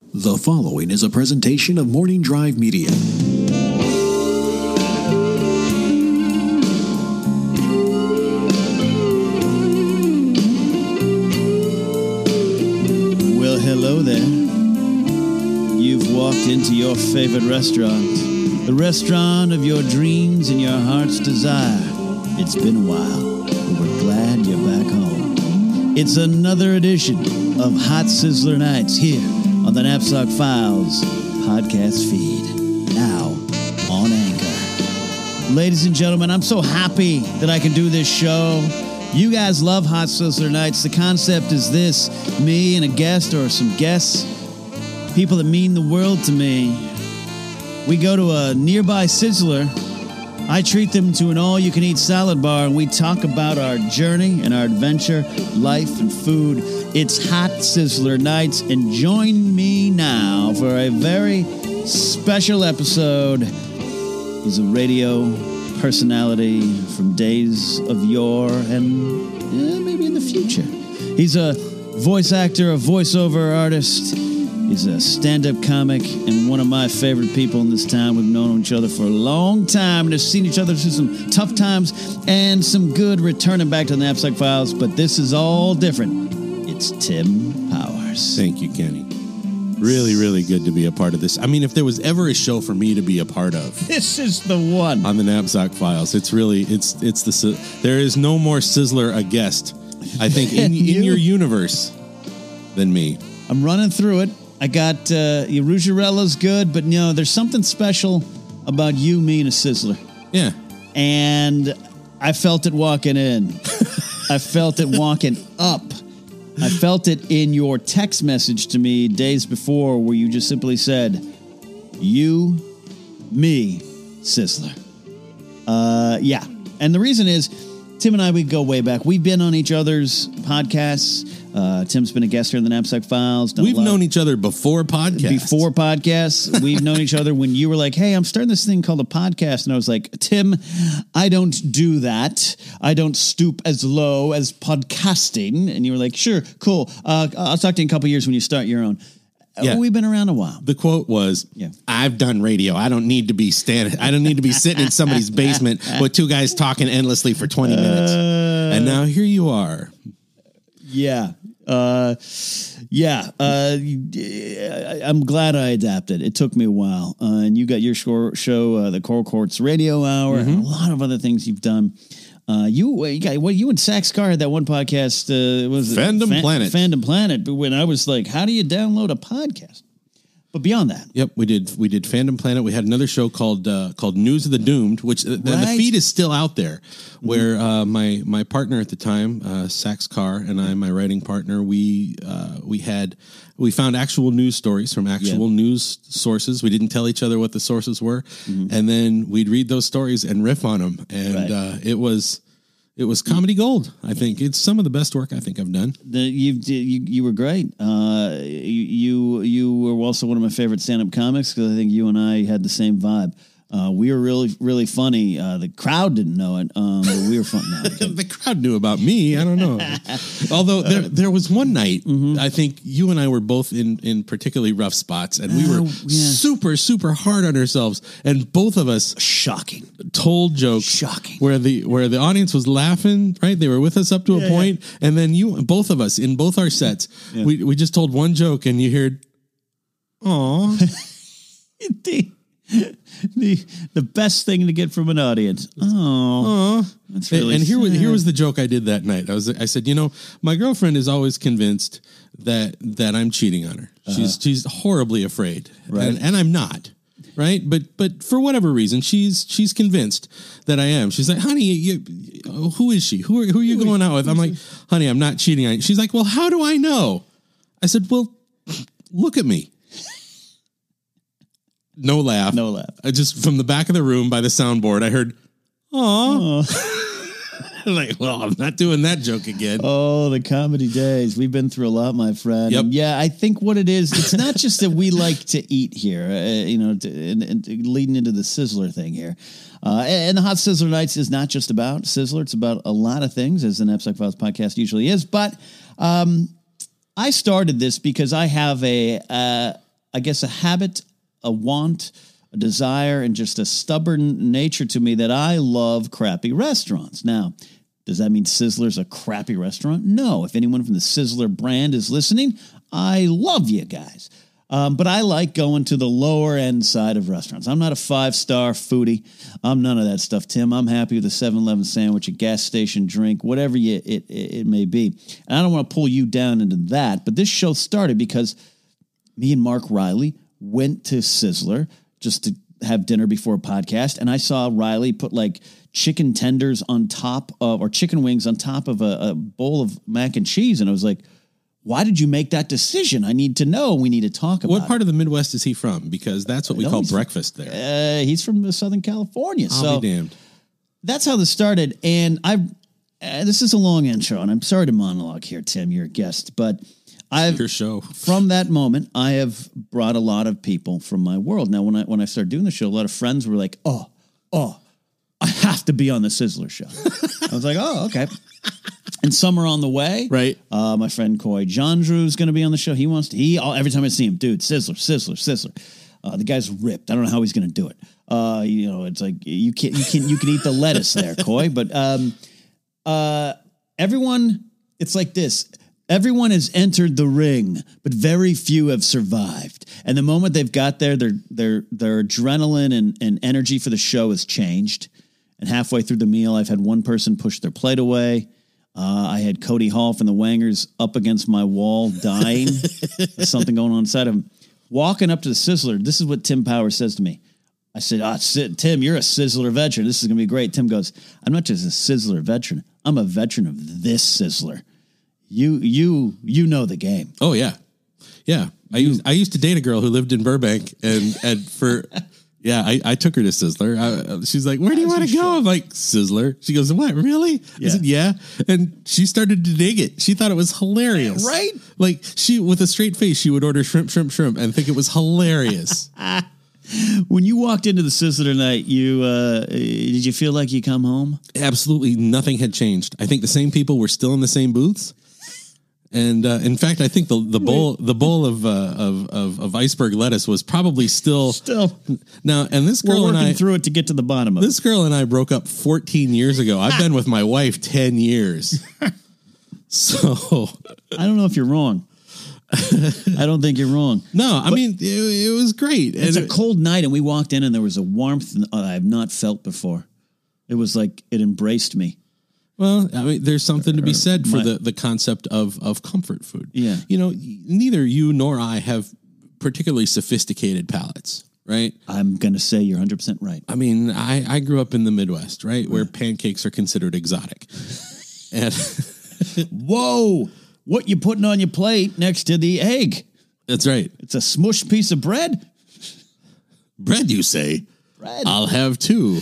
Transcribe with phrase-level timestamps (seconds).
[0.00, 2.88] The following is a presentation of Morning Drive Media.
[13.38, 14.18] Well, hello there.
[15.78, 21.76] You've walked into your favorite restaurant, the restaurant of your dreams and your heart's desire.
[22.38, 25.96] It's been a while, but we're glad you're back home.
[25.96, 27.18] It's another edition
[27.60, 31.04] of Hot Sizzler Nights here on the Napzok Files
[31.44, 33.36] podcast feed, now
[33.92, 35.52] on Anchor.
[35.52, 38.66] Ladies and gentlemen, I'm so happy that I can do this show.
[39.12, 40.82] You guys love Hot Sizzler Nights.
[40.84, 42.08] The concept is this
[42.40, 44.24] me and a guest or some guests,
[45.14, 46.70] people that mean the world to me.
[47.86, 49.66] We go to a nearby Sizzler.
[50.50, 53.58] I treat them to an all you can eat salad bar and we talk about
[53.58, 55.22] our journey and our adventure,
[55.54, 56.60] life, and food.
[56.96, 61.44] It's Hot Sizzler Nights, and join me now for a very
[61.84, 63.42] special episode.
[63.42, 65.30] He's a radio
[65.82, 66.62] personality
[66.96, 70.62] from days of yore and eh, maybe in the future.
[70.62, 71.52] He's a
[71.98, 74.27] voice actor, a voiceover artist.
[74.68, 78.16] He's a stand up comic and one of my favorite people in this town.
[78.16, 81.30] We've known each other for a long time and have seen each other through some
[81.30, 85.74] tough times and some good returning back to the Napzok Files, but this is all
[85.74, 86.28] different.
[86.68, 88.36] It's Tim Powers.
[88.36, 89.06] Thank you, Kenny.
[89.80, 91.38] Really, really good to be a part of this.
[91.38, 93.86] I mean, if there was ever a show for me to be a part of
[93.88, 95.06] This is the one.
[95.06, 99.16] on the Napzok Files, it's really it's it's the si- there is no more Sizzler
[99.16, 99.74] a guest.
[100.20, 100.98] I think in, You?
[100.98, 101.90] in your universe
[102.74, 103.18] than me.
[103.48, 104.30] I'm running through it.
[104.60, 108.24] I got uh, your Rugerella's good, but no, there's something special
[108.66, 109.96] about you, me, and a sizzler.
[110.32, 110.50] Yeah,
[110.94, 111.74] And
[112.20, 113.48] I felt it walking in.
[114.30, 115.82] I felt it walking up.
[116.60, 120.76] I felt it in your text message to me days before, where you just simply
[120.76, 121.24] said,
[122.00, 122.58] "You,
[123.30, 123.78] me,
[124.22, 124.76] Sizzler."
[125.68, 126.44] Uh, yeah,
[126.80, 127.48] and the reason is,
[128.00, 129.04] Tim and I we go way back.
[129.04, 131.37] We've been on each other's podcasts.
[131.54, 133.54] Uh, Tim's been a guest here in the Napzok Files.
[133.54, 135.28] we've known each other before podcasts.
[135.28, 136.60] before podcasts.
[136.60, 139.04] We've known each other when you were like, "Hey, I'm starting this thing called a
[139.04, 140.56] podcast," and I was like, "Tim,
[141.14, 142.56] I don't do that.
[142.80, 146.90] I don't stoop as low as podcasting." And you were like, "Sure, cool.
[147.04, 148.98] Uh, I'll talk to you in a couple years when you start your own."
[149.56, 149.76] Uh, Yeah.
[149.78, 150.60] We've been around a while.
[150.62, 151.70] the quote was, Yeah.
[151.88, 152.76] "I've done radio.
[152.76, 153.98] I don't need to be standing.
[153.98, 157.46] I don't need to be sitting in somebody's basement with two guys talking endlessly for
[157.46, 159.90] twenty minutes." and now here you are.
[160.90, 161.32] Yeah.
[161.66, 162.14] Uh,
[162.88, 163.30] yeah.
[163.38, 163.76] Uh,
[165.04, 166.22] I'm glad I adapted.
[166.22, 167.16] It took me a while.
[167.20, 170.66] Uh, and you got your show, show uh, the Coral Courts Radio Hour, and a
[170.66, 171.94] lot of other things you've done.
[172.48, 175.28] Uh, you, you got what you and Sax Carr had that one podcast.
[175.28, 176.72] Uh, was it Fandom Planet.
[176.72, 177.44] Fandom Planet.
[177.44, 179.82] But when I was like, how do you download a podcast?
[180.58, 181.70] But beyond that, Yep, we did.
[181.78, 182.64] We did Fandom Planet.
[182.64, 185.66] We had another show called uh, called News of the Doomed, which uh, the, the
[185.76, 186.80] feed is still out there.
[187.20, 191.20] Where uh, my my partner at the time, uh, Sax Carr, and I, my writing
[191.20, 193.16] partner, we uh, we had
[193.56, 196.60] we found actual news stories from actual news sources.
[196.64, 200.24] We didn't tell each other what the sources were, and then we'd read those stories
[200.24, 201.50] and riff on them, and Right.
[201.52, 202.40] uh, it was.
[202.98, 203.92] It was comedy gold.
[204.02, 205.94] I think it's some of the best work I think I've done.
[206.04, 207.72] the, you, you you were great.
[207.78, 211.92] Uh, you you were also one of my favorite stand up comics because I think
[211.92, 213.34] you and I had the same vibe.
[213.70, 215.38] Uh, we were really really funny.
[215.38, 217.64] Uh, the crowd didn't know it, um, but we were funny.
[217.70, 217.82] No,
[218.14, 219.36] the crowd knew about me.
[219.36, 219.78] I don't know.
[220.50, 222.38] Although there, there was one night, Mm-hmm.
[222.40, 225.80] I think you and I were both in, in particularly rough spots, and we were
[225.82, 226.30] Oh, yeah.
[226.30, 228.00] super, super hard on ourselves.
[228.24, 229.86] And both of us shocking.
[230.12, 231.36] told jokes, Shocking.
[231.38, 233.36] where the where the audience was laughing.
[233.42, 236.18] Right, they were with us up to a point, and then you, both of us,
[236.18, 239.26] in both our sets, we we just told one joke, and you heard,
[240.24, 240.76] "Aw."
[242.04, 242.32] the,
[243.36, 243.56] the
[243.94, 245.68] the best thing to get from an audience.
[245.80, 249.30] Oh, that's really and here was here was the joke I did that night.
[249.30, 250.12] I was I said, you know,
[250.42, 252.00] my girlfriend is always convinced
[252.40, 253.90] that that I'm cheating on her.
[254.14, 255.96] She's she's horribly afraid, Uh-huh.
[255.98, 256.08] Right.
[256.08, 256.90] And, and I'm not,
[257.36, 257.62] right?
[257.64, 260.28] But but for whatever reason, she's she's convinced
[260.66, 261.10] that I am.
[261.10, 263.18] She's like, honey, you, you- who is she?
[263.18, 264.28] Who are who are you going out with?
[264.28, 264.52] I'm like,
[264.90, 265.80] honey, I'm not cheating on you.
[265.82, 267.24] She's like, well, how do I know?
[267.82, 268.32] I said, well,
[269.12, 269.70] look at me.
[271.98, 272.94] No laugh, No laugh.
[273.04, 275.36] I just from the back of the room by the soundboard, I heard,
[275.92, 276.62] "Aw."
[277.86, 279.80] like, well, I'm not doing that joke again.
[279.82, 281.36] Oh, the comedy days.
[281.36, 282.72] We've been through a lot, my friend.
[282.72, 282.84] Yep.
[282.84, 285.94] And yeah, I think what it is, it's not just that we like to eat
[285.94, 289.36] here, uh, you know, to, and, and leading into the Sizzler thing here.
[289.82, 293.22] Uh, and the Hot Sizzler Nights is not just about Sizzler, it's about a lot
[293.22, 295.24] of things, as an Epsec Files podcast usually is.
[295.24, 295.54] But
[295.98, 296.48] um,
[297.16, 299.72] I started this because I have a, uh,
[300.12, 301.02] I guess, a habit,
[301.42, 302.12] a want,
[302.52, 307.24] a desire, and just a stubborn nature to me that I love crappy restaurants.
[307.24, 307.54] Now,
[308.06, 310.04] does that mean Sizzler's a crappy restaurant?
[310.04, 310.44] No.
[310.44, 312.58] If anyone from the Sizzler brand is listening,
[312.90, 314.30] I love you guys.
[314.70, 317.66] Um, but I like going to the lower end side of restaurants.
[317.66, 319.26] I'm not a five star foodie.
[319.64, 320.72] I'm none of that stuff, Tim.
[320.72, 324.54] I'm happy with a 7 Eleven sandwich, a gas station drink, whatever you, it, it,
[324.56, 325.18] it may be.
[325.46, 327.24] And I don't want to pull you down into that.
[327.24, 328.56] But this show started because
[329.36, 331.88] me and Mark Riley went to Sizzler
[332.20, 335.60] just to have dinner before a podcast, and I saw Riley put like
[335.92, 339.98] chicken tenders on top of or chicken wings on top of a, a bowl of
[340.06, 341.18] mac and cheese, and I was like,
[341.82, 343.24] "Why did you make that decision?
[343.24, 343.94] I need to know.
[343.94, 346.08] We need to talk about." What part of the Midwest is he from?
[346.08, 348.20] Because that's what we call breakfast there.
[348.20, 350.36] Uh, he's from Southern California, I'll so be damned.
[351.02, 351.98] that's how this started.
[352.04, 352.54] And I,
[353.20, 355.90] uh, this is a long intro, and I'm sorry to monologue here, Tim.
[355.90, 356.80] You're a guest, but
[357.30, 358.00] I've Your show.
[358.00, 361.70] from that moment, I have brought a lot of people from my world.
[361.70, 363.78] Now, when I when I started doing the show, a lot of friends were like,
[363.84, 364.06] "Oh,
[364.52, 364.80] oh,
[365.40, 366.86] I have to be on the Sizzler show."
[367.50, 368.26] I was like, "Oh, okay."
[369.22, 370.28] And some are on the way.
[370.30, 370.58] Right.
[370.70, 372.94] Uh, my friend Coy Jandreau is going to be on the show.
[372.94, 373.36] He wants to.
[373.36, 375.76] He all, every time I see him, dude, Sizzler, Sizzler, Sizzler.
[376.22, 377.10] Uh, the guy's ripped.
[377.10, 377.96] I don't know how he's going to do it.
[378.28, 381.34] Uh, you know, it's like you can you can you can eat the lettuce there,
[381.34, 381.68] Coy.
[381.68, 382.34] But um,
[383.06, 383.54] uh,
[383.98, 384.64] everyone,
[384.98, 385.70] it's like this.
[386.08, 389.84] Everyone has entered the ring, but very few have survived.
[390.04, 393.96] And the moment they've got there, their their their adrenaline and, and energy for the
[393.96, 395.08] show has changed.
[395.60, 398.48] And halfway through the meal, I've had one person push their plate away.
[398.96, 402.66] Uh, I had Cody Hall from the Wangers up against my wall, dying.
[403.36, 404.50] There's something going on inside of him.
[404.90, 407.40] Walking up to the Sizzler, this is what Tim Power says to me.
[407.94, 408.38] I said, ah,
[408.76, 410.06] Tim, you're a Sizzler veteran.
[410.06, 410.72] This is going to be great.
[410.72, 411.12] Tim goes,
[411.44, 412.84] I'm not just a Sizzler veteran.
[413.04, 414.82] I'm a veteran of this Sizzler.
[415.48, 417.32] You, you, you know the game.
[417.40, 417.76] Oh yeah,
[418.44, 418.68] yeah.
[418.92, 422.04] I used I used to date a girl who lived in Burbank, and and for
[422.60, 423.98] yeah, I, I took her to Sizzler.
[423.98, 427.14] I, she's like, "Where do you want to go?" I'm like, "Sizzler." She goes, "What?
[427.14, 428.32] Really?" I said, "Yeah."
[428.66, 430.20] And she started to dig it.
[430.20, 431.72] She thought it was hilarious, Right?
[431.98, 434.96] Like she, with a straight face, she would order shrimp, shrimp, shrimp, and think it
[434.96, 436.10] was hilarious.
[437.28, 441.04] When you walked into the Sizzler tonight, you uh, did you feel like you come
[441.04, 441.38] home?
[441.54, 443.14] Absolutely nothing had changed.
[443.20, 445.12] I think the same people were still in the same booths.
[446.10, 449.60] And uh, in fact, I think the the bowl the bowl of, uh, of of
[449.60, 451.98] of iceberg lettuce was probably still Still,
[452.42, 452.66] now.
[452.70, 454.62] And this we're girl and working I through it to get to the bottom of
[454.62, 454.66] it.
[454.66, 456.80] this girl and I broke up 14 years ago.
[456.80, 458.82] I've been with my wife 10 years.
[459.90, 460.68] So
[461.18, 462.06] I don't know if you're wrong.
[462.70, 464.22] I don't think you're wrong.
[464.34, 466.14] no, I mean it, it was great.
[466.14, 468.92] It's And a cold night, and we walked in, and there was a warmth I
[468.92, 470.06] have not felt before.
[470.68, 472.18] It was like it embraced me.
[472.78, 476.44] Well, I mean, there's something to be said for the the concept of of comfort
[476.44, 476.70] food.
[476.72, 476.96] Yeah.
[477.08, 479.08] you know, neither you nor I have
[479.58, 481.92] particularly sophisticated palates, right?
[482.06, 483.62] I'm going to say you're 100 percent right.
[483.68, 487.66] I mean, I, I grew up in the Midwest, right, where pancakes are considered exotic,
[488.52, 488.72] and
[489.70, 490.48] Whoa!
[490.84, 493.24] What you putting on your plate next to the egg?
[493.66, 494.10] that's right.
[494.20, 495.68] It's a smushed piece of bread.
[496.98, 497.84] Bread, you say?
[498.18, 498.44] Bread.
[498.46, 499.40] I'll have two.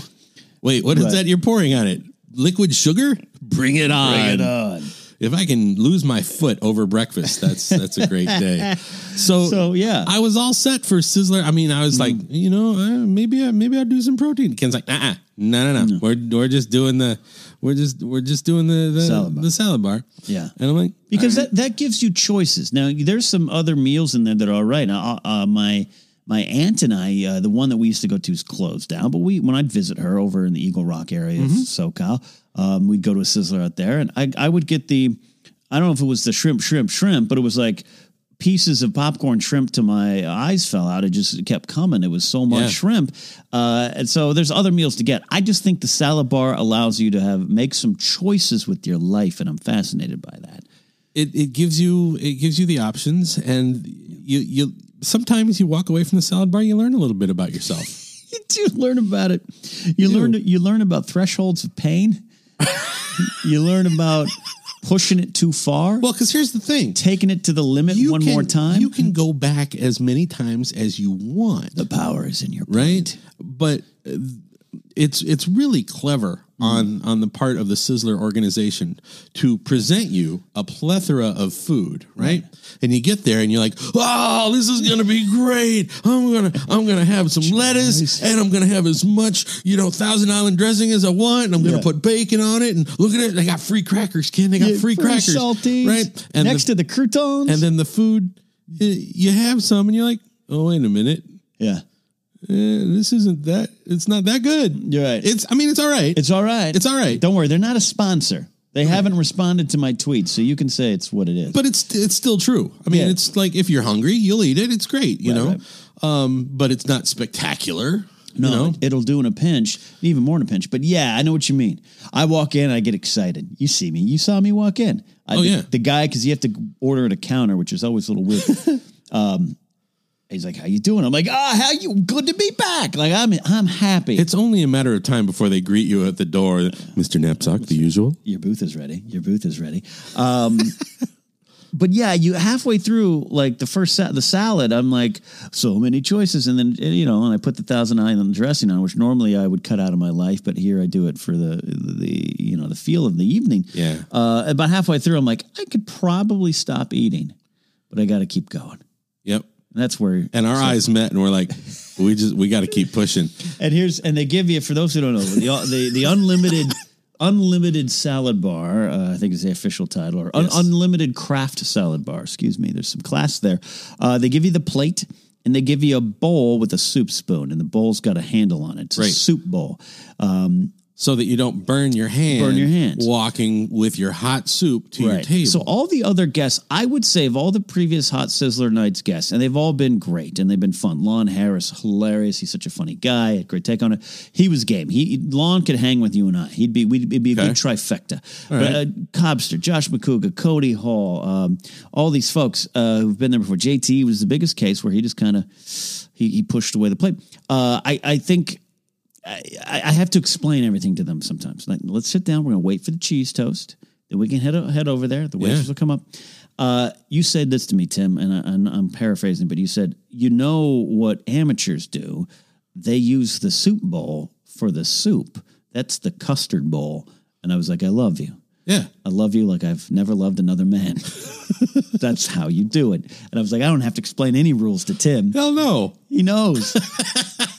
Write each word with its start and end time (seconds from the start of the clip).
Wait, 0.63 0.85
what 0.85 0.99
is 0.99 1.05
Right. 1.05 1.13
that 1.15 1.27
you're 1.27 1.39
pouring 1.39 1.75
on 1.75 1.87
it? 1.87 2.03
Liquid 2.37 2.75
sugar? 2.75 3.17
Bring 3.43 3.77
it 3.77 3.91
on. 3.91 4.13
Bring 4.15 4.41
it 4.41 4.41
on. 4.41 4.83
If 5.19 5.33
I 5.33 5.47
can 5.47 5.77
lose 5.77 6.05
my 6.05 6.21
foot 6.21 6.59
over 6.61 6.85
breakfast, 6.87 7.41
that's 7.41 7.69
that's 7.81 7.97
a 7.97 8.07
great 8.07 8.29
day. 8.29 8.75
So, 9.17 9.47
So, 9.47 9.73
yeah. 9.73 10.05
I 10.07 10.19
was 10.19 10.37
all 10.37 10.53
set 10.53 10.85
for 10.85 10.97
Sizzler. 10.97 11.43
I 11.43 11.51
mean, 11.53 11.71
I 11.73 11.85
was 11.85 11.99
like, 11.99 12.17
you 12.29 12.51
know, 12.51 12.73
uh, 12.73 13.07
maybe 13.07 13.43
I, 13.43 13.51
maybe 13.51 13.79
I'll 13.79 13.87
do 13.87 14.03
some 14.03 14.19
protein. 14.19 14.57
Ken's 14.57 14.75
like, 14.75 14.85
uh 14.89 15.15
no, 15.39 15.73
no, 15.73 15.85
no, 15.85 15.99
We're 16.03 16.17
we're 16.31 16.49
just 16.49 16.71
doing 16.71 16.97
the 16.99 17.19
we're 17.61 17.75
just 17.75 18.03
we're 18.03 18.21
just 18.23 18.45
doing 18.47 18.67
the 18.67 18.91
the 18.93 19.03
Salad 19.03 19.35
bar. 19.35 19.45
the 19.45 19.51
salad 19.51 19.83
bar. 19.83 20.03
Yeah. 20.25 20.49
and 20.59 20.71
I'm 20.71 20.77
like, 20.77 20.93
because 21.11 21.37
that, 21.37 21.55
that 21.57 21.77
gives 21.77 22.03
you 22.03 22.11
choices. 22.13 22.73
Now, 22.73 22.91
there's 22.95 23.27
some 23.29 23.49
other 23.51 23.77
meals 23.77 24.15
in 24.15 24.25
there 24.25 24.35
that 24.35 24.49
are 24.49 24.53
all 24.55 24.65
right. 24.65 24.87
Now, 24.89 25.19
uh, 25.25 25.29
uh, 25.29 25.47
my 25.47 25.87
my 26.27 26.41
aunt 26.41 26.83
and 26.83 26.93
I, 26.93 27.25
uh, 27.25 27.41
the 27.41 27.49
one 27.51 27.69
that 27.69 27.77
we 27.77 27.87
used 27.89 28.03
to 28.03 28.09
go 28.09 28.19
to 28.19 28.33
is 28.33 28.43
closed 28.43 28.89
down, 28.89 29.11
but 29.11 29.19
we 29.19 29.39
when 29.41 29.55
I'd 29.55 29.71
visit 29.71 29.99
her 29.99 30.19
over 30.19 30.45
in 30.47 30.53
the 30.55 30.65
Eagle 30.65 30.85
Rock 30.85 31.13
area 31.13 31.41
of 31.43 31.51
SoCal, 31.51 32.23
um, 32.57 32.89
we'd 32.89 33.03
go 33.03 33.15
to 33.15 33.21
a 33.21 33.25
Sizzler 33.25 33.65
out 33.65 33.77
there, 33.77 33.99
and 33.99 34.11
I 34.17 34.33
I 34.37 34.49
would 34.49 34.67
get 34.67 34.89
the 34.89 35.17
I 35.71 35.79
don't 35.79 35.89
know 35.89 35.93
if 35.95 36.01
it 36.01 36.05
was 36.07 36.25
the 36.25 36.33
shrimp, 36.33 36.61
shrimp, 36.63 36.91
shrimp, 36.91 37.29
but 37.29 37.39
it 37.39 37.43
was 37.43 37.57
like 37.57 37.85
pieces 38.39 38.83
of 38.83 38.93
popcorn 38.93 39.41
shrimp 39.41 39.71
to 39.73 39.83
my 39.83 40.29
eyes 40.29 40.69
fell 40.69 40.87
out. 40.89 41.05
It 41.05 41.11
just 41.11 41.45
kept 41.47 41.69
coming. 41.69 42.03
It 42.05 42.11
was 42.11 42.23
so 42.25 42.45
much 42.45 42.61
Yeah. 42.63 42.69
shrimp, 42.69 43.15
uh, 43.53 43.91
and 43.95 44.09
so 44.09 44.33
there's 44.33 44.51
other 44.51 44.71
meals 44.73 44.97
to 44.97 45.05
get. 45.05 45.23
I 45.31 45.41
just 45.41 45.63
think 45.63 45.81
the 45.81 45.87
salad 45.89 46.29
bar 46.29 46.55
allows 46.55 47.01
you 47.01 47.11
to 47.13 47.21
have 47.21 47.49
make 47.49 47.73
some 47.73 47.97
choices 47.97 48.67
with 48.69 48.87
your 48.87 48.99
life, 48.99 49.41
and 49.41 49.49
I'm 49.49 49.59
fascinated 49.59 50.21
by 50.23 50.39
that. 50.41 50.65
it, 51.15 51.35
it 51.35 51.53
gives 51.55 51.81
you 51.81 52.17
it 52.21 52.35
gives 52.35 52.59
you 52.59 52.67
the 52.67 52.79
options 52.81 53.39
and 53.39 53.87
you 53.87 54.39
you 54.41 54.73
sometimes 55.01 55.61
you 55.61 55.67
walk 55.67 55.89
away 55.89 56.05
from 56.05 56.17
the 56.17 56.23
salad 56.23 56.51
bar 56.51 56.63
you 56.63 56.77
learn 56.77 56.95
a 56.95 56.99
little 56.99 57.17
bit 57.17 57.31
about 57.31 57.53
yourself 57.53 58.07
you 58.33 58.41
do 58.49 58.67
learn 58.75 58.99
about 58.99 59.31
it. 59.31 59.43
You 59.97 60.09
learn 60.09 60.33
you 60.33 60.59
learn 60.59 60.83
about 60.83 61.07
thresholds 61.07 61.65
of 61.65 61.75
pain. 61.77 62.23
you 63.45 63.63
learn 63.63 63.87
about 63.87 64.29
pushing 64.83 65.19
it 65.19 65.35
too 65.35 65.53
far, 65.53 65.99
Well, 65.99 66.13
because 66.13 66.33
here's 66.33 66.53
the 66.53 66.61
thing: 66.61 66.95
taking 66.95 67.31
it 67.31 67.45
to 67.45 67.53
the 67.53 67.63
limit 67.63 67.97
one 67.99 68.23
can, 68.23 68.33
more 68.33 68.43
time. 68.43 68.81
You 68.81 68.91
can 68.91 69.13
go 69.13 69.33
back 69.33 69.75
as 69.75 70.01
many 70.01 70.27
times 70.27 70.73
as 70.73 70.99
you 70.99 71.11
want. 71.11 71.75
the 71.75 71.87
power 71.87 72.27
is 72.27 72.43
in 72.43 72.53
your 72.53 72.65
right? 72.69 73.17
But 73.39 73.83
uh, 74.07 74.19
it's 74.95 75.23
it's 75.23 75.47
really 75.47 75.83
clever 75.83 76.45
on 76.59 76.87
mm. 77.01 77.07
on 77.07 77.21
the 77.21 77.27
part 77.29 77.59
of 77.59 77.69
the 77.69 77.75
Sizzler 77.75 78.19
organization 78.19 78.99
to 79.35 79.59
present 79.59 80.07
you 80.07 80.43
a 80.55 80.65
plethora 80.65 81.29
of 81.29 81.53
food, 81.53 82.07
right? 82.17 82.43
And 82.83 82.93
you 82.93 83.03
get 83.03 83.25
there 83.25 83.41
and 83.41 83.53
you're 83.53 83.61
like, 83.61 83.75
"Oh, 83.95 84.53
this 84.55 84.69
is 84.69 84.87
going 84.89 84.99
to 85.01 85.05
be 85.05 85.27
great. 85.31 85.91
I'm 86.05 86.33
going 86.33 86.51
to 86.53 86.61
I'm 86.69 86.87
going 86.87 86.99
to 86.99 87.05
have 87.05 87.31
some 87.31 87.45
lettuce 87.55 88.23
and 88.23 88.41
I'm 88.41 88.51
going 88.51 88.63
to 88.63 88.75
have 88.75 88.87
as 88.87 89.05
much, 89.05 89.61
you 89.65 89.77
know, 89.77 89.91
Thousand 89.91 90.31
Island 90.31 90.57
dressing 90.59 90.93
as 90.93 91.05
I 91.05 91.11
want 91.11 91.47
and 91.47 91.55
I'm 91.55 91.63
going 91.63 91.73
to 91.75 91.79
Yeah. 91.79 91.93
put 91.93 92.03
bacon 92.03 92.41
on 92.41 92.63
it 92.63 92.75
and 92.75 92.87
look 92.99 93.13
at 93.13 93.21
it, 93.21 93.35
they 93.35 93.45
got 93.45 93.61
free 93.61 93.83
crackers, 93.83 94.31
Ken. 94.31 94.51
They 94.51 94.59
got 94.59 94.71
Yeah, 94.71 94.79
free 94.79 94.97
crackers, 94.97 95.33
salty, 95.35 95.87
right? 95.87 96.27
And 96.35 96.47
next 96.49 96.65
the, 96.65 96.73
to 96.75 96.75
the 96.77 96.85
croutons. 96.85 97.51
and 97.51 97.59
then 97.63 97.77
the 97.77 97.85
food 97.85 98.41
y- 98.69 98.87
you 99.15 99.31
have 99.31 99.63
some 99.63 99.89
and 99.89 99.95
you're 99.95 100.07
like, 100.07 100.21
"Oh, 100.49 100.69
wait 100.69 100.85
a 100.85 100.89
minute. 100.89 101.23
yeah, 101.59 101.81
this 102.49 103.13
isn't 103.13 103.45
that 103.45 103.69
it's 103.87 104.07
not 104.09 104.25
that 104.25 104.43
good 104.43 104.93
You're 104.95 105.05
right. 105.05 105.25
it's 105.25 105.47
i 105.51 105.55
mean 105.55 105.69
it's 105.69 105.79
all 105.81 105.91
right 105.91 106.17
it's 106.17 106.31
all 106.31 106.43
right. 106.45 106.75
It's 106.75 106.87
all 106.87 106.97
right. 106.97 107.19
Don't 107.21 107.35
worry, 107.35 107.49
they're 107.49 107.59
not 107.59 107.77
a 107.77 107.81
sponsor. 107.81 108.49
They 108.73 108.85
haven't 108.85 109.17
responded 109.17 109.71
to 109.71 109.79
my 109.79 109.95
tweets, 109.95 110.29
so 110.29 110.43
you 110.43 110.55
can 110.55 110.69
say 110.69 110.93
it's 110.93 111.11
what 111.11 111.31
it 111.31 111.37
is. 111.37 111.53
but 111.53 111.65
it's 111.65 111.95
it's 111.95 112.15
still 112.15 112.37
true 112.39 112.73
i 112.87 112.91
mean 112.91 113.01
Yeah. 113.03 113.09
it's 113.11 113.35
like 113.37 113.55
if 113.55 113.71
you're 113.71 113.83
hungry 113.83 114.13
you'll 114.13 114.45
eat 114.45 114.59
it 114.59 114.71
it's 114.71 114.87
great 114.87 115.21
you 115.21 115.33
Right, 115.35 115.59
know 116.03 116.09
um 116.09 116.47
but 116.51 116.71
it's 116.71 116.87
not 116.87 117.07
spectacular 117.09 118.05
No, 118.39 118.49
you 118.51 118.55
know 118.57 118.67
it- 118.69 118.85
it'll 118.87 119.01
do 119.03 119.19
in 119.21 119.27
a 119.27 119.33
pinch, 119.33 119.79
even 120.03 120.23
more 120.23 120.37
in 120.37 120.43
a 120.43 120.47
pinch. 120.47 120.71
But 120.71 120.85
yeah, 120.85 121.17
I 121.17 121.23
know 121.23 121.33
what 121.33 121.49
you 121.49 121.55
mean. 121.55 121.81
I 122.13 122.27
walk 122.27 122.55
in, 122.55 122.71
I 122.71 122.81
get 122.81 122.95
excited. 122.95 123.49
You 123.57 123.67
see 123.67 123.91
me, 123.91 124.01
you 124.01 124.19
saw 124.19 124.39
me 124.41 124.53
walk 124.53 124.79
in. 124.79 125.03
I, 125.27 125.37
Oh, 125.37 125.41
the, 125.43 125.49
yeah. 125.49 125.63
the 125.71 125.79
guy 125.79 126.07
because 126.07 126.27
you 126.27 126.33
have 126.33 126.41
to 126.41 126.51
order 126.81 127.07
at 127.07 127.13
a 127.13 127.17
counter, 127.17 127.57
which 127.57 127.73
is 127.73 127.83
always 127.83 128.09
a 128.11 128.13
little 128.13 128.25
weird. 128.27 128.81
um, 129.11 129.57
he's 130.31 130.45
like, 130.45 130.57
"How 130.57 130.67
you 130.67 130.79
doing?" 130.79 131.05
I'm 131.05 131.13
like, 131.13 131.29
"Ah, 131.31 131.59
how 131.61 131.71
you? 131.73 131.95
Good 131.95 132.27
to 132.27 132.35
be 132.35 132.51
back." 132.59 132.97
Like 132.97 133.13
I'm, 133.13 133.33
I'm 133.45 133.67
happy. 133.67 134.17
it's 134.17 134.35
only 134.35 134.63
a 134.63 134.69
matter 134.69 134.95
of 134.95 135.03
time 135.03 135.27
before 135.27 135.49
they 135.49 135.61
greet 135.61 135.87
you 135.87 136.07
at 136.07 136.17
the 136.17 136.25
door 136.25 136.59
mr 136.97 137.21
Napzok 137.21 137.67
the 137.67 137.75
usual 137.75 138.17
Your 138.25 138.39
booth 138.39 138.63
is 138.63 138.77
ready. 138.77 139.03
Your 139.07 139.23
booth 139.23 139.45
is 139.45 139.61
ready. 139.61 139.83
Um, 140.17 140.59
but 141.73 141.93
yeah, 141.93 142.13
you 142.15 142.35
halfway 142.35 142.79
through 142.79 143.27
like 143.31 143.59
the 143.59 143.67
first 143.67 143.95
sa- 143.95 144.13
the 144.13 144.23
salad, 144.23 144.73
I'm 144.73 144.91
like 144.91 145.21
so 145.53 145.75
many 145.79 146.01
choices, 146.01 146.47
and 146.47 146.59
then 146.59 146.75
you 146.79 147.05
know, 147.05 147.25
and 147.25 147.35
I 147.35 147.37
put 147.37 147.57
the 147.57 147.63
Thousand 147.63 147.99
Island 148.01 148.35
dressing 148.35 148.71
on, 148.71 148.81
which 148.83 148.97
normally 148.97 149.37
I 149.37 149.47
would 149.47 149.63
cut 149.63 149.79
out 149.81 149.93
of 149.93 149.99
my 149.99 150.11
life, 150.11 150.43
but 150.43 150.57
here 150.57 150.81
I 150.81 150.87
do 150.87 151.07
it 151.09 151.19
for 151.19 151.33
the 151.33 151.61
the 151.63 152.35
you 152.39 152.57
know 152.57 152.69
the 152.69 152.75
feel 152.75 153.07
of 153.07 153.17
the 153.19 153.27
evening. 153.27 153.65
Yeah. 153.73 153.99
Uh, 154.11 154.45
about 154.47 154.71
halfway 154.71 154.99
through, 154.99 155.19
I'm 155.19 155.25
like, 155.25 155.45
I 155.59 155.65
could 155.67 155.87
probably 155.87 156.53
stop 156.53 156.93
eating, 156.95 157.35
but 157.91 157.99
I 157.99 158.05
got 158.07 158.21
to 158.21 158.27
keep 158.27 158.49
going. 158.51 158.83
yep 159.25 159.45
And 159.77 159.83
that's 159.83 160.01
where 160.01 160.27
and 160.33 160.47
our 160.47 160.57
eyes 160.57 160.89
met 160.89 161.11
and 161.13 161.21
we're 161.21 161.29
like 161.29 161.51
we 161.99 162.15
just 162.15 162.35
we 162.35 162.49
got 162.49 162.61
to 162.63 162.67
keep 162.67 162.93
pushing 162.95 163.29
And 163.61 163.75
here's 163.75 164.01
and 164.01 164.17
they 164.17 164.25
give 164.25 164.49
you 164.49 164.63
for 164.63 164.73
those 164.73 164.95
who 164.95 165.03
don't 165.03 165.13
know 165.13 165.21
the 165.21 165.41
the, 165.69 165.91
the 165.93 166.05
unlimited 166.05 166.73
unlimited 167.21 167.91
salad 167.91 168.41
bar. 168.41 168.89
Uh, 168.89 169.15
I 169.15 169.17
think 169.19 169.33
is 169.35 169.43
the 169.43 169.51
official 169.51 169.87
title 169.87 170.21
or 170.21 170.31
un, 170.35 170.45
Yes. 170.45 170.57
unlimited 170.59 171.15
craft 171.15 171.59
salad 171.61 172.05
bar. 172.07 172.23
Excuse 172.23 172.59
me. 172.59 172.71
There's 172.73 172.89
some 172.89 173.01
class 173.03 173.39
there. 173.39 173.61
Uh, 174.01 174.19
they 174.19 174.29
give 174.31 174.45
you 174.47 174.51
the 174.51 174.61
plate 174.61 175.05
and 175.45 175.55
they 175.55 175.61
give 175.61 175.85
you 175.85 175.97
a 175.97 176.01
bowl 176.01 176.59
with 176.59 176.73
a 176.73 176.79
soup 176.79 177.09
spoon, 177.11 177.53
and 177.53 177.61
the 177.61 177.65
bowl's 177.65 178.01
got 178.01 178.17
a 178.17 178.21
handle 178.21 178.65
on 178.65 178.79
it. 178.79 178.85
It's 178.87 178.99
a 178.99 179.05
soup 179.05 179.45
bowl. 179.45 179.79
Um, 180.19 180.73
so 180.99 181.15
that 181.15 181.25
you 181.27 181.37
don't 181.37 181.67
burn 181.67 181.93
your 181.93 182.09
hand 182.09 182.41
Burn 182.41 182.57
your 182.57 182.69
hands. 182.69 183.07
walking 183.07 183.69
with 183.71 183.99
your 183.99 184.13
hot 184.13 184.49
soup 184.49 184.91
to 184.93 185.03
your 185.03 185.21
table 185.21 185.47
So 185.51 185.61
all 185.67 185.87
the 185.87 186.03
other 186.05 186.25
guests, 186.25 186.65
I 186.71 186.87
would 186.87 187.05
say 187.05 187.27
of 187.27 187.37
all 187.37 187.53
the 187.53 187.61
previous 187.61 188.09
Hot 188.09 188.29
Sizzler 188.29 188.73
Nights 188.73 189.03
guests, 189.03 189.31
and 189.31 189.41
they've 189.43 189.55
all 189.57 189.75
been 189.75 189.99
great 189.99 190.39
and 190.39 190.51
they've 190.51 190.59
been 190.59 190.73
fun. 190.73 191.05
Lon 191.05 191.27
Harris, 191.27 191.83
hilarious. 191.83 192.39
He's 192.39 192.51
such 192.51 192.65
a 192.65 192.71
funny 192.71 192.95
guy. 192.95 193.37
Had 193.37 193.49
great 193.49 193.65
take 193.65 193.83
on 193.83 193.93
it. 193.93 194.31
He 194.33 194.49
was 194.49 194.65
game. 194.65 194.89
He 194.89 195.19
Lon 195.23 195.63
could 195.63 195.77
hang 195.77 196.01
with 196.01 196.15
you 196.15 196.29
and 196.29 196.37
I. 196.37 196.47
He'd 196.49 196.73
be 196.73 196.87
we'd 196.87 197.13
it'd 197.13 197.23
be 197.23 197.33
a 197.33 197.37
Okay. 197.37 197.49
good 197.49 197.57
trifecta. 197.57 198.49
But, 198.49 198.61
right. 198.63 198.75
uh, 198.75 198.85
Cobster, 199.13 199.61
Josh 199.61 199.89
Macuga, 199.91 200.35
Cody 200.35 200.73
Hall, 200.73 201.23
um, 201.29 201.59
all 201.93 202.09
these 202.09 202.31
folks 202.31 202.67
uh, 202.75 203.01
who've 203.01 203.19
been 203.19 203.31
there 203.33 203.41
before. 203.41 203.57
JT 203.57 204.05
was 204.05 204.21
the 204.21 204.27
biggest 204.27 204.57
case 204.57 204.83
where 204.83 204.95
he 204.95 205.03
just 205.03 205.19
kind 205.19 205.37
of 205.37 205.45
he, 206.15 206.31
he 206.31 206.43
pushed 206.43 206.75
away 206.75 206.89
the 206.89 206.97
plate. 206.97 207.17
Uh, 207.51 207.83
I 207.85 208.01
I 208.03 208.17
think 208.19 208.61
I, 209.27 209.83
I 209.85 209.93
have 209.93 210.11
to 210.11 210.19
explain 210.19 210.65
everything 210.65 210.95
to 210.97 211.05
them 211.05 211.21
sometimes. 211.21 211.67
Like, 211.67 211.81
let's 211.83 212.09
sit 212.09 212.25
down. 212.25 212.45
We're 212.45 212.53
going 212.53 212.63
to 212.63 212.67
wait 212.67 212.83
for 212.83 212.93
the 212.93 212.99
cheese 212.99 213.33
toast. 213.33 213.77
Then 214.09 214.19
we 214.21 214.29
can 214.29 214.39
head 214.39 214.55
head 214.71 214.87
over 214.89 215.09
there. 215.09 215.27
The 215.27 215.39
waitress 215.39 215.63
Yeah. 215.65 215.69
will 215.69 215.75
come 215.75 215.91
up. 215.91 216.01
Uh, 216.59 216.91
you 217.09 217.23
said 217.23 217.51
this 217.51 217.67
to 217.67 217.75
me, 217.75 217.87
Tim, 217.87 218.17
and, 218.19 218.33
I, 218.33 218.39
and 218.51 218.69
I'm 218.69 218.89
paraphrasing, 218.91 219.49
but 219.49 219.59
you 219.59 219.67
said 219.67 219.95
you 220.09 220.31
know 220.31 220.85
what 220.89 221.23
amateurs 221.29 221.87
do. 221.87 222.27
They 222.75 222.97
use 222.97 223.41
the 223.41 223.51
soup 223.51 223.81
bowl 223.83 224.33
for 224.45 224.71
the 224.71 224.85
soup. 224.85 225.45
That's 225.73 225.99
the 225.99 226.11
custard 226.13 226.71
bowl. 226.71 227.09
And 227.43 227.53
I 227.53 227.57
was 227.57 227.69
like, 227.69 227.83
I 227.83 227.89
love 227.89 228.21
you. 228.21 228.37
yeah 228.65 228.85
I 229.05 229.09
love 229.11 229.35
you 229.35 229.45
like 229.47 229.65
I've 229.65 229.91
never 229.91 230.15
loved 230.15 230.39
another 230.39 230.65
man. 230.65 230.97
That's 232.01 232.27
how 232.27 232.49
you 232.49 232.65
do 232.65 232.93
it. 232.95 233.03
And 233.05 233.35
I 233.35 233.41
was 233.41 233.53
like, 233.53 233.63
I 233.63 233.67
don't 233.67 233.81
have 233.83 233.95
to 233.95 234.01
explain 234.01 234.35
any 234.37 234.53
rules 234.53 234.85
to 234.87 234.95
Tim. 234.95 235.33
hell 235.33 235.53
no 235.53 235.95
He 236.09 236.23
knows. 236.23 236.73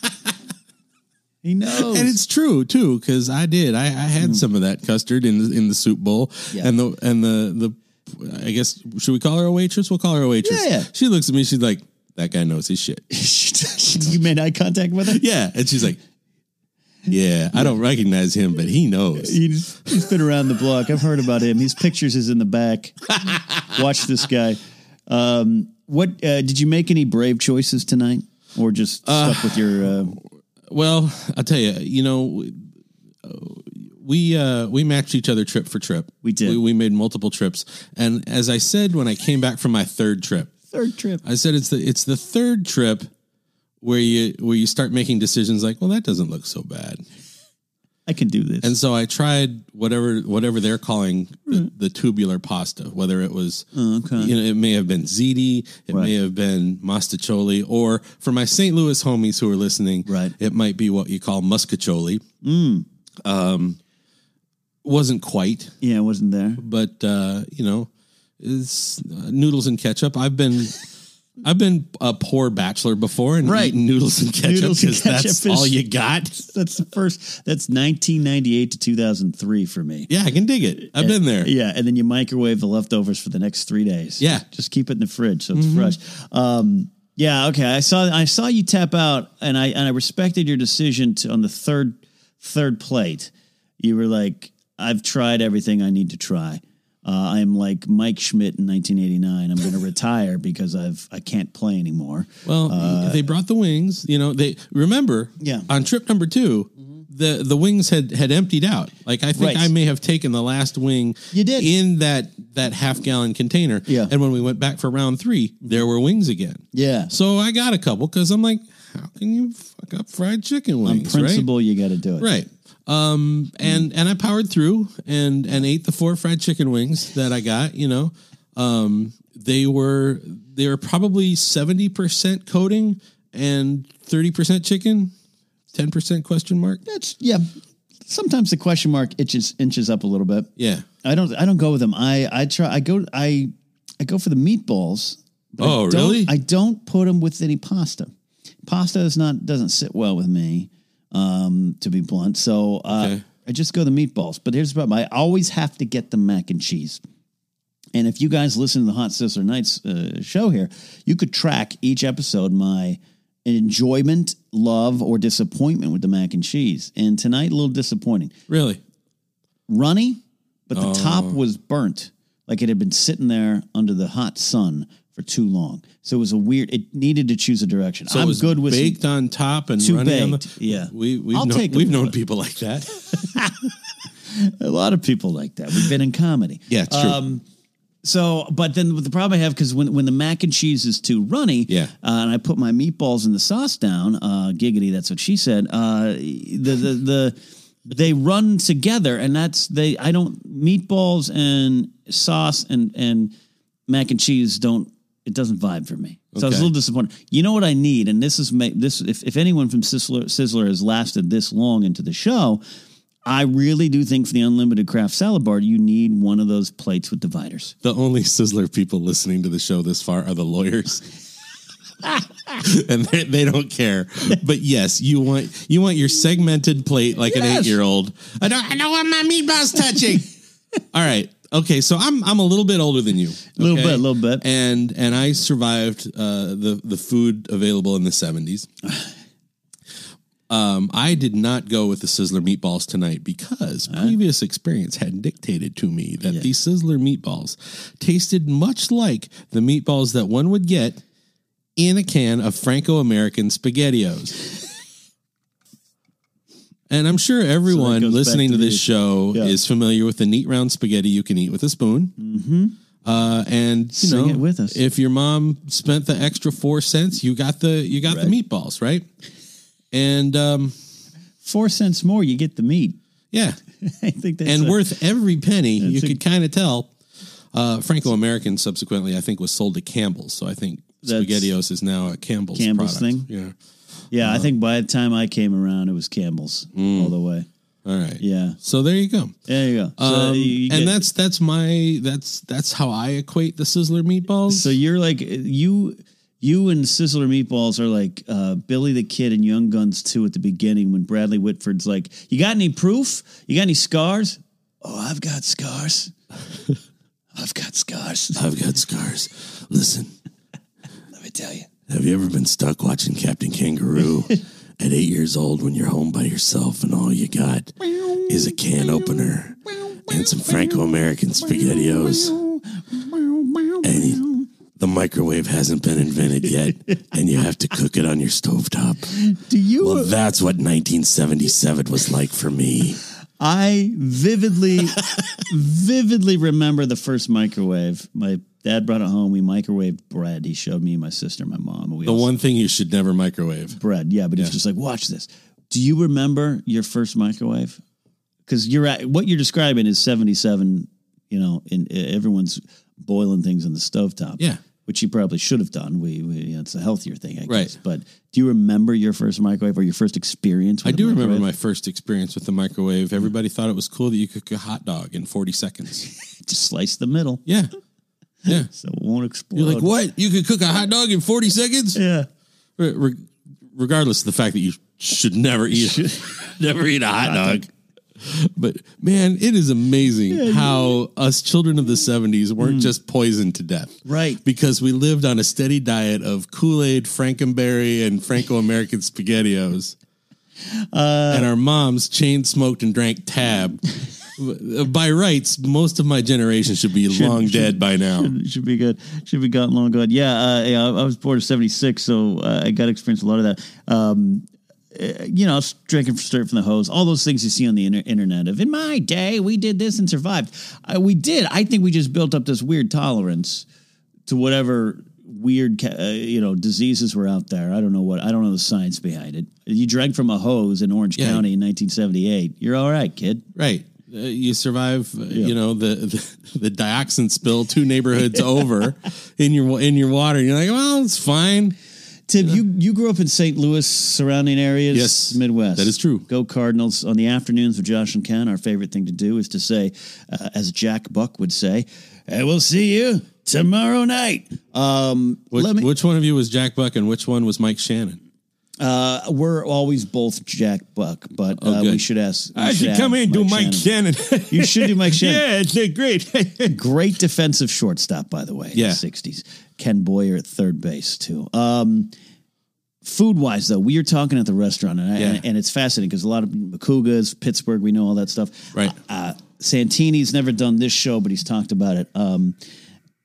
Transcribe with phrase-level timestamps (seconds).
[1.41, 2.00] he knows.
[2.00, 3.75] And it's true too, because I did.
[3.75, 6.32] I, I had some of that custard in the in the soup bowl.
[6.51, 6.67] Yeah.
[6.67, 7.75] and the and the the.
[8.46, 9.89] I guess should we call her a waitress?
[9.89, 10.63] We'll call her a waitress.
[10.63, 10.84] Yeah, yeah.
[10.94, 11.44] She looks at me.
[11.44, 11.79] She's like,
[12.15, 13.01] "That guy knows his shit."
[14.12, 15.20] you made eye contact with her?
[15.22, 15.98] Yeah, and she's like,
[17.03, 20.89] "Yeah, I don't recognize him, but he knows." He's, he's been around the block.
[20.89, 21.58] I've heard about him.
[21.60, 22.94] His pictures is in the back.
[23.79, 24.56] Watch this guy.
[25.08, 28.22] Um, what uh, did you make any brave choices tonight,
[28.58, 29.84] or just stuck with your?
[29.84, 30.06] Uh,
[30.69, 31.74] Well, I'll tell you.
[31.74, 32.43] You know,
[34.07, 36.12] we uh, we matched each other trip for trip.
[36.24, 36.50] We did.
[36.50, 39.83] We, we made multiple trips, and as I said when I came back from my
[39.83, 41.21] third trip, third trip?
[41.25, 43.03] I said it's the it's the third trip
[43.81, 47.00] where you where you start making decisions like, well, that doesn't look so bad.
[48.10, 48.64] I can do this.
[48.64, 53.66] And so I tried whatever whatever they're calling the, the tubular pasta, whether it was
[53.76, 54.22] Oh, okay.
[54.22, 56.04] you know it may have been ziti, it Right.
[56.04, 58.74] may have been mastacholi, or for my St.
[58.76, 60.32] Louis homies who are listening, Right.
[60.40, 62.22] it might be what you call muscacholi.
[63.26, 63.80] Um,
[64.84, 66.56] wasn't quite, yeah, I wasn't there.
[66.58, 67.90] but uh, you know,
[68.40, 70.16] it's uh, noodles and ketchup.
[70.16, 70.62] I've been.
[71.46, 73.67] I've been a poor bachelor before and Right.
[73.67, 76.24] eaten noodles and ketchup because that's is- all you got.
[76.56, 77.46] That's the first.
[77.46, 80.08] That's 1998 to 2003 for me.
[80.10, 80.89] Yeah, I can dig it.
[80.94, 81.48] I've been there.
[81.48, 84.22] Yeah, and then you microwave the leftovers for the next three days.
[84.22, 84.39] Yeah.
[84.39, 84.51] Mm-hmm.
[84.51, 85.98] just keep it in the fridge so it's fresh.
[86.32, 87.65] Um, yeah, okay.
[87.65, 91.29] I saw I saw you tap out, and I and I respected your decision to
[91.32, 92.06] on the third
[92.41, 93.32] third plate.
[93.79, 96.62] You were like, I've tried everything I need to try.
[97.08, 99.50] Uh, I'm like Mike Schmidt in 1989.
[99.50, 102.28] I'm going to retire because I've I can't play anymore.
[102.46, 104.06] Well, uh, they brought the wings.
[104.10, 105.30] You know, they remember.
[105.40, 105.62] Yeah.
[105.70, 107.02] On trip number 2 mm-hmm.
[107.10, 108.90] the the wings had had emptied out.
[109.06, 109.58] Like I think Right.
[109.58, 111.16] I may have taken the last wing.
[111.32, 111.64] You did.
[111.64, 113.82] in that that half gallon container.
[113.86, 114.08] Yeah.
[114.12, 115.68] and when we went back for round three, mm-hmm.
[115.70, 116.58] there were wings again.
[116.74, 117.08] Yeah.
[117.08, 118.60] So I got a couple because I'm like,
[118.94, 121.14] how can you fuck up fried chicken On wings?
[121.16, 121.22] right?
[121.22, 122.22] principle, you got to do it.
[122.22, 122.48] Right.
[122.88, 127.32] Um, and and I powered through and and ate the four fried chicken wings that
[127.34, 127.75] I got.
[127.75, 128.12] You know,
[128.56, 133.01] um, they were they were probably seventy percent coating
[133.34, 135.12] and thirty percent chicken,
[135.74, 136.79] ten percent question mark.
[136.86, 137.38] That's yeah.
[138.06, 140.46] Sometimes the question mark itches inches up a little bit.
[140.56, 140.79] Yeah.
[141.03, 141.36] I don't.
[141.36, 141.94] I don't go with them.
[141.94, 142.67] I I try.
[142.70, 143.03] I go.
[143.12, 143.50] I
[144.00, 145.17] I go for the meatballs.
[145.53, 146.25] but I Oh, don't- really?
[146.29, 148.08] I don't put them with any pasta.
[148.65, 150.70] Pasta is not doesn't sit well with me.
[151.14, 153.24] Um, to be blunt, so uh, Okay.
[153.48, 154.40] I just go the meatballs.
[154.44, 157.00] But here's the problem: I always have to get the mac and cheese.
[157.94, 160.68] And if you guys listen to the Hot Sizzler Nights uh, show here,
[161.06, 163.00] you could track each episode my
[163.46, 166.92] enjoyment, love, or disappointment with the mac and cheese.
[166.98, 168.82] And tonight, a little disappointing Really.
[169.70, 170.18] runny,
[170.68, 171.34] but the top Oh.
[171.34, 172.12] was burnt,
[172.48, 175.83] like it had been sitting there under the hot sun for too long.
[176.03, 176.71] So it was a weird.
[176.71, 178.07] It needed to choose a direction.
[178.07, 180.86] So I'm good with some- baked on top and Too running on the, baked, yeah.
[180.93, 182.88] We we've I'll known, we've known people like that.
[184.62, 185.69] a lot of people like that.
[185.69, 186.62] We've been in comedy.
[186.69, 187.00] Yeah, true.
[187.00, 187.41] Um,
[188.03, 191.01] so, but then the problem I have because when when the mac and cheese is
[191.01, 191.86] too runny, Yeah.
[192.03, 195.36] uh, and I put my meatballs in the sauce down, uh, giggity, that's what she
[195.36, 195.65] said.
[195.71, 197.41] Uh, the the the
[197.86, 199.97] they run together, and that's they.
[199.97, 203.33] I don't meatballs and sauce and and
[203.88, 204.91] mac and cheese don't.
[205.27, 206.22] It doesn't vibe for me.
[206.38, 207.13] So I was a little disappointed.
[207.29, 209.01] You know what I need, and this is ma- this.
[209.01, 212.62] If, if anyone from Sizzler, Sizzler has lasted this long into the show,
[213.25, 216.72] I really do think for the unlimited craft salad bar, you need one of those
[216.72, 217.75] plates with dividers.
[217.81, 221.01] the only Sizzler people listening to the show this far are the lawyers.
[222.89, 224.07] and they, they don't care.
[224.46, 228.13] But yes, you want you want your segmented plate like an eight year old.
[228.41, 230.19] I don't I don't want my meatballs touching.
[230.93, 231.29] All right.
[231.51, 233.30] Okay, so I'm I'm a little bit older than you.
[233.30, 233.88] A little okay?
[233.88, 234.46] bit, a little bit.
[234.46, 238.68] And and I survived uh, the the food available in the 70s.
[240.50, 245.75] Um, I did not go with the Sizzler meatballs tonight because previous experience had dictated
[245.77, 246.39] to me that Yeah.
[246.39, 247.58] the Sizzler meatballs
[248.00, 251.01] tasted much like the meatballs that one would get
[251.75, 254.66] in a can of Franco American SpaghettiOs.
[256.89, 259.43] And I'm sure everyone back listening to to this show Yeah.
[259.45, 262.13] is familiar with the neat round spaghetti you can eat with a spoon.
[262.19, 262.65] Mm-hmm.
[263.06, 264.76] Uh, and you Sing know, it with us.
[264.76, 268.82] if your mom spent the extra four cents, you got the you got the meatballs,
[268.82, 269.04] right?
[269.93, 270.71] And um,
[271.41, 272.95] Four cents more, you get the meat.
[273.32, 273.54] yeah,
[274.04, 275.78] I think that's and a- worth every penny.
[275.78, 276.89] You could kind of tell.
[277.54, 280.34] Uh, Franco American subsequently, I think, was sold to Campbell's.
[280.34, 283.28] So I think SpaghettiOs is now a Campbell's Campbell's product.
[283.28, 283.39] thing?
[283.39, 283.52] Yeah.
[284.10, 284.36] Yeah, Uh-huh.
[284.36, 287.04] I think by the time I came around, it was Campbell's Mm.
[287.04, 287.46] all the way.
[287.86, 288.17] All right.
[288.20, 289.30] Yeah, So there you go.
[289.46, 289.93] there you go.
[289.98, 294.04] So, Um, you- you and that's that's my that's that's how I equate the Sizzler
[294.04, 294.54] meatballs.
[294.54, 295.96] so you're like you.
[296.39, 300.34] You and Sizzler Meatballs are like uh, Billy the Kid and Young Guns 2 at
[300.34, 303.24] the beginning when Bradley Whitford's like, You got any proof?
[303.48, 304.38] You got any scars?
[304.84, 306.12] Oh, I've got scars.
[307.36, 308.32] I've got scars.
[308.39, 309.30] I've got scars.
[309.72, 310.06] Listen,
[311.12, 311.63] Let me tell you.
[311.89, 316.12] Have you ever been stuck watching Captain Kangaroo at eight years old when you're home
[316.12, 317.71] by yourself and all you got
[318.30, 319.56] is a can opener
[320.12, 322.30] and some Franco American SpaghettiOs?
[323.86, 324.47] And
[324.78, 326.76] the microwave hasn't been invented yet,
[327.13, 329.50] and you have to cook it on your stovetop.
[329.50, 329.86] Do you?
[329.86, 332.95] Well, that's what 1977 was like for me.
[333.39, 334.80] I vividly,
[335.54, 338.08] vividly remember the first microwave.
[338.13, 339.32] My dad brought it home.
[339.32, 340.45] We microwaved bread.
[340.45, 341.84] He showed me, my sister, my mom.
[341.91, 343.80] and We The all- one thing you should never microwave.
[343.80, 344.12] bread.
[344.13, 345.27] Yeah, but he's just like, watch this.
[345.69, 347.80] Do you remember your first microwave?
[348.45, 350.88] Because you're at what you're describing is 77.
[351.30, 352.62] You know, and everyone's
[352.97, 354.38] boiling things in the stovetop.
[354.39, 354.58] Yeah.
[354.86, 355.99] Which you probably should have done.
[355.99, 357.49] We, we you know, it's a healthier thing, I guess.
[357.49, 357.77] Right.
[357.84, 357.99] But
[358.32, 360.84] do you remember your first microwave or your first experience?
[360.86, 361.41] I With do a remember microwave?
[361.41, 363.12] my first experience with the microwave.
[363.12, 366.03] Everybody thought it was cool that you could cook a hot dog in 40 seconds.
[366.47, 367.63] Just slice the middle, Yeah.
[368.47, 368.63] Yeah.
[368.71, 369.60] so it won't explode.
[369.60, 370.17] You're like, what?
[370.17, 371.97] You could cook a hot dog in 40 seconds?
[371.97, 372.25] Yeah.
[372.77, 373.15] Re- re-
[373.75, 375.97] regardless of the fact that you should never eat
[376.60, 377.65] never eat a hot dog.
[378.55, 382.81] But man, it is amazing how us children of the 70s weren't mm.
[382.81, 383.95] just poisoned to death.
[384.05, 384.43] Right.
[384.43, 389.97] Because we lived on a steady diet of Kool-Aid, Frankenberry, and Franco-American SpaghettiOs.
[390.91, 393.79] Uh, and our moms chain smoked and drank tab.
[394.88, 398.23] by rights, most of my generation should be long should- dead by now.
[398.23, 399.00] It should be good.
[399.26, 400.10] Should be gotten long gone.
[400.12, 400.86] Yeah, uh, yeah.
[400.88, 403.71] I was born in '76, so uh, I got to experience a lot of that.
[403.88, 404.47] Um,
[405.00, 407.86] uh, you know, drinking straight from the hose, all those things you see on the
[407.86, 410.56] inter- internet of in my day, we did this and survived.
[410.86, 411.45] Uh, we did.
[411.52, 413.65] I think we just built up this weird tolerance
[414.28, 417.71] to whatever weird, uh, you know, diseases were out there.
[417.73, 419.45] I don't know what, I don't know the science behind it.
[419.65, 421.26] You drank from a hose in Orange Yeah.
[421.28, 422.56] County in 1978.
[422.60, 423.43] You're all right, kid.
[423.56, 423.86] Right.
[424.13, 428.96] Uh, you survive, uh, you know, the, the the dioxin spill two neighborhoods over
[429.38, 430.41] in your in your water.
[430.41, 431.76] You're like, well, it's fine.
[432.28, 433.58] Tim, you, you grew up in St.
[433.58, 435.78] Louis, surrounding areas, Yes, Midwest.
[435.78, 436.20] that is true.
[436.20, 437.06] Go Cardinals.
[437.06, 439.93] On the afternoons with Josh and Ken, our favorite thing to do is to say,
[440.30, 441.86] uh, as Jack Buck would say,
[442.30, 445.84] "I will see you tomorrow night." Um, Which, let me.
[445.86, 448.20] which one of you was Jack Buck and which one was Mike Shannon?
[448.80, 451.92] Uh, we're always both Jack Buck, but uh, Oh, good.
[451.94, 452.52] we should ask.
[452.56, 453.72] we should add Shannon.
[453.72, 454.16] Shannon.
[454.50, 455.36] You should do Mike Shannon.
[455.36, 456.78] yeah, it's great.
[456.78, 458.72] Great defensive shortstop, by the way.
[458.74, 458.90] Yeah.
[458.90, 459.44] the '60s.
[459.78, 461.48] Ken Boyer at third base too.
[461.54, 462.12] Um,
[463.04, 465.40] food wise, though, we are talking at the restaurant, and, I, Yeah.
[465.44, 468.50] and it's fascinating because a lot of Macugas, Pittsburgh, we know all that stuff.
[468.76, 468.92] Right.
[469.08, 472.08] Uh, Santini's never done this show, but he's talked about it.
[472.16, 472.56] Um,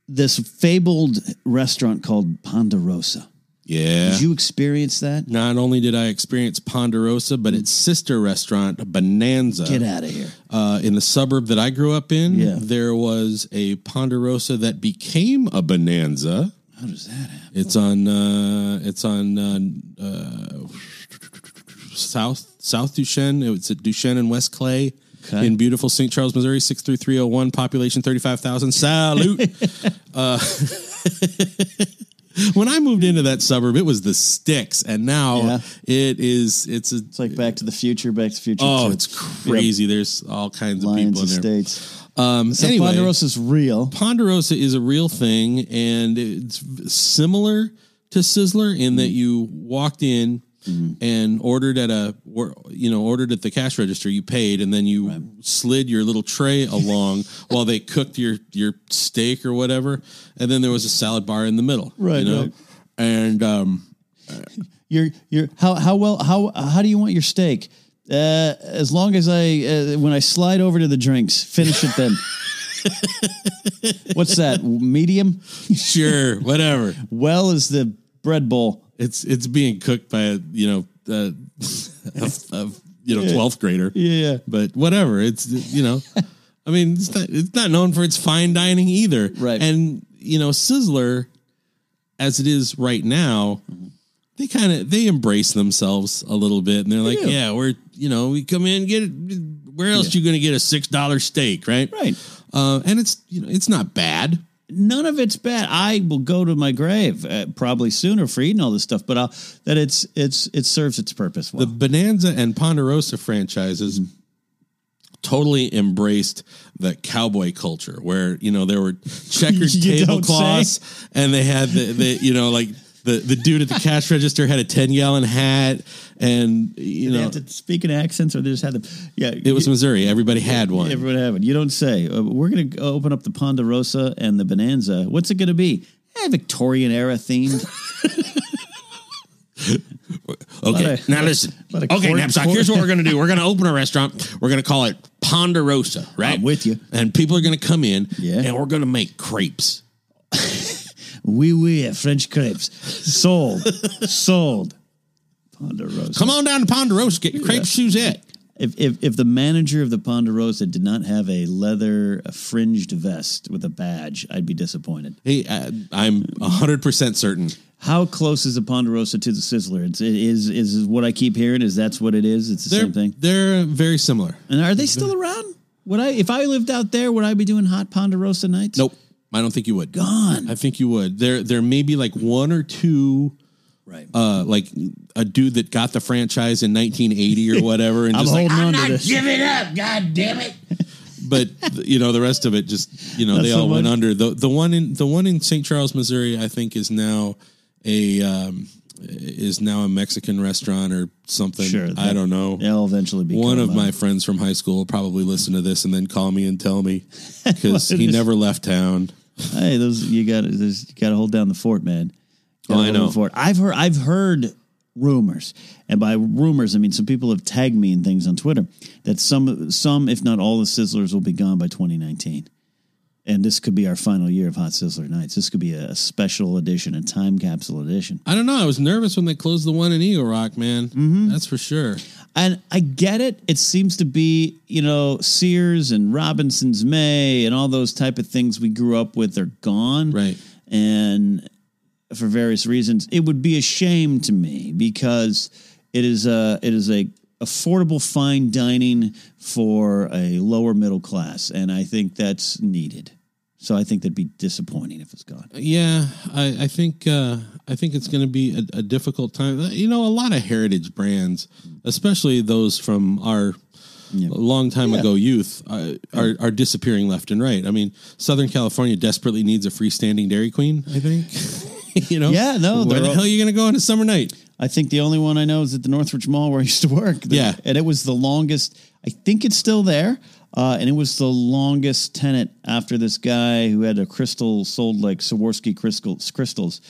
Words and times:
this 0.09 0.39
fabled 0.39 1.19
restaurant 1.45 2.03
called 2.03 2.43
Ponderosa. 2.43 3.29
Yeah. 3.65 4.11
Did 4.11 4.21
you 4.21 4.33
experience 4.33 5.01
that? 5.01 5.29
Not 5.29 5.57
only 5.57 5.81
did 5.81 5.95
I 5.95 6.07
experience 6.07 6.59
Ponderosa, 6.59 7.39
but 7.39 7.55
its 7.55 7.71
sister 7.71 8.21
restaurant, 8.21 8.79
Bonanza. 8.93 9.65
Get 9.67 9.83
out 9.83 10.03
of 10.05 10.11
here. 10.11 10.29
uh, 10.51 10.81
in 10.83 10.95
the 10.95 11.01
suburb 11.01 11.47
that 11.47 11.59
I 11.59 11.71
grew 11.71 11.93
up 11.93 12.11
in, 12.13 12.35
Yeah. 12.39 12.57
there 12.59 12.95
was 12.95 13.47
a 13.53 13.77
Ponderosa 13.77 14.57
that 14.59 14.81
became 14.81 15.49
a 15.53 15.63
Bonanza. 15.63 16.53
How 16.81 16.87
does 16.89 17.07
that 17.07 17.13
happen? 17.13 17.49
It's 17.55 17.77
on. 17.77 18.09
Uh, 18.09 18.81
it's 18.83 19.05
on 19.05 19.39
uh, 19.39 19.59
uh, 20.03 20.67
South 21.95 22.45
South 22.59 22.95
Duchesne. 22.97 23.43
It's 23.45 23.71
at 23.71 23.83
Duchesne 23.83 24.17
and 24.19 24.29
West 24.31 24.51
Clay 24.53 24.93
Okay. 25.27 25.47
in 25.47 25.57
beautiful 25.57 25.89
St. 25.89 26.11
Charles, 26.13 26.35
Missouri. 26.35 26.59
Six 26.59 26.83
three 26.83 26.97
three 26.97 27.15
zero 27.15 27.29
one. 27.29 27.53
Population 27.53 28.03
thirty 28.03 28.19
five 28.19 28.41
thousand. 28.41 28.73
Salute. 28.73 29.41
uh, 30.15 30.39
when 32.55 32.69
I 32.69 32.79
moved 32.81 33.05
into 33.05 33.23
that 33.23 33.43
suburb, 33.43 33.77
it 33.77 33.85
was 33.85 34.03
the 34.03 34.15
sticks, 34.15 34.83
and 34.83 35.05
now 35.07 35.43
Yeah. 35.43 35.59
it 35.85 36.21
is. 36.21 36.67
It's 36.67 36.93
a. 36.93 36.97
It's 36.97 37.19
like 37.19 37.35
Back 37.37 37.57
to 37.57 37.65
the 37.65 37.73
Future, 37.73 38.13
Back 38.13 38.31
to 38.31 38.37
the 38.37 38.41
Future. 38.43 38.65
Oh, 38.67 38.87
2. 38.89 38.93
it's 38.93 39.07
crazy. 39.47 39.87
There's 39.87 40.23
all 40.29 40.51
kinds 40.51 40.85
of 40.85 40.91
Lions 40.91 41.19
people 41.21 41.23
in 41.35 41.41
there. 41.43 41.61
Estates. 41.61 42.03
Um, 42.17 42.53
So 42.55 42.67
anyway, 42.67 42.89
Ponderosa's 42.89 43.39
real. 43.39 43.87
Ponderosa 43.89 44.55
is 44.55 44.75
a 44.75 44.81
real 44.81 45.09
thing, 45.09 45.61
and 45.71 46.19
it's 46.19 46.63
similar 46.93 47.71
to 48.11 48.19
Sizzler 48.19 48.79
in 48.79 48.97
that 48.97 49.09
you 49.09 49.49
walked 49.51 50.03
in 50.03 50.43
and 50.67 51.41
ordered 51.43 51.79
at 51.79 51.91
a, 51.91 52.15
you 52.71 52.91
know, 52.91 53.03
ordered 53.03 53.33
at 53.33 53.43
the 53.43 53.51
cash 53.51 53.79
register. 53.79 54.09
You 54.09 54.23
paid, 54.23 54.61
and 54.61 54.73
then 54.73 54.87
you 54.87 55.37
slid 55.41 55.89
your 55.91 56.05
little 56.05 56.23
tray 56.23 56.65
along 56.71 57.25
while 57.49 57.65
they 57.65 57.79
cooked 57.81 58.19
your 58.19 58.37
your 58.53 58.75
steak 58.91 59.45
or 59.45 59.53
whatever, 59.53 60.03
and 60.39 60.51
then 60.51 60.63
there 60.63 60.71
was 60.71 60.85
a 60.85 60.89
salad 60.89 61.27
bar 61.27 61.47
in 61.47 61.57
the 61.57 61.63
middle, 61.63 61.93
Right, 61.99 62.19
You 62.21 62.25
know, 62.25 62.43
right. 62.43 62.53
and 62.99 63.43
um, 63.43 63.95
You're 64.89 65.09
you're 65.31 65.49
how 65.57 65.75
how 65.75 65.97
well 65.97 66.19
how 66.23 66.53
how 66.55 66.83
do 66.83 66.89
you 66.89 66.99
want 66.99 67.13
your 67.13 67.23
steak? 67.23 67.69
Uh, 68.11 68.55
as 68.61 68.93
long 68.93 69.15
as 69.15 69.27
I 69.29 69.61
uh, 69.95 69.99
when 69.99 70.13
I 70.13 70.19
slide 70.19 70.61
over 70.61 70.79
to 70.79 70.87
the 70.87 70.99
drinks, 70.99 71.43
finish 71.43 71.83
it 71.83 71.97
then. 71.97 72.13
What's 74.15 74.37
that? 74.37 74.63
Medium? 74.63 75.41
sure, 75.75 76.41
whatever. 76.41 76.95
Well 77.11 77.51
is 77.53 77.69
the 77.69 77.95
bread 78.23 78.49
bowl. 78.49 78.85
It's 79.03 79.25
it's 79.25 79.47
being 79.47 79.81
cooked 79.81 80.11
by 80.11 80.21
a 80.21 80.39
you 80.53 80.69
know 80.69 80.87
a, 81.09 81.35
a, 82.21 82.57
a 82.57 82.71
you 83.05 83.17
know 83.21 83.33
twelfth 83.33 83.59
grader. 83.61 83.91
Yeah. 83.95 84.39
but 84.47 84.77
whatever. 84.77 85.21
It's 85.21 85.47
you 85.47 85.83
know, 85.83 86.01
I 86.67 86.71
mean, 86.71 86.93
it's 86.93 87.15
not 87.15 87.29
it's 87.29 87.55
not 87.55 87.71
known 87.71 87.93
for 87.93 88.03
its 88.05 88.17
fine 88.17 88.53
dining 88.53 88.89
either. 88.89 89.31
Right. 89.37 89.61
And 89.61 90.07
you 90.19 90.39
know, 90.39 90.51
Sizzler, 90.51 91.27
as 92.19 92.39
it 92.39 92.47
is 92.47 92.79
right 92.79 93.05
now, 93.05 93.61
they 94.37 94.47
kind 94.47 94.73
of 94.73 94.91
they 94.91 95.07
embrace 95.07 95.53
themselves 95.53 96.23
a 96.23 96.35
little 96.35 96.63
bit, 96.63 96.85
and 96.85 96.93
they're 96.93 97.01
like, 97.01 97.19
do. 97.19 97.31
yeah, 97.31 97.53
we're 97.53 97.75
you 97.93 98.09
know, 98.09 98.31
we 98.31 98.45
come 98.45 98.67
in 98.67 98.87
get 98.87 99.03
it. 99.05 99.43
Where 99.75 99.91
else 99.91 100.15
you 100.15 100.23
going 100.23 100.35
to 100.35 100.39
get 100.39 100.53
a 100.53 100.61
six 100.61 100.87
dollar 100.87 101.19
steak, 101.19 101.67
right? 101.67 101.91
Right. 101.91 102.15
Uh, 102.53 102.81
and 102.85 103.01
it's 103.01 103.23
you 103.29 103.41
know, 103.41 103.49
it's 103.49 103.69
not 103.69 103.95
bad. 103.95 104.39
None 104.75 105.07
of 105.07 105.19
it's 105.19 105.37
bad. 105.37 105.69
I 105.71 106.05
will 106.07 106.19
go 106.19 106.45
to 106.45 106.55
my 106.57 106.73
grave 106.73 107.25
uh, 107.25 107.47
probably 107.55 107.91
sooner 107.91 108.27
for 108.27 108.41
eating 108.41 108.61
all 108.61 108.71
this 108.71 108.83
stuff, 108.83 109.07
but 109.07 109.19
I'll, 109.19 109.35
that 109.65 109.77
it's 109.77 110.07
it's 110.15 110.49
it 110.49 110.67
serves 110.67 110.99
its 110.99 111.13
purpose 111.13 111.53
well. 111.53 111.67
The 111.67 111.89
Bonanza 111.89 112.35
and 112.37 112.57
Ponderosa 112.57 113.19
franchises 113.19 114.01
totally 115.23 115.73
embraced 115.75 116.43
the 116.79 116.95
cowboy 116.97 117.53
culture 117.53 117.99
where, 118.03 118.37
you 118.37 118.51
know, 118.51 118.65
there 118.65 118.81
were 118.81 118.93
checkered 119.31 119.71
tablecloths 119.71 121.09
and 121.13 121.33
they 121.33 121.45
had 121.45 121.69
the, 121.71 121.93
the 121.93 122.19
you 122.21 122.35
know, 122.35 122.51
like 122.51 122.69
the, 123.05 123.19
the 123.19 123.37
dude 123.37 123.63
at 123.63 123.69
the 123.69 123.79
cash 123.81 124.11
register 124.11 124.47
had 124.47 124.59
a 124.59 124.65
10 124.65 124.93
gallon 124.93 125.23
hat 125.25 125.81
and, 126.19 126.73
you 126.79 127.11
they 127.11 127.17
know, 127.17 127.23
have 127.25 127.33
to 127.33 127.49
speak 127.49 127.85
in 127.85 127.91
accents, 127.91 128.37
or 128.37 128.43
they 128.43 128.51
just 128.51 128.63
had 128.63 128.75
them. 128.75 128.83
Yeah, 129.17 129.33
it 129.35 129.53
was 129.53 129.67
Missouri. 129.69 130.07
Everybody 130.07 130.41
had 130.41 130.71
one. 130.71 130.91
Everyone 130.93 131.17
have 131.17 131.35
it. 131.37 131.43
You 131.43 131.53
don't 131.55 131.71
say. 131.71 132.09
Uh, 132.09 132.23
we're 132.23 132.49
going 132.49 132.71
to 132.71 132.81
open 132.81 133.13
up 133.13 133.23
the 133.25 133.31
Ponderosa 133.31 134.15
and 134.19 134.39
the 134.39 134.45
Bonanza. 134.45 135.05
What's 135.05 135.31
it 135.31 135.35
going 135.37 135.49
to 135.49 135.55
be? 135.55 135.87
Eh, 136.23 136.29
Victorian 136.29 136.93
era 136.93 137.15
themed. 137.15 137.65
Okay, 140.65 140.95
of- 140.95 141.09
now 141.09 141.23
listen. 141.23 141.53
Okay, 141.75 141.89
Napzok, 142.13 142.45
here's 142.47 142.71
what 142.71 142.79
we're 142.79 142.87
going 142.87 143.03
to 143.03 143.05
do. 143.09 143.19
We're 143.19 143.27
going 143.27 143.39
to 143.39 143.45
open 143.45 143.67
a 143.67 143.73
restaurant. 143.73 144.37
We're 144.41 144.49
going 144.51 144.63
to 144.63 144.69
call 144.69 144.85
it 144.85 144.97
Ponderosa, 145.21 146.07
right? 146.17 146.35
I'm 146.35 146.43
with 146.43 146.67
you. 146.67 146.79
And 146.93 147.13
people 147.13 147.37
are 147.37 147.41
going 147.41 147.59
to 147.59 147.67
come 147.67 147.83
in 147.83 148.09
Yeah. 148.19 148.43
and 148.45 148.57
we're 148.57 148.67
going 148.67 148.83
to 148.83 148.87
make 148.87 149.17
crepes. 149.17 149.83
Oui, 151.25 151.53
oui, 151.53 151.93
French 151.93 152.31
crepes. 152.31 152.73
Sold. 153.15 153.63
Sold. 154.09 154.75
Ponderosa. 155.59 156.19
Come 156.19 156.31
on 156.31 156.45
down 156.45 156.61
to 156.61 156.67
Ponderosa, 156.67 157.21
get 157.21 157.35
your 157.35 157.45
crepe 157.45 157.65
Suzette. 157.65 158.25
If, 158.57 158.79
if, 158.79 159.03
if 159.03 159.17
the 159.17 159.25
manager 159.25 159.83
of 159.83 159.91
the 159.91 159.99
Ponderosa 159.99 160.67
did 160.67 160.83
not 160.83 161.05
have 161.05 161.29
a 161.29 161.47
leather 161.47 162.23
fringed 162.33 162.93
vest 162.93 163.49
with 163.51 163.65
a 163.65 163.69
badge, 163.69 164.27
I'd 164.31 164.47
be 164.47 164.55
disappointed. 164.55 165.21
Hey, 165.25 165.45
uh, 165.49 165.71
I'm 165.91 166.23
100% 166.23 167.17
certain. 167.17 167.49
How 167.79 168.05
close 168.07 168.47
is 168.47 168.55
the 168.55 168.63
Ponderosa 168.63 169.19
to 169.19 169.33
the 169.33 169.41
Sizzler? 169.41 169.89
It's, 169.89 170.01
it 170.01 170.15
is 170.15 170.49
is 170.49 170.87
what 170.87 171.05
I 171.05 171.11
keep 171.11 171.35
hearing. 171.35 171.63
Is 171.63 171.75
that's 171.75 172.01
what 172.01 172.15
it 172.15 172.25
is? 172.25 172.51
It's 172.51 172.65
the 172.65 172.71
They're, 172.71 172.81
same 172.85 172.93
thing. 172.93 173.15
they're 173.19 173.65
very 173.65 173.99
similar. 173.99 174.37
And 174.49 174.61
are 174.61 174.75
they 174.77 174.87
still 174.87 175.13
around? 175.13 175.57
Would 175.87 175.99
I, 175.99 176.11
if 176.11 176.31
I 176.31 176.45
lived 176.45 176.71
out 176.71 176.93
there, 176.93 177.11
would 177.11 177.25
I 177.25 177.35
be 177.35 177.45
doing 177.45 177.65
hot 177.65 177.91
Ponderosa 177.91 178.47
nights? 178.47 178.79
Nope, 178.79 178.95
I 179.33 179.41
don't 179.41 179.53
think 179.53 179.67
you 179.67 179.75
would. 179.77 179.93
Gone. 179.93 180.51
I 180.51 180.55
think 180.55 180.79
you 180.81 180.89
would. 180.89 181.19
There, 181.19 181.43
there 181.43 181.63
may 181.63 181.83
be 181.83 181.97
like 181.97 182.13
one 182.15 182.53
or 182.53 182.63
two, 182.63 183.37
Right. 183.87 184.07
uh, 184.15 184.45
like 184.45 184.69
a 185.17 185.25
dude 185.25 185.55
that 185.55 185.71
got 185.71 185.93
the 185.93 186.01
franchise 186.01 186.63
in 186.63 186.73
1980 186.73 187.59
or 187.59 187.63
whatever, 187.65 188.07
and 188.07 188.17
I'm 188.17 188.23
just 188.25 188.35
like, 188.35 188.51
holding 188.51 188.75
on 188.81 188.87
to 188.87 188.93
this. 188.93 189.07
giving 189.07 189.41
up, 189.41 189.75
god 189.75 190.15
damn 190.15 190.41
it. 190.41 190.55
But 191.25 191.49
you 191.87 191.99
know 192.01 192.11
the 192.13 192.21
rest 192.21 192.45
of 192.47 192.55
it 192.55 192.67
just 192.67 193.17
you 193.19 193.27
know 193.27 193.37
Not 193.37 193.43
they 193.45 193.51
so 193.53 193.61
all 193.61 193.69
went 193.69 193.85
much. 193.85 193.93
under. 193.93 194.13
The 194.13 194.31
the 194.35 194.49
one 194.49 194.75
in 194.75 194.93
the 194.95 195.07
one 195.07 195.27
in 195.27 195.41
St. 195.41 195.65
Charles, 195.65 195.95
Missouri, 195.95 196.37
I 196.37 196.49
think 196.49 196.75
is 196.77 196.91
now 196.91 197.37
a 197.87 198.21
um, 198.23 198.67
is 199.01 199.61
now 199.61 199.81
a 199.85 199.89
Mexican 199.89 200.41
restaurant 200.43 200.93
or 200.93 201.09
something. 201.27 201.65
Sure. 201.65 201.89
I 201.97 202.13
don't 202.13 202.29
know. 202.29 202.57
They'll 202.57 202.85
eventually 202.85 203.25
be 203.25 203.37
One 203.37 203.61
of 203.61 203.73
my 203.75 203.93
friends 203.93 204.25
from 204.25 204.37
high 204.39 204.53
school 204.53 204.79
will 204.79 204.87
probably 204.87 205.23
listen 205.25 205.55
to 205.55 205.63
this 205.63 205.85
and 205.87 205.95
then 205.95 206.07
call 206.09 206.33
me 206.33 206.47
and 206.47 206.61
tell 206.61 206.83
me 206.83 207.05
because 207.45 207.89
he 207.89 208.09
never 208.09 208.35
left 208.35 208.65
town. 208.65 209.09
Hey, 209.37 209.77
those 209.77 210.05
you 210.05 210.25
got. 210.25 210.45
You 210.45 210.73
got 211.01 211.11
to 211.11 211.17
hold 211.17 211.33
down 211.33 211.49
the 211.49 211.55
fort, 211.55 211.83
man. 211.83 212.13
Oh, 212.69 212.75
I 212.75 212.85
hold 212.85 212.95
know. 212.95 213.07
the 213.07 213.13
fort. 213.13 213.33
I've 213.35 213.57
heard. 213.59 213.75
I've 213.75 213.97
heard 213.97 214.55
rumors, 214.95 215.55
and 215.89 215.99
by 215.99 216.13
rumors, 216.13 216.75
I 216.75 216.79
mean 216.79 216.93
some 216.93 217.07
people 217.07 217.31
have 217.31 217.45
tagged 217.45 217.77
me 217.77 217.93
in 217.93 218.05
things 218.05 218.27
on 218.27 218.37
Twitter 218.37 218.67
that 219.05 219.19
some, 219.19 219.71
some, 219.71 220.09
if 220.09 220.23
not 220.23 220.39
all, 220.39 220.59
the 220.59 220.65
Sizzlers 220.65 221.13
will 221.13 221.21
be 221.21 221.33
gone 221.33 221.59
by 221.59 221.67
2019. 221.67 222.49
And 223.25 223.45
this 223.45 223.61
could 223.61 223.77
be 223.77 223.87
our 223.87 223.95
final 223.95 224.29
year 224.29 224.49
of 224.49 224.57
Hot 224.57 224.73
Sizzler 224.73 225.09
Nights. 225.09 225.37
This 225.37 225.49
could 225.49 225.61
be 225.61 225.75
a 225.75 225.95
special 225.95 226.57
edition, 226.57 226.97
a 226.97 227.03
time 227.03 227.39
capsule 227.39 227.81
edition. 227.81 228.21
I 228.27 228.35
don't 228.35 228.47
know. 228.47 228.61
I 228.61 228.67
was 228.67 228.81
nervous 228.81 229.15
when 229.15 229.27
they 229.27 229.37
closed 229.37 229.65
the 229.65 229.71
one 229.71 229.93
in 229.93 230.03
Eagle 230.03 230.25
Rock, 230.25 230.59
man. 230.59 230.89
Mm-hmm. 230.89 231.29
That's 231.29 231.47
for 231.47 231.57
sure. 231.57 231.97
And 232.35 232.63
I 232.71 232.81
get 232.81 233.21
it. 233.21 233.41
It 233.47 233.59
seems 233.59 233.99
to 233.99 234.05
be, 234.05 234.59
you 234.67 234.81
know, 234.81 235.19
Sears 235.21 235.91
and 235.91 236.15
Robinson's 236.15 236.85
May 236.85 237.45
and 237.45 237.55
all 237.55 237.69
those 237.69 237.93
type 237.93 238.19
of 238.19 238.27
things 238.27 238.59
we 238.59 238.71
grew 238.71 238.99
up 238.99 239.17
with 239.17 239.37
are 239.37 239.51
gone. 239.61 240.13
Right. 240.13 240.39
And 240.69 241.49
for 242.15 242.27
various 242.27 242.67
reasons, 242.67 243.07
it 243.13 243.21
would 243.21 243.43
be 243.43 243.59
a 243.59 243.63
shame 243.63 244.21
to 244.21 244.33
me 244.33 244.73
because 244.73 245.51
it 245.93 246.05
is 246.05 246.27
a 246.27 246.59
it 246.63 246.73
is 246.73 246.91
a 246.91 247.11
affordable 247.43 248.01
fine 248.03 248.51
dining 248.51 249.11
for 249.39 250.09
a 250.13 250.39
lower 250.39 250.75
middle 250.75 251.01
class, 251.01 251.51
and 251.51 251.71
I 251.71 251.85
think 251.85 252.15
that's 252.15 252.61
needed. 252.63 253.11
So 253.63 253.77
I 253.77 253.85
think 253.85 254.03
that'd 254.03 254.15
be 254.15 254.25
disappointing 254.39 255.01
if 255.01 255.13
it's 255.13 255.23
gone. 255.23 255.49
Yeah, 255.55 256.07
I, 256.35 256.57
I 256.63 256.67
think 256.67 257.07
uh, 257.07 257.37
I 257.69 257.77
think 257.77 257.95
it's 257.95 258.09
going 258.09 258.23
to 258.23 258.27
be 258.27 258.59
a, 258.75 258.79
a 258.79 258.83
difficult 258.83 259.35
time. 259.35 259.61
You 259.61 259.87
know, 259.87 260.05
a 260.05 260.09
lot 260.11 260.33
of 260.33 260.43
heritage 260.43 260.95
brands, 260.97 261.47
especially 261.85 262.41
those 262.43 262.79
from 262.79 263.21
our 263.21 263.55
long 264.15 264.69
time 264.71 264.93
ago 264.95 265.15
youth, 265.15 265.63
uh, 265.69 265.93
are 266.13 266.35
are 266.41 266.51
disappearing 266.51 267.07
left 267.09 267.31
and 267.31 267.41
right. 267.41 267.65
I 267.65 267.71
mean, 267.71 267.93
Southern 268.19 268.49
California 268.49 268.97
desperately 268.97 269.45
needs 269.45 269.65
a 269.65 269.71
freestanding 269.71 270.29
Dairy 270.29 270.51
Queen. 270.51 270.83
I 270.89 270.99
think. 270.99 271.27
you 272.11 272.19
know. 272.19 272.31
Yeah, 272.31 272.57
no, 272.59 272.85
Where 272.85 272.99
the 273.01 273.09
all- 273.09 273.15
hell 273.15 273.25
are 273.25 273.29
you 273.29 273.39
going 273.39 273.55
to 273.55 273.57
go 273.57 273.67
on 273.67 273.77
a 273.77 273.81
summer 273.81 274.05
night? 274.05 274.33
I 274.59 274.69
think 274.69 274.91
the 274.91 275.01
only 275.01 275.19
one 275.19 275.39
I 275.39 275.45
know 275.45 275.63
is 275.63 275.75
at 275.75 275.83
the 275.83 275.89
Northridge 275.89 276.27
Mall 276.29 276.51
where 276.51 276.61
I 276.61 276.65
used 276.65 276.83
to 276.83 276.89
work. 276.89 277.21
The- 277.21 277.37
Yeah. 277.37 277.55
and 277.65 277.77
it 277.79 277.85
was 277.85 278.03
the 278.05 278.13
longest. 278.15 278.77
I 279.07 279.11
think 279.11 279.45
it's 279.45 279.57
still 279.57 279.83
there, 279.83 280.19
uh, 280.57 280.77
and 280.81 280.89
it 280.89 280.93
was 280.93 281.17
the 281.19 281.27
longest 281.27 282.15
tenant 282.15 282.51
after 282.67 282.99
this 282.99 283.19
guy 283.19 283.69
who 283.71 283.83
had 283.83 283.99
a 283.99 284.07
crystal 284.07 284.65
sold 284.65 285.01
like 285.01 285.19
Swarovski 285.19 285.77
crystals. 285.77 286.31
Crystals. 286.31 286.81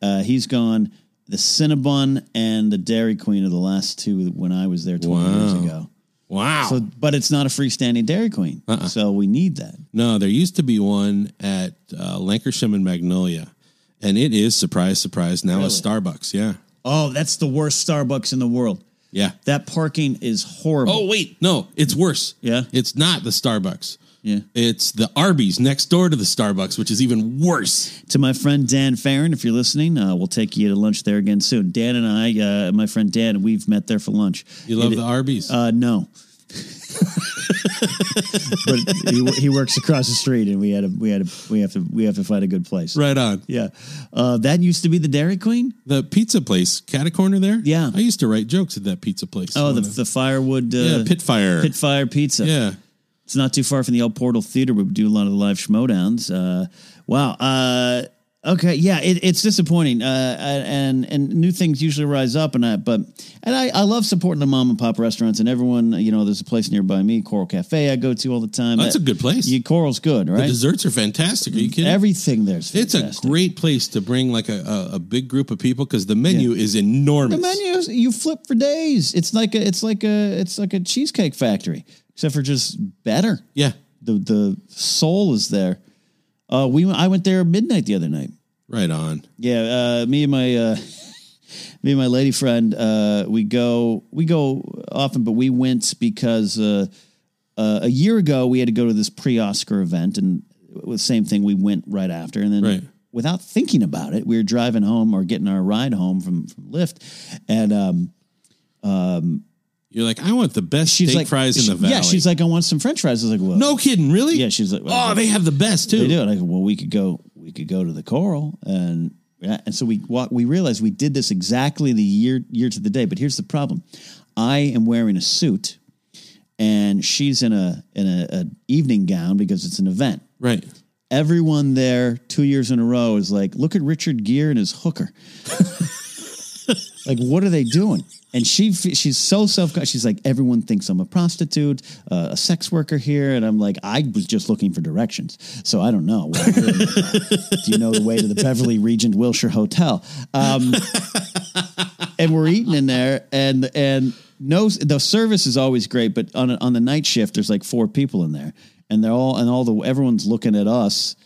Uh, 0.00 0.22
he's 0.22 0.46
gone. 0.46 0.92
The 1.28 1.36
Cinnabon 1.36 2.26
and 2.34 2.72
the 2.72 2.78
Dairy 2.78 3.16
Queen 3.16 3.44
are 3.44 3.48
the 3.50 3.56
last 3.56 3.98
two 3.98 4.28
when 4.30 4.50
I 4.52 4.66
was 4.66 4.84
there 4.84 4.98
twenty 4.98 5.28
years 5.38 5.52
ago. 5.54 5.90
Wow. 6.28 6.66
So, 6.68 6.80
but 6.80 7.14
it's 7.14 7.30
not 7.30 7.46
a 7.46 7.48
freestanding 7.48 8.04
Dairy 8.06 8.28
Queen, 8.30 8.62
Uh-uh. 8.68 8.86
so 8.88 9.12
we 9.12 9.26
need 9.26 9.56
that. 9.56 9.74
No, 9.94 10.18
there 10.18 10.28
used 10.28 10.56
to 10.56 10.62
be 10.62 10.78
one 10.78 11.32
at 11.40 11.72
uh, 11.98 12.18
Lankershim 12.18 12.74
and 12.74 12.84
Magnolia, 12.84 13.48
and 14.02 14.16
it 14.18 14.34
is 14.34 14.54
surprise, 14.54 15.00
surprise 15.00 15.42
now 15.44 15.60
a 15.62 15.66
Starbucks. 15.68 16.32
Yeah, 16.34 16.54
Oh, 16.84 17.08
that's 17.10 17.36
the 17.36 17.46
worst 17.46 17.86
Starbucks 17.88 18.32
in 18.32 18.38
the 18.38 18.46
world. 18.46 18.84
Yeah. 19.10 19.32
That 19.44 19.66
parking 19.66 20.18
is 20.20 20.44
horrible. 20.62 20.92
Oh 20.92 21.06
wait, 21.06 21.40
no, 21.40 21.68
it's 21.76 21.94
worse. 21.94 22.34
Yeah? 22.40 22.62
it's 22.72 22.94
not 22.96 23.24
the 23.24 23.30
Starbucks. 23.30 23.98
Yeah. 24.22 24.40
It's 24.54 24.90
the 24.92 25.08
Arby's 25.14 25.60
next 25.60 25.86
door 25.86 26.08
to 26.08 26.16
the 26.16 26.24
Starbucks, 26.24 26.76
which 26.78 26.90
is 26.90 27.00
even 27.00 27.40
worse. 27.40 28.02
to 28.08 28.18
my 28.18 28.32
friend 28.32 28.68
Dan 28.68 28.96
Farron, 28.96 29.32
if 29.32 29.44
you're 29.44 29.54
listening, 29.54 29.96
uh, 29.96 30.14
we'll 30.16 30.26
take 30.26 30.56
you 30.56 30.68
to 30.68 30.74
lunch 30.74 31.04
there 31.04 31.18
again 31.18 31.40
soon. 31.40 31.70
Dan 31.70 31.94
and 31.96 32.06
I, 32.06 32.66
uh, 32.68 32.72
my 32.72 32.86
friend 32.86 33.12
Dan, 33.12 33.42
we've 33.42 33.68
met 33.68 33.86
there 33.86 34.00
for 34.00 34.10
lunch. 34.10 34.44
You 34.66 34.76
love 34.76 34.92
It- 34.92 34.96
the 34.96 35.02
Arby's? 35.02 35.50
Uh, 35.50 35.70
no. 35.70 36.08
but 38.66 38.78
he, 39.10 39.24
he 39.40 39.48
works 39.48 39.76
across 39.76 40.08
the 40.08 40.14
street, 40.14 40.48
and 40.48 40.60
we 40.60 40.70
had 40.70 40.84
a 40.84 40.88
we 40.88 41.10
had 41.10 41.22
a 41.22 41.26
we 41.50 41.60
have 41.60 41.72
to 41.72 41.84
we 41.92 42.04
have 42.04 42.14
to 42.16 42.24
find 42.24 42.42
a 42.44 42.46
good 42.46 42.64
place. 42.66 42.96
right 42.96 43.16
on. 43.16 43.42
Yeah, 43.46 43.68
uh, 44.12 44.38
that 44.38 44.60
used 44.60 44.82
to 44.84 44.88
be 44.88 44.98
the 44.98 45.08
Dairy 45.08 45.36
Queen. 45.36 45.74
The 45.86 46.02
pizza 46.02 46.40
place, 46.40 46.80
Cat 46.80 47.12
Corner 47.12 47.38
there. 47.38 47.60
Yeah. 47.62 47.90
I 47.94 47.98
used 47.98 48.20
to 48.20 48.28
write 48.28 48.46
jokes 48.46 48.76
at 48.76 48.84
that 48.84 49.00
pizza 49.00 49.26
place. 49.26 49.56
Oh, 49.56 49.72
the 49.72 49.80
the 49.82 50.04
firewood. 50.04 50.74
Uh, 50.74 50.78
yeah, 50.78 50.98
Pitfire. 51.04 51.62
Pitfire 51.62 52.10
Pizza. 52.10 52.44
Yeah, 52.44 52.72
It's 53.24 53.36
not 53.36 53.52
too 53.52 53.62
far 53.64 53.82
from 53.84 53.94
the 53.94 54.00
El 54.00 54.10
Portal 54.10 54.42
Theater. 54.42 54.74
where 54.74 54.84
We 54.84 54.92
do 54.92 55.08
a 55.08 55.10
lot 55.10 55.22
of 55.22 55.30
the 55.30 55.36
live 55.36 55.56
Schmoedowns. 55.58 56.30
Uh, 56.32 56.66
wow. 57.06 57.36
Uh, 58.44 58.52
okay. 58.52 58.74
Yeah, 58.74 59.00
it, 59.00 59.18
it's 59.24 59.42
disappointing. 59.42 60.00
Uh, 60.02 60.36
and 60.38 61.04
and 61.10 61.28
new 61.34 61.50
things 61.50 61.82
usually 61.82 62.06
rise 62.06 62.36
up, 62.36 62.54
and 62.54 62.64
I 62.64 62.76
but 62.76 63.00
and 63.42 63.54
I, 63.54 63.68
I 63.70 63.82
love 63.82 64.04
supporting 64.06 64.40
the 64.40 64.46
mom 64.46 64.70
and 64.70 64.78
pop 64.78 64.98
restaurants 64.98 65.40
and 65.40 65.48
everyone. 65.48 65.92
You 65.92 66.12
know, 66.12 66.24
there's 66.24 66.40
a 66.40 66.44
place 66.44 66.70
nearby 66.70 67.02
me, 67.02 67.22
Coral 67.22 67.46
Cafe. 67.46 67.90
I 67.90 67.96
go 67.96 68.14
to 68.14 68.32
all 68.32 68.40
the 68.40 68.46
time. 68.48 68.78
That's 68.78 68.94
That- 68.94 69.02
a 69.02 69.04
good 69.04 69.18
place. 69.18 69.46
You, 69.46 69.62
Coral's 69.62 69.98
good, 69.98 70.28
the 70.28 70.32
right? 70.32 70.46
desserts 70.46 70.86
are 70.86 70.90
fantastic. 70.90 71.54
Are 71.54 71.58
you 71.58 71.70
kidding? 71.70 71.90
Everything 71.90 72.44
there's. 72.44 72.74
it's 72.74 72.94
a 72.94 73.10
great 73.26 73.56
place 73.56 73.88
to 73.88 74.00
bring 74.00 74.30
like 74.30 74.48
a, 74.48 74.60
a, 74.92 74.94
a 74.94 74.98
big 74.98 75.28
group 75.28 75.50
of 75.50 75.58
people 75.58 75.84
because 75.84 76.06
the 76.06 76.14
menu 76.16 76.52
is 76.52 76.74
enormous. 76.76 77.36
The 77.36 77.42
menus 77.42 77.88
you 77.88 78.12
flip 78.12 78.46
for 78.46 78.54
days. 78.54 79.14
It's 79.14 79.34
like 79.34 79.54
a 79.54 79.66
it's 79.66 79.82
like 79.82 80.04
a 80.04 80.40
it's 80.40 80.58
like 80.58 80.72
a 80.74 80.80
cheesecake 80.80 81.34
factory, 81.34 81.84
except 82.14 82.34
for 82.34 82.42
just 82.42 82.76
better. 83.02 83.40
Yeah, 83.54 83.72
The 84.02 84.12
the 84.12 84.56
soul 84.68 85.34
is 85.34 85.48
there. 85.48 85.80
Uh, 86.48 86.66
we 86.70 86.90
I 86.90 87.08
went 87.08 87.24
there 87.24 87.44
midnight 87.44 87.86
the 87.86 87.94
other 87.94 88.08
night. 88.08 88.30
right 88.68 88.90
on. 88.90 89.22
Yeah, 89.38 90.00
uh, 90.02 90.06
me 90.06 90.22
and 90.24 90.30
my 90.32 90.56
uh, 90.56 90.76
me 91.82 91.92
and 91.92 91.98
my 92.00 92.06
lady 92.06 92.30
friend, 92.30 92.74
uh, 92.74 93.24
we 93.28 93.44
go 93.44 94.04
we 94.10 94.24
go 94.24 94.62
often, 94.90 95.24
but 95.24 95.32
we 95.32 95.50
went 95.50 95.94
because 96.00 96.58
uh, 96.58 96.86
uh, 97.56 97.80
a 97.82 97.88
year 97.88 98.16
ago 98.18 98.46
we 98.46 98.58
had 98.60 98.68
to 98.68 98.72
go 98.72 98.86
to 98.86 98.92
this 98.94 99.10
pre-Oscar 99.10 99.80
event, 99.80 100.16
and 100.18 100.42
the 100.86 100.98
same 100.98 101.24
thing. 101.24 101.42
We 101.42 101.54
went 101.54 101.84
right 101.86 102.10
after, 102.10 102.40
and 102.40 102.52
then 102.52 102.62
Right. 102.64 102.82
without 103.12 103.42
thinking 103.42 103.82
about 103.82 104.14
it, 104.14 104.26
we 104.26 104.36
were 104.36 104.42
driving 104.42 104.82
home 104.84 105.12
or 105.14 105.24
getting 105.24 105.48
our 105.48 105.62
ride 105.62 105.92
home 105.92 106.20
from 106.20 106.46
from 106.46 106.64
Lyft, 106.70 106.98
and 107.48 107.72
um, 107.72 109.44
You're 109.90 110.04
like, 110.04 110.20
I 110.20 110.32
want 110.32 110.52
the 110.52 110.62
best 110.62 110.92
she's 110.94 111.08
steak 111.10 111.20
like 111.20 111.26
fries 111.28 111.56
in 111.56 111.62
she- 111.62 111.70
the 111.70 111.76
valley. 111.76 111.94
Yeah, 111.94 112.02
she's 112.02 112.26
like, 112.26 112.40
I 112.40 112.44
want 112.44 112.64
some 112.64 112.78
French 112.78 113.00
fries. 113.00 113.24
I 113.24 113.30
was 113.30 113.40
like, 113.40 113.48
well, 113.48 113.58
no 113.58 113.76
kidding, 113.76 114.12
really? 114.12 114.36
Yeah, 114.36 114.50
she's 114.50 114.72
like, 114.72 114.82
oh, 114.84 115.14
they 115.14 115.26
have 115.26 115.44
the 115.44 115.52
best 115.52 115.90
too. 115.90 115.98
They 116.00 116.08
do. 116.08 116.20
And 116.20 116.30
I 116.30 116.34
go, 116.34 116.44
well, 116.44 116.62
we 116.62 116.76
could 116.76 116.90
go, 116.90 117.20
we 117.34 117.52
could 117.52 117.68
go 117.68 117.82
to 117.84 117.92
the 117.92 118.02
Coral, 118.02 118.58
and 118.66 119.14
yeah, 119.40 119.60
and 119.64 119.74
so 119.74 119.86
we 119.86 119.98
walk. 120.08 120.30
We 120.30 120.44
realized 120.44 120.82
we 120.82 120.90
did 120.90 121.14
this 121.14 121.30
exactly 121.30 121.92
the 121.92 122.02
year 122.02 122.40
year 122.50 122.68
to 122.68 122.80
the 122.80 122.90
day. 122.90 123.04
But 123.06 123.18
here's 123.18 123.36
the 123.36 123.42
problem: 123.44 123.82
I 124.36 124.58
am 124.58 124.84
wearing 124.84 125.16
a 125.16 125.20
suit, 125.20 125.78
and 126.58 127.04
she's 127.04 127.42
in 127.42 127.52
a 127.52 127.82
in 127.94 128.06
a, 128.06 128.26
a 128.30 128.44
evening 128.66 129.06
gown 129.06 129.36
because 129.36 129.64
it's 129.64 129.78
an 129.78 129.86
event. 129.86 130.22
Right. 130.40 130.64
Everyone 131.10 131.72
there, 131.72 132.18
two 132.28 132.42
years 132.42 132.70
in 132.70 132.78
a 132.80 132.84
row, 132.84 133.16
is 133.16 133.32
like, 133.32 133.54
look 133.54 133.74
at 133.74 133.80
Richard 133.80 134.24
Gere 134.24 134.50
and 134.50 134.58
his 134.58 134.72
hooker. 134.82 135.08
like, 137.06 137.18
what 137.18 137.44
are 137.44 137.50
they 137.50 137.64
doing? 137.64 138.04
And 138.34 138.46
she 138.46 138.72
she's 138.72 139.16
so 139.16 139.46
self 139.46 139.72
conscious. 139.72 139.90
she's 139.90 140.04
like 140.04 140.20
everyone 140.24 140.60
thinks 140.60 140.88
I'm 140.90 141.00
a 141.00 141.06
prostitute, 141.06 141.80
uh, 142.10 142.28
a 142.32 142.36
sex 142.36 142.70
worker 142.70 142.98
here, 142.98 143.34
and 143.34 143.44
I'm 143.44 143.58
like 143.58 143.76
I 143.82 144.04
was 144.14 144.26
just 144.26 144.50
looking 144.50 144.72
for 144.72 144.82
directions, 144.82 145.38
so 145.64 145.80
I 145.80 145.90
don't 145.90 146.04
know. 146.04 146.30
Do 146.32 146.40
you 147.66 147.78
know 147.78 147.90
the 147.90 148.02
way 148.04 148.18
to 148.18 148.28
the 148.28 148.34
Beverly 148.34 148.78
Regent 148.78 149.14
Wilshire 149.14 149.48
Hotel? 149.48 150.04
Um, 150.34 150.74
and 152.18 152.34
we're 152.34 152.48
eating 152.48 152.74
in 152.74 152.86
there, 152.86 153.26
and 153.32 153.70
and 153.74 154.12
no, 154.40 154.68
the 154.68 155.00
service 155.00 155.46
is 155.46 155.56
always 155.56 155.86
great, 155.86 156.14
but 156.14 156.34
on 156.34 156.50
a, 156.50 156.58
on 156.60 156.72
the 156.72 156.80
night 156.80 157.06
shift, 157.06 157.34
there's 157.34 157.50
like 157.50 157.64
four 157.64 157.88
people 157.88 158.24
in 158.24 158.32
there, 158.32 158.52
and 158.90 159.02
they're 159.02 159.12
all 159.12 159.36
and 159.38 159.48
all 159.48 159.64
the 159.64 159.74
everyone's 159.84 160.26
looking 160.26 160.54
at 160.54 160.66
us, 160.66 161.16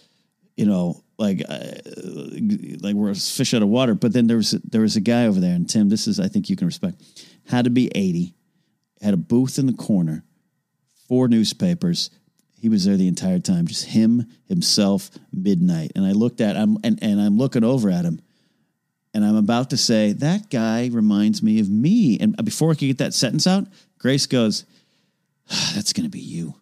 you 0.57 0.67
know, 0.67 1.02
like 1.19 1.43
uh, 1.49 1.73
like 2.81 2.95
we're 2.95 3.11
a 3.11 3.15
fish 3.15 3.55
out 3.55 3.63
of 3.63 3.69
water. 3.69 3.95
But 3.95 4.13
then 4.13 4.27
there 4.27 4.37
was 4.37 4.51
there 4.51 4.81
was 4.81 4.97
a 4.97 5.01
guy 5.01 5.27
over 5.27 5.41
there, 5.41 5.55
and 5.55 5.69
Tim, 5.69 5.89
this 5.89 6.07
is 6.07 6.19
I 6.19 6.29
think 6.29 6.51
you 6.51 6.57
can 6.57 6.67
respect, 6.67 7.03
had 7.49 7.65
to 7.65 7.71
be 7.71 7.91
eighty, 7.95 8.35
had 9.01 9.15
a 9.15 9.19
booth 9.19 9.59
in 9.59 9.67
the 9.67 9.73
corner, 9.73 10.25
four 11.09 11.29
newspapers. 11.29 12.11
He 12.61 12.69
was 12.69 12.85
there 12.85 12.97
the 12.97 13.09
entire 13.09 13.41
time, 13.41 13.67
just 13.67 13.87
him, 13.87 14.31
himself, 14.47 15.11
midnight. 15.33 15.91
And 15.97 16.07
I 16.07 16.13
looked 16.13 16.41
at 16.41 16.55
him, 16.55 16.79
and, 16.85 16.97
and 17.03 17.21
I'm 17.21 17.37
looking 17.37 17.65
over 17.65 17.91
at 17.91 18.05
him, 18.05 18.21
and 19.13 19.25
I'm 19.25 19.35
about 19.35 19.71
to 19.71 19.77
say, 19.77 20.13
that 20.13 20.49
guy 20.49 20.89
reminds 20.93 21.43
me 21.43 21.59
of 21.59 21.69
me. 21.69 22.19
And 22.21 22.37
before 22.45 22.71
I 22.71 22.75
could 22.75 22.87
get 22.87 22.99
that 22.99 23.15
sentence 23.15 23.49
out, 23.49 23.67
Grace 23.99 24.27
goes, 24.27 24.65
"Ah, 25.51 25.73
that's 25.75 25.93
going 25.93 26.05
to 26.05 26.11
be 26.11 26.21
you. 26.21 26.55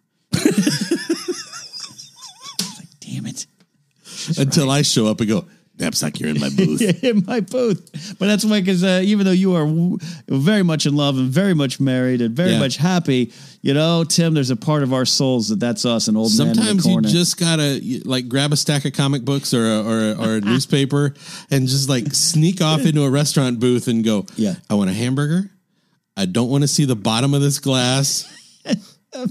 Until 4.37 4.69
I 4.71 4.81
show 4.81 5.07
up 5.07 5.19
and 5.21 5.29
go, 5.29 5.45
Napzok, 5.77 6.19
you're 6.19 6.29
in 6.29 6.39
my 6.39 6.49
booth. 6.55 7.03
in 7.03 7.23
my 7.25 7.39
booth. 7.39 8.15
But 8.19 8.27
that's 8.27 8.45
why, 8.45 8.59
because 8.59 8.83
uh, 8.83 9.01
even 9.03 9.25
though 9.25 9.31
you 9.31 9.55
are 9.55 9.65
w- 9.65 9.97
very 10.27 10.61
much 10.63 10.85
in 10.85 10.95
love 10.95 11.17
and 11.17 11.29
very 11.29 11.55
much 11.55 11.79
married 11.79 12.21
and 12.21 12.35
very 12.35 12.51
Yeah. 12.51 12.59
much 12.59 12.77
happy, 12.77 13.31
you 13.63 13.73
know, 13.73 14.03
Tim, 14.03 14.33
there's 14.35 14.51
a 14.51 14.55
part 14.55 14.83
of 14.83 14.93
our 14.93 15.05
souls 15.05 15.47
that 15.49 15.59
that's 15.59 15.83
us, 15.85 16.07
an 16.07 16.17
old 16.17 16.37
man 16.37 16.49
in 16.49 16.53
the 16.55 16.63
Sometimes 16.63 16.85
you 16.85 17.01
just 17.01 17.39
gotta 17.39 17.81
like 18.05 18.27
grab 18.29 18.51
a 18.53 18.57
stack 18.57 18.85
of 18.85 18.93
comic 18.93 19.23
books 19.25 19.53
or 19.55 19.65
a, 19.65 19.81
or 19.83 19.99
a, 19.99 20.13
or 20.33 20.35
a 20.37 20.41
newspaper 20.51 21.15
and 21.49 21.67
just 21.67 21.89
like 21.89 22.13
sneak 22.13 22.61
off 22.61 22.85
into 22.85 23.03
a 23.03 23.09
restaurant 23.09 23.59
booth 23.59 23.87
and 23.87 24.03
go. 24.03 24.25
Yeah. 24.35 24.55
I 24.69 24.75
want 24.75 24.89
a 24.91 24.93
hamburger. 24.93 25.49
I 26.15 26.25
don't 26.25 26.49
want 26.49 26.63
to 26.63 26.67
see 26.67 26.85
the 26.85 26.95
bottom 26.97 27.33
of 27.33 27.41
this 27.41 27.57
glass, 27.59 28.25
and 28.65 28.79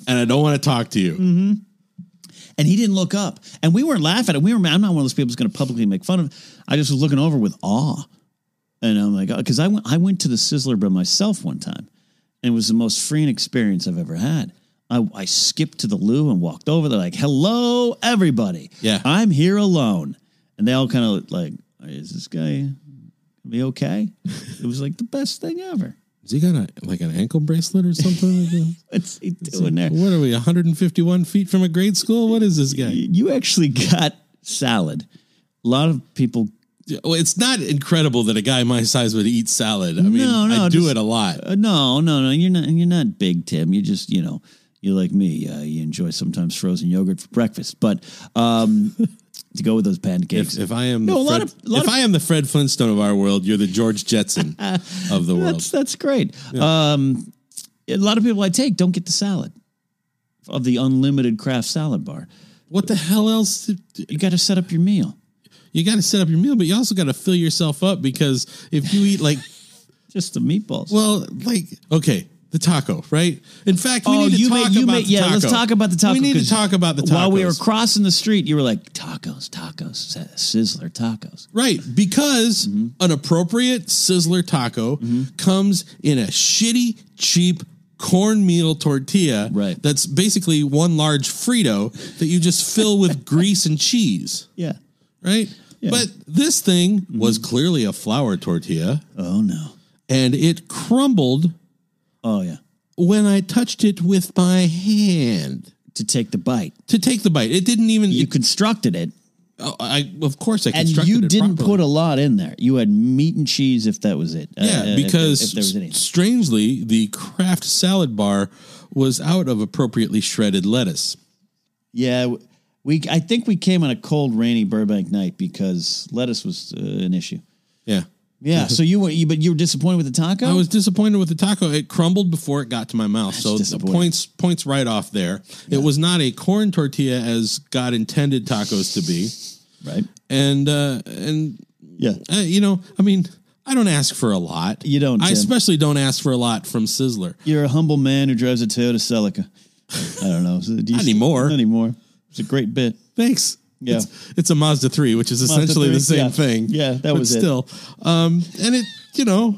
I 0.09 0.25
don't 0.25 0.43
want 0.43 0.61
to 0.61 0.69
talk 0.69 0.89
to 0.91 1.01
you. 1.01 1.13
Mm-hmm. 1.13 1.53
And 2.61 2.69
he 2.69 2.77
didn't 2.77 2.95
look 2.95 3.15
up. 3.15 3.41
And 3.63 3.73
we 3.73 3.83
weren't 3.83 4.03
laughing 4.03 4.29
at 4.29 4.37
it. 4.37 4.43
We 4.43 4.53
were. 4.53 4.59
I'm 4.67 4.83
not 4.83 4.91
one 4.91 4.99
of 4.99 5.05
those 5.05 5.15
people 5.15 5.29
who's 5.29 5.37
going 5.37 5.51
to 5.51 5.57
publicly 5.57 5.87
make 5.87 6.05
fun 6.05 6.21
of. 6.21 6.27
Him. 6.27 6.39
I 6.69 6.77
just 6.77 6.91
was 6.91 7.01
looking 7.01 7.19
over 7.19 7.39
with 7.39 7.57
awe, 7.63 8.05
and 8.83 8.99
I'm 8.99 9.17
like, 9.17 9.31
uh, 9.31 9.39
because 9.39 9.59
I 9.59 9.69
went, 9.69 9.91
I 9.91 9.97
went 9.97 10.21
to 10.21 10.29
the 10.29 10.37
Sizzler 10.37 10.79
by 10.79 10.89
myself 10.89 11.43
one 11.43 11.59
time, 11.59 11.89
and 12.43 12.53
it 12.53 12.55
was 12.55 12.69
the 12.69 12.75
most 12.75 13.09
freeing 13.09 13.31
experience 13.31 13.89
I've 13.89 13.97
ever 13.97 14.15
had. 14.15 14.53
I, 14.91 15.09
I 15.15 15.25
skipped 15.25 15.79
to 15.79 15.87
the 15.87 15.97
loo 15.97 16.31
and 16.31 16.43
walked 16.43 16.69
over. 16.69 16.91
They're 16.91 16.99
like, 16.99 17.15
"Hello, 17.15 17.97
everybody. 18.03 18.71
Yeah. 18.83 19.01
I'm 19.07 19.31
here 19.31 19.57
alone." 19.57 20.19
And 20.59 20.69
they 20.69 20.75
all 20.75 20.87
kind 20.87 21.05
of 21.07 21.31
like, 21.31 21.55
"Is 21.85 22.11
this 22.11 22.29
guy 22.29 22.61
gonna 22.61 22.75
be 23.49 23.63
okay?" 23.63 24.07
it 24.25 24.67
was 24.67 24.83
like 24.83 24.99
the 24.99 25.05
best 25.05 25.41
thing 25.41 25.61
ever. 25.61 25.97
Has 26.23 26.31
he 26.33 26.41
got 26.41 26.55
a 26.55 26.69
like 26.83 27.01
an 27.01 27.11
ankle 27.15 27.41
bracelet 27.41 27.87
or 27.87 27.95
something? 27.95 28.41
like 28.43 28.51
that? 28.51 28.75
What's 28.91 29.19
he 29.19 29.31
doing 29.31 29.75
there? 29.75 29.91
what 29.91 30.13
are 30.13 30.21
we? 30.21 30.33
151 30.33 31.25
feet 31.25 31.49
from 31.49 31.63
a 31.63 31.69
grade 31.69 31.97
school? 31.97 32.29
What 32.29 32.43
is 32.43 32.57
this 32.57 32.73
guy? 32.75 32.89
You 32.91 33.33
actually 33.33 33.69
got 33.69 34.15
salad. 34.43 35.07
A 35.65 35.69
lot 35.69 35.89
of 35.89 36.03
people. 36.15 36.49
Well, 37.05 37.15
it's 37.15 37.39
not 37.39 37.61
incredible 37.61 38.25
that 38.25 38.37
a 38.37 38.43
guy 38.43 38.65
my 38.65 38.83
size 38.83 39.15
would 39.15 39.27
eat 39.27 39.49
salad. 39.49 39.99
I 39.99 40.03
mean, 40.03 40.19
No, 40.19 40.47
no, 40.47 40.65
I 40.65 40.69
do 40.69 40.81
just- 40.81 40.91
it 40.91 40.97
a 40.97 41.03
lot. 41.03 41.45
Uh, 41.47 41.55
no, 41.55 42.01
no, 42.01 42.21
no. 42.21 42.31
You're 42.31 42.51
not. 42.51 42.69
You're 42.69 42.87
not 42.87 43.19
big, 43.19 43.47
Tim. 43.47 43.73
You 43.73 43.81
just, 43.83 44.11
you 44.11 44.23
know, 44.23 44.43
you're 44.81 44.97
like 44.97 45.13
me. 45.13 45.49
Uh, 45.49 45.61
you 45.61 45.83
enjoy 45.83 46.11
sometimes 46.11 46.57
frozen 46.57 46.89
yogurt 46.91 47.21
for 47.21 47.29
breakfast, 47.29 47.79
but 47.81 48.03
um, 48.35 48.97
to 49.57 49.63
go 49.63 49.75
with 49.75 49.85
those 49.85 49.99
pancakes. 49.99 50.57
If, 50.57 50.65
if 50.65 50.73
I 50.73 50.85
am 50.87 51.07
No, 51.07 51.15
the 51.15 51.21
a 51.21 51.23
lot 51.23 51.37
Fred, 51.41 51.43
of- 51.43 51.55
a 51.65 51.69
lot 51.69 51.79
if 51.83 51.89
of- 51.89 51.95
I 51.95 51.99
am 52.01 52.13
the 52.13 52.21
Fred 52.21 52.49
Flintstone 52.49 52.91
of 52.91 53.01
our 53.01 53.15
world, 53.15 53.45
you're 53.45 53.57
the 53.57 53.67
George 53.67 54.05
Jetson 54.05 54.57
of 55.11 55.27
the 55.27 55.35
world. 55.37 55.57
That's 55.57 55.71
that's 55.71 55.97
great. 55.97 56.35
Um, 56.55 57.33
a 57.89 57.97
lot 57.97 58.19
of 58.19 58.25
people 58.25 58.43
I 58.43 58.49
take 58.51 58.77
don't 58.77 58.93
get 58.93 59.07
the 59.07 59.13
salad 59.13 59.53
of 60.49 60.65
the 60.65 60.77
unlimited 60.77 61.39
craft 61.39 61.67
salad 61.69 62.05
bar. 62.05 62.29
What 62.69 62.87
the 62.87 62.95
hell 62.95 63.29
else? 63.29 63.69
You 63.97 64.17
got 64.19 64.31
to 64.31 64.39
set 64.39 64.57
up 64.59 64.71
your 64.71 64.81
meal. 64.81 65.17
You 65.73 65.85
got 65.85 65.97
to 65.97 66.03
set 66.03 66.21
up 66.21 66.29
your 66.29 66.39
meal, 66.39 66.55
but 66.57 66.67
you 66.67 66.75
also 66.77 66.95
got 66.95 67.05
to 67.05 67.13
fill 67.15 67.35
yourself 67.35 67.83
up 67.83 68.01
because 68.03 68.47
if 68.73 68.93
you 68.95 69.01
eat 69.07 69.21
like, 69.21 69.39
Just 70.13 70.35
the 70.35 70.41
meatballs. 70.41 70.91
well, 70.93 71.25
like 71.45 71.65
okay, 71.93 72.27
the 72.51 72.59
taco, 72.59 73.05
right? 73.11 73.41
In 73.65 73.77
fact, 73.77 74.07
we 74.07 74.17
oh, 74.17 74.27
need 74.27 74.37
to 74.37 74.49
talk 74.49 74.73
you 74.73 74.83
about 74.85 75.05
the 75.05 75.09
yeah. 75.09 75.21
taco. 75.21 75.33
Let's 75.35 75.51
talk 75.51 75.71
about 75.71 75.91
the 75.91 75.97
taco. 75.97 76.15
We 76.15 76.21
need 76.21 76.37
to 76.37 76.49
talk 76.49 76.73
about 76.73 76.97
the 76.97 77.03
tacos 77.03 77.15
While 77.15 77.31
we 77.33 77.45
were 77.45 77.55
crossing 77.55 78.03
the 78.03 78.11
street, 78.11 78.47
you 78.47 78.57
were 78.57 78.63
like 78.63 78.93
tacos, 78.93 79.49
tacos, 79.49 80.17
Sizzler 80.35 80.91
tacos. 80.91 81.47
Right, 81.53 81.79
because 81.95 82.67
Mm-hmm. 82.67 82.89
an 83.03 83.11
appropriate 83.13 83.87
Sizzler 83.87 84.45
taco 84.47 84.99
comes 85.37 85.85
in 86.03 86.19
a 86.19 86.27
shitty, 86.27 87.01
cheap 87.17 87.63
cornmeal 87.99 88.75
tortilla. 88.75 89.49
Right. 89.53 89.81
That's 89.83 90.07
basically 90.07 90.65
one 90.65 90.97
large 90.97 91.29
Frito 91.29 91.93
that 92.19 92.27
you 92.27 92.41
just 92.41 92.75
fill 92.75 92.99
with 92.99 93.25
grease 93.33 93.67
and 93.67 93.79
cheese. 93.79 94.49
Yeah. 94.57 94.73
Right. 95.23 95.49
Yeah. 95.81 95.91
But 95.91 96.07
this 96.27 96.61
thing 96.61 97.07
was 97.15 97.39
clearly 97.39 97.85
a 97.85 97.93
flour 97.93 98.37
tortilla 98.37 99.01
Oh 99.17 99.41
no. 99.41 99.73
and 100.09 100.35
it 100.35 100.69
crumbled 100.69 101.53
Oh 102.23 102.43
yeah. 102.43 102.57
when 102.97 103.27
I 103.27 103.41
touched 103.41 103.85
it 103.85 104.01
with 104.03 104.37
my 104.37 104.61
hand 104.67 105.73
To 105.95 106.05
take 106.05 106.31
the 106.31 106.39
bite, 106.39 106.75
to 106.89 106.99
take 106.99 107.23
the 107.23 107.31
bite. 107.31 107.51
It 107.51 107.65
didn't 107.65 107.91
even. 107.91 108.11
you 108.11 108.23
it- 108.25 108.31
constructed 108.31 108.95
it, 108.97 109.11
oh, 109.59 109.75
I 109.81 110.11
of 110.23 110.39
course 110.39 110.67
I 110.67 110.71
and 110.75 110.89
you 110.89 111.21
didn't 111.23 111.57
properly. 111.57 111.67
put 111.77 111.81
a 111.81 111.87
lot 111.87 112.19
in 112.19 112.37
there. 112.37 112.55
You 112.59 112.77
had 112.77 112.89
meat 112.89 113.37
and 113.37 113.47
cheese, 113.49 113.87
if 113.87 114.01
that 114.03 114.17
was 114.19 114.35
it. 114.35 114.49
Uh, 114.57 114.65
Yeah, 114.65 114.93
uh, 114.93 114.97
because 114.97 115.41
if, 115.43 115.73
there 115.73 115.83
was 115.89 115.97
strangely, 115.97 116.85
the 116.85 117.09
Kraft 117.09 117.65
salad 117.65 118.15
bar 118.17 118.51
was 118.95 119.21
out 119.21 119.49
of 119.49 119.61
appropriately 119.61 120.21
shredded 120.21 120.65
lettuce. 120.67 121.17
Yeah, 121.93 122.35
we. 122.85 123.03
I 123.11 123.19
think 123.21 123.47
we 123.47 123.57
came 123.57 123.83
on 123.83 123.91
a 123.91 123.97
cold, 123.97 124.35
rainy 124.39 124.65
Burbank 124.65 125.11
night 125.11 125.37
because 125.37 126.07
lettuce 126.13 126.45
was 126.45 126.73
uh, 126.77 126.81
an 126.81 127.15
issue. 127.15 127.41
Yeah. 127.85 128.03
Yeah. 128.41 128.67
so 128.69 128.83
you 128.83 129.01
were, 129.01 129.11
you, 129.11 129.27
but 129.27 129.39
you 129.39 129.51
were 129.51 129.57
disappointed 129.57 129.99
with 129.99 130.07
the 130.07 130.13
taco. 130.21 130.47
I 130.47 130.55
was 130.55 130.69
disappointed 130.69 131.19
with 131.19 131.29
the 131.29 131.35
taco. 131.35 131.71
It 131.71 131.89
crumbled 131.89 132.31
before 132.31 132.63
it 132.63 132.69
got 132.69 132.89
to 132.91 132.97
my 132.97 133.07
mouth. 133.07 133.35
so 133.35 133.59
the 133.59 133.79
points 133.79 134.27
points 134.27 134.65
right 134.67 134.87
off 134.87 135.11
there. 135.11 135.43
It 135.71 135.79
was 135.83 135.99
not 135.99 136.21
a 136.21 136.31
corn 136.33 136.73
tortilla 136.73 137.21
as 137.21 137.59
God 137.71 137.93
intended 137.95 138.47
tacos 138.47 138.95
to 138.95 139.03
be. 139.03 139.29
right. 139.91 140.05
And 140.31 140.69
uh 140.69 141.03
and 141.07 141.59
Yeah. 141.99 142.13
uh, 142.33 142.37
you 142.41 142.61
know, 142.61 142.81
I 142.99 143.03
mean, 143.03 143.27
I 143.67 143.75
don't 143.75 143.89
ask 143.89 144.15
for 144.15 144.33
a 144.33 144.39
lot. 144.39 144.85
You 144.87 144.99
don't, 145.01 145.23
I 145.23 145.31
especially 145.31 145.77
don't 145.77 145.97
ask 145.99 146.23
for 146.23 146.33
a 146.33 146.37
lot 146.37 146.67
from 146.67 146.87
Sizzler. 146.87 147.35
You're 147.45 147.65
a 147.65 147.69
humble 147.69 147.97
man 147.99 148.29
who 148.29 148.35
drives 148.35 148.63
a 148.63 148.67
Toyota 148.67 148.95
Celica. 148.97 149.47
I 150.25 150.29
don't 150.29 150.43
know. 150.45 150.61
Do 150.65 150.73
you- 150.75 150.97
Not 150.97 151.03
anymore. 151.03 151.45
Not 151.45 151.53
anymore. 151.55 151.95
It's 152.31 152.39
a 152.39 152.43
great 152.45 152.73
bit. 152.73 152.97
Thanks. 153.17 153.59
Yeah. 153.81 153.97
It's, 153.97 154.33
it's 154.37 154.51
a 154.51 154.55
Mazda 154.55 154.91
3, 154.91 155.15
which 155.15 155.33
is 155.33 155.41
essentially 155.43 155.87
3, 155.87 155.95
the 155.95 156.01
same 156.01 156.19
yeah. 156.19 156.29
thing. 156.29 156.67
Yeah, 156.69 156.93
that 157.01 157.15
was 157.15 157.35
it. 157.35 157.41
still. 157.41 157.67
Um, 158.03 158.43
and 158.63 158.75
it, 158.75 158.85
you 159.15 159.25
know, 159.25 159.57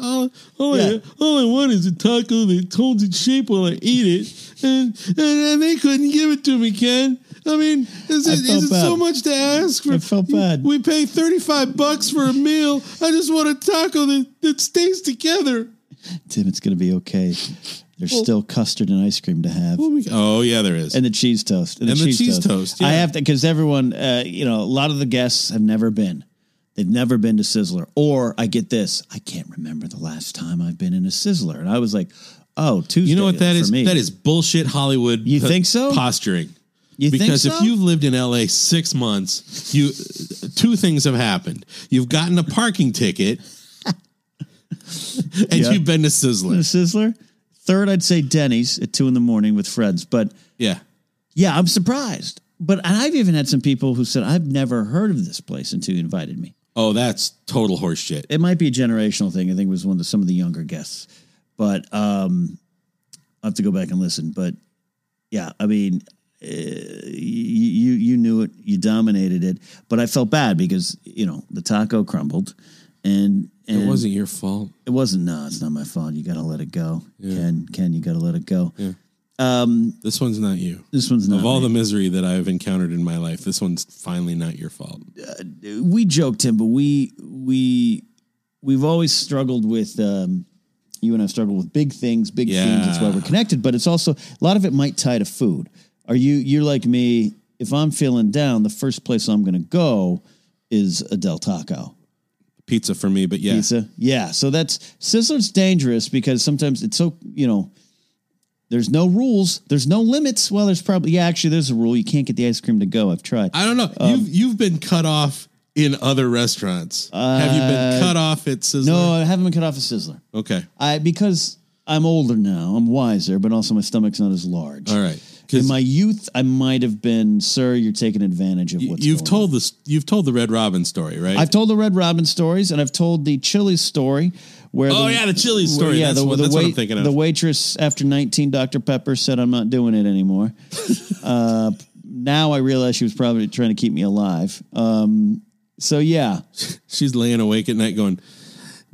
all, 0.00 0.30
all, 0.58 0.76
Yeah. 0.76 0.98
I, 0.98 1.02
all 1.20 1.38
I 1.38 1.52
want 1.52 1.72
is 1.72 1.86
a 1.86 1.94
taco 1.94 2.44
that 2.46 2.72
holds 2.74 3.02
its 3.02 3.18
shape 3.18 3.50
while 3.50 3.66
I 3.66 3.78
eat 3.82 4.26
it. 4.26 4.64
And, 4.64 4.96
and, 5.08 5.18
and 5.18 5.62
they 5.62 5.76
couldn't 5.76 6.10
give 6.10 6.30
it 6.30 6.44
to 6.44 6.58
me, 6.58 6.70
Ken. 6.70 7.18
I 7.44 7.56
mean, 7.56 7.88
is 8.08 8.28
it, 8.28 8.38
is 8.38 8.70
it 8.70 8.80
so 8.80 8.96
much 8.96 9.22
to 9.22 9.34
ask 9.34 9.82
for? 9.82 9.94
I 9.94 9.98
felt 9.98 10.30
bad. 10.30 10.62
We 10.62 10.78
pay 10.78 11.06
35 11.06 11.76
bucks 11.76 12.10
for 12.10 12.22
a 12.22 12.32
meal. 12.32 12.76
I 12.76 13.10
just 13.10 13.32
want 13.32 13.48
a 13.48 13.54
taco 13.54 14.06
that, 14.06 14.26
that 14.42 14.60
stays 14.60 15.02
together. 15.02 15.68
Tim, 16.28 16.46
it's 16.46 16.60
going 16.60 16.76
to 16.76 16.78
be 16.78 16.92
okay. 16.94 17.34
There's 18.02 18.18
still 18.18 18.42
custard 18.42 18.90
and 18.90 19.00
ice 19.04 19.20
cream 19.20 19.44
to 19.44 19.48
have. 19.48 19.78
Oh, 20.10 20.40
yeah, 20.40 20.62
there 20.62 20.74
is. 20.74 20.96
And 20.96 21.04
the 21.04 21.10
cheese 21.10 21.44
toast. 21.44 21.78
And 21.78 21.88
the 21.88 21.94
cheese 21.94 22.44
toast, 22.44 22.82
I 22.82 22.90
yeah. 22.90 23.00
have 23.02 23.12
to, 23.12 23.20
because 23.20 23.44
everyone, 23.44 23.92
uh, 23.92 24.24
you 24.26 24.44
know, 24.44 24.56
a 24.56 24.66
lot 24.66 24.90
of 24.90 24.98
the 24.98 25.06
guests 25.06 25.50
have 25.50 25.60
never 25.60 25.88
been. 25.92 26.24
They've 26.74 26.88
never 26.88 27.16
been 27.16 27.36
to 27.36 27.44
Sizzler. 27.44 27.86
Or 27.94 28.34
I 28.36 28.48
get 28.48 28.70
this, 28.70 29.04
I 29.12 29.20
can't 29.20 29.48
remember 29.56 29.86
the 29.86 29.98
last 30.00 30.34
time 30.34 30.60
I've 30.60 30.76
been 30.76 30.94
in 30.94 31.06
a 31.06 31.10
Sizzler. 31.10 31.60
And 31.60 31.70
I 31.70 31.78
was 31.78 31.94
like, 31.94 32.08
oh, 32.56 32.80
Tuesday. 32.80 33.08
you 33.10 33.14
know 33.14 33.22
what 33.22 33.38
that 33.38 33.54
for 33.54 33.60
is? 33.60 33.70
Me. 33.70 33.84
That 33.84 33.96
is 33.96 34.10
bullshit 34.10 34.66
Hollywood. 34.66 35.20
You 35.20 35.38
think 35.38 35.64
so? 35.66 35.92
Posturing. 35.94 36.48
You 36.96 37.08
think 37.08 37.22
because 37.22 37.46
if 37.46 37.60
you've 37.62 37.78
lived 37.78 38.02
in 38.02 38.14
LA 38.14 38.46
six 38.48 38.94
months, 38.96 39.72
you 39.72 39.92
two 40.56 40.74
things 40.74 41.04
have 41.04 41.14
happened. 41.14 41.64
You've 41.88 42.08
gotten 42.08 42.36
a 42.36 42.42
parking 42.44 42.90
ticket, 42.90 43.38
and 43.86 45.52
Yeah. 45.52 45.70
you've 45.70 45.84
been 45.84 46.02
to 46.02 46.08
a 46.08 46.10
Sizzler. 46.10 46.58
Sizzler. 46.58 47.14
Third, 47.64 47.88
I'd 47.88 48.02
say 48.02 48.22
Denny's 48.22 48.78
at 48.78 48.92
two 48.92 49.08
in 49.08 49.14
the 49.14 49.20
morning 49.20 49.54
with 49.54 49.68
friends. 49.68 50.04
But 50.04 50.32
Yeah, 50.58 50.80
yeah, 51.34 51.56
I'm 51.56 51.66
surprised. 51.66 52.40
But 52.58 52.80
I've 52.84 53.14
even 53.14 53.34
had 53.34 53.48
some 53.48 53.60
people 53.60 53.94
who 53.94 54.04
said, 54.04 54.22
I've 54.22 54.46
never 54.46 54.84
heard 54.84 55.10
of 55.10 55.24
this 55.24 55.40
place 55.40 55.72
until 55.72 55.94
you 55.94 56.00
invited 56.00 56.38
me. 56.38 56.54
Oh, 56.76 56.92
that's 56.92 57.30
total 57.46 57.76
horseshit. 57.78 58.24
It 58.30 58.40
might 58.40 58.58
be 58.58 58.68
a 58.68 58.70
generational 58.70 59.32
thing. 59.32 59.50
I 59.50 59.54
think 59.54 59.66
it 59.66 59.70
was 59.70 59.84
one 59.84 59.94
of 59.94 59.98
the, 59.98 60.04
some 60.04 60.22
of 60.22 60.28
the 60.28 60.34
younger 60.34 60.62
guests. 60.62 61.08
But 61.56 61.92
um, 61.92 62.58
I'll 63.42 63.48
have 63.50 63.54
to 63.54 63.62
go 63.62 63.72
back 63.72 63.90
and 63.90 63.98
listen. 64.00 64.32
But 64.32 64.54
yeah, 65.30 65.50
I 65.58 65.66
mean, 65.66 66.02
uh, 66.42 66.46
you 66.46 67.92
you 67.92 68.16
knew 68.16 68.42
it, 68.42 68.50
you 68.56 68.78
dominated 68.78 69.44
it. 69.44 69.58
But 69.88 70.00
I 70.00 70.06
felt 70.06 70.30
bad 70.30 70.56
because 70.56 70.96
you 71.04 71.26
know 71.26 71.44
the 71.50 71.62
taco 71.62 72.04
crumbled, 72.04 72.54
and, 73.04 73.50
and 73.68 73.82
It 73.82 73.86
wasn't 73.86 74.12
your 74.12 74.26
fault. 74.26 74.70
It 74.86 74.90
wasn't. 74.90 75.24
No, 75.24 75.46
it's 75.46 75.60
not 75.60 75.70
my 75.72 75.84
fault. 75.84 76.14
You 76.14 76.24
got 76.24 76.34
to 76.34 76.42
let 76.42 76.60
it 76.60 76.72
go, 76.72 77.02
Ken. 77.20 77.66
Ken, 77.72 77.92
you 77.92 78.00
got 78.00 78.12
to 78.14 78.18
let 78.18 78.34
it 78.34 78.46
go. 78.46 78.72
Um, 79.38 79.94
This 80.02 80.20
one's 80.20 80.38
not 80.38 80.58
you. 80.58 80.84
this 80.90 81.10
one's 81.10 81.28
not. 81.28 81.40
Of 81.40 81.46
all 81.46 81.60
me. 81.60 81.68
the 81.68 81.72
misery 81.74 82.08
that 82.10 82.24
I've 82.24 82.48
encountered 82.48 82.92
in 82.92 83.02
my 83.02 83.16
life, 83.18 83.40
this 83.40 83.60
one's 83.60 83.84
finally 83.84 84.34
not 84.34 84.58
your 84.58 84.70
fault. 84.70 85.00
we 85.82 86.04
joked 86.04 86.44
him, 86.44 86.56
but 86.56 86.66
we 86.66 87.12
we 87.20 88.04
we've 88.60 88.84
always 88.84 89.12
struggled 89.12 89.68
with. 89.68 89.98
Um, 89.98 90.46
you 91.04 91.14
and 91.14 91.22
I've 91.22 91.30
struggled 91.30 91.56
with 91.58 91.72
big 91.72 91.92
things, 91.92 92.30
big 92.30 92.48
themes. 92.48 92.86
That's 92.86 93.00
why 93.00 93.10
we're 93.10 93.22
connected. 93.22 93.60
But 93.60 93.74
it's 93.74 93.88
also 93.88 94.12
a 94.12 94.16
lot 94.40 94.56
of 94.56 94.64
it 94.64 94.72
might 94.72 94.96
tie 94.96 95.18
to 95.18 95.24
food. 95.24 95.68
Are 96.06 96.14
you? 96.14 96.34
You're 96.34 96.62
like 96.62 96.84
me. 96.86 97.34
If 97.58 97.72
I'm 97.72 97.90
feeling 97.90 98.30
down, 98.30 98.62
the 98.62 98.70
first 98.70 99.04
place 99.04 99.26
I'm 99.28 99.42
going 99.42 99.54
to 99.54 99.60
go 99.68 100.22
is 100.70 101.00
a 101.02 101.16
Del 101.16 101.38
Taco 101.38 101.96
Pizza 102.72 102.94
for 102.94 103.10
me, 103.10 103.26
but 103.26 103.40
yeah, 103.40 103.52
pizza. 103.52 103.86
Yeah. 103.98 104.30
So 104.30 104.48
that's 104.48 104.78
Sizzler's 104.98 105.50
dangerous 105.50 106.08
because 106.08 106.42
sometimes 106.42 106.82
it's 106.82 106.96
so 106.96 107.18
you 107.34 107.46
know. 107.46 107.70
There's 108.70 108.88
no 108.88 109.06
rules. 109.06 109.60
There's 109.68 109.86
no 109.86 110.00
limits. 110.00 110.50
Well, 110.50 110.64
there's 110.64 110.80
probably 110.80 111.10
yeah. 111.10 111.26
Actually, 111.26 111.50
there's 111.50 111.68
a 111.68 111.74
rule. 111.74 111.94
You 111.94 112.02
can't 112.02 112.26
get 112.26 112.36
the 112.36 112.48
ice 112.48 112.62
cream 112.62 112.80
to 112.80 112.86
go. 112.86 113.10
I've 113.10 113.22
tried. 113.22 113.50
I 113.52 113.66
don't 113.66 113.76
know. 113.76 113.92
Um, 114.00 114.10
you've 114.12 114.28
you've 114.30 114.56
been 114.56 114.78
cut 114.78 115.04
off 115.04 115.48
in 115.74 115.96
other 116.00 116.26
restaurants. 116.30 117.10
Have 117.12 117.52
you 117.52 117.60
been 117.60 118.00
cut 118.00 118.16
uh, 118.16 118.20
off 118.20 118.48
at 118.48 118.60
Sizzler? 118.60 118.86
no, 118.86 119.12
I 119.12 119.24
haven't 119.24 119.44
been 119.44 119.52
cut 119.52 119.64
off 119.64 119.76
a 119.76 119.80
Sizzler. 119.80 120.22
Okay. 120.32 120.64
I 120.80 120.98
because 120.98 121.58
I'm 121.86 122.06
older 122.06 122.36
now, 122.36 122.74
I'm 122.74 122.86
wiser, 122.86 123.38
but 123.38 123.52
also 123.52 123.74
my 123.74 123.82
stomach's 123.82 124.18
not 124.18 124.32
as 124.32 124.46
large. 124.46 124.90
All 124.90 124.98
right. 124.98 125.22
In 125.54 125.66
my 125.66 125.78
youth, 125.78 126.28
I 126.34 126.42
might 126.42 126.82
have 126.82 127.00
been, 127.02 127.40
sir, 127.40 127.74
you're 127.74 127.92
taking 127.92 128.22
advantage 128.22 128.74
of 128.74 128.82
what's 128.84 129.04
you've 129.04 129.24
told 129.24 129.52
this. 129.52 129.72
You've 129.84 130.06
told 130.06 130.24
the 130.26 130.32
Red 130.32 130.50
Robin 130.50 130.84
story, 130.84 131.18
right? 131.18 131.36
I've 131.36 131.50
told 131.50 131.68
the 131.68 131.76
Red 131.76 131.94
Robin 131.94 132.24
stories, 132.24 132.70
and 132.70 132.80
I've 132.80 132.92
told 132.92 133.24
the 133.24 133.38
Chili's 133.38 133.80
story. 133.80 134.32
Where 134.70 134.90
Oh, 134.90 135.06
yeah, 135.08 135.26
the 135.26 135.34
Chili's 135.34 135.70
where- 135.76 135.88
story. 135.88 135.98
That's 136.00 136.20
what- 136.20 136.38
that's 136.38 136.54
what 136.54 136.64
I'm 136.64 136.72
thinking 136.72 136.96
of. 136.98 137.04
The 137.04 137.12
waitress 137.12 137.76
after 137.76 138.04
19 138.04 138.50
Dr 138.50 138.80
Pepper 138.80 139.16
said, 139.16 139.38
"I'm 139.38 139.50
not 139.50 139.68
doing 139.68 139.94
it 139.94 140.06
anymore." 140.06 140.52
uh, 141.22 141.72
now 142.04 142.52
I 142.52 142.58
realize 142.58 142.96
she 142.96 143.04
was 143.04 143.14
probably 143.14 143.48
trying 143.48 143.68
to 143.68 143.74
keep 143.74 143.92
me 143.92 144.02
alive. 144.02 144.62
Um, 144.72 145.42
so 145.78 145.98
yeah, 145.98 146.40
She's 146.86 147.14
laying 147.14 147.40
awake 147.40 147.68
at 147.68 147.76
night 147.76 147.96
going, 147.96 148.18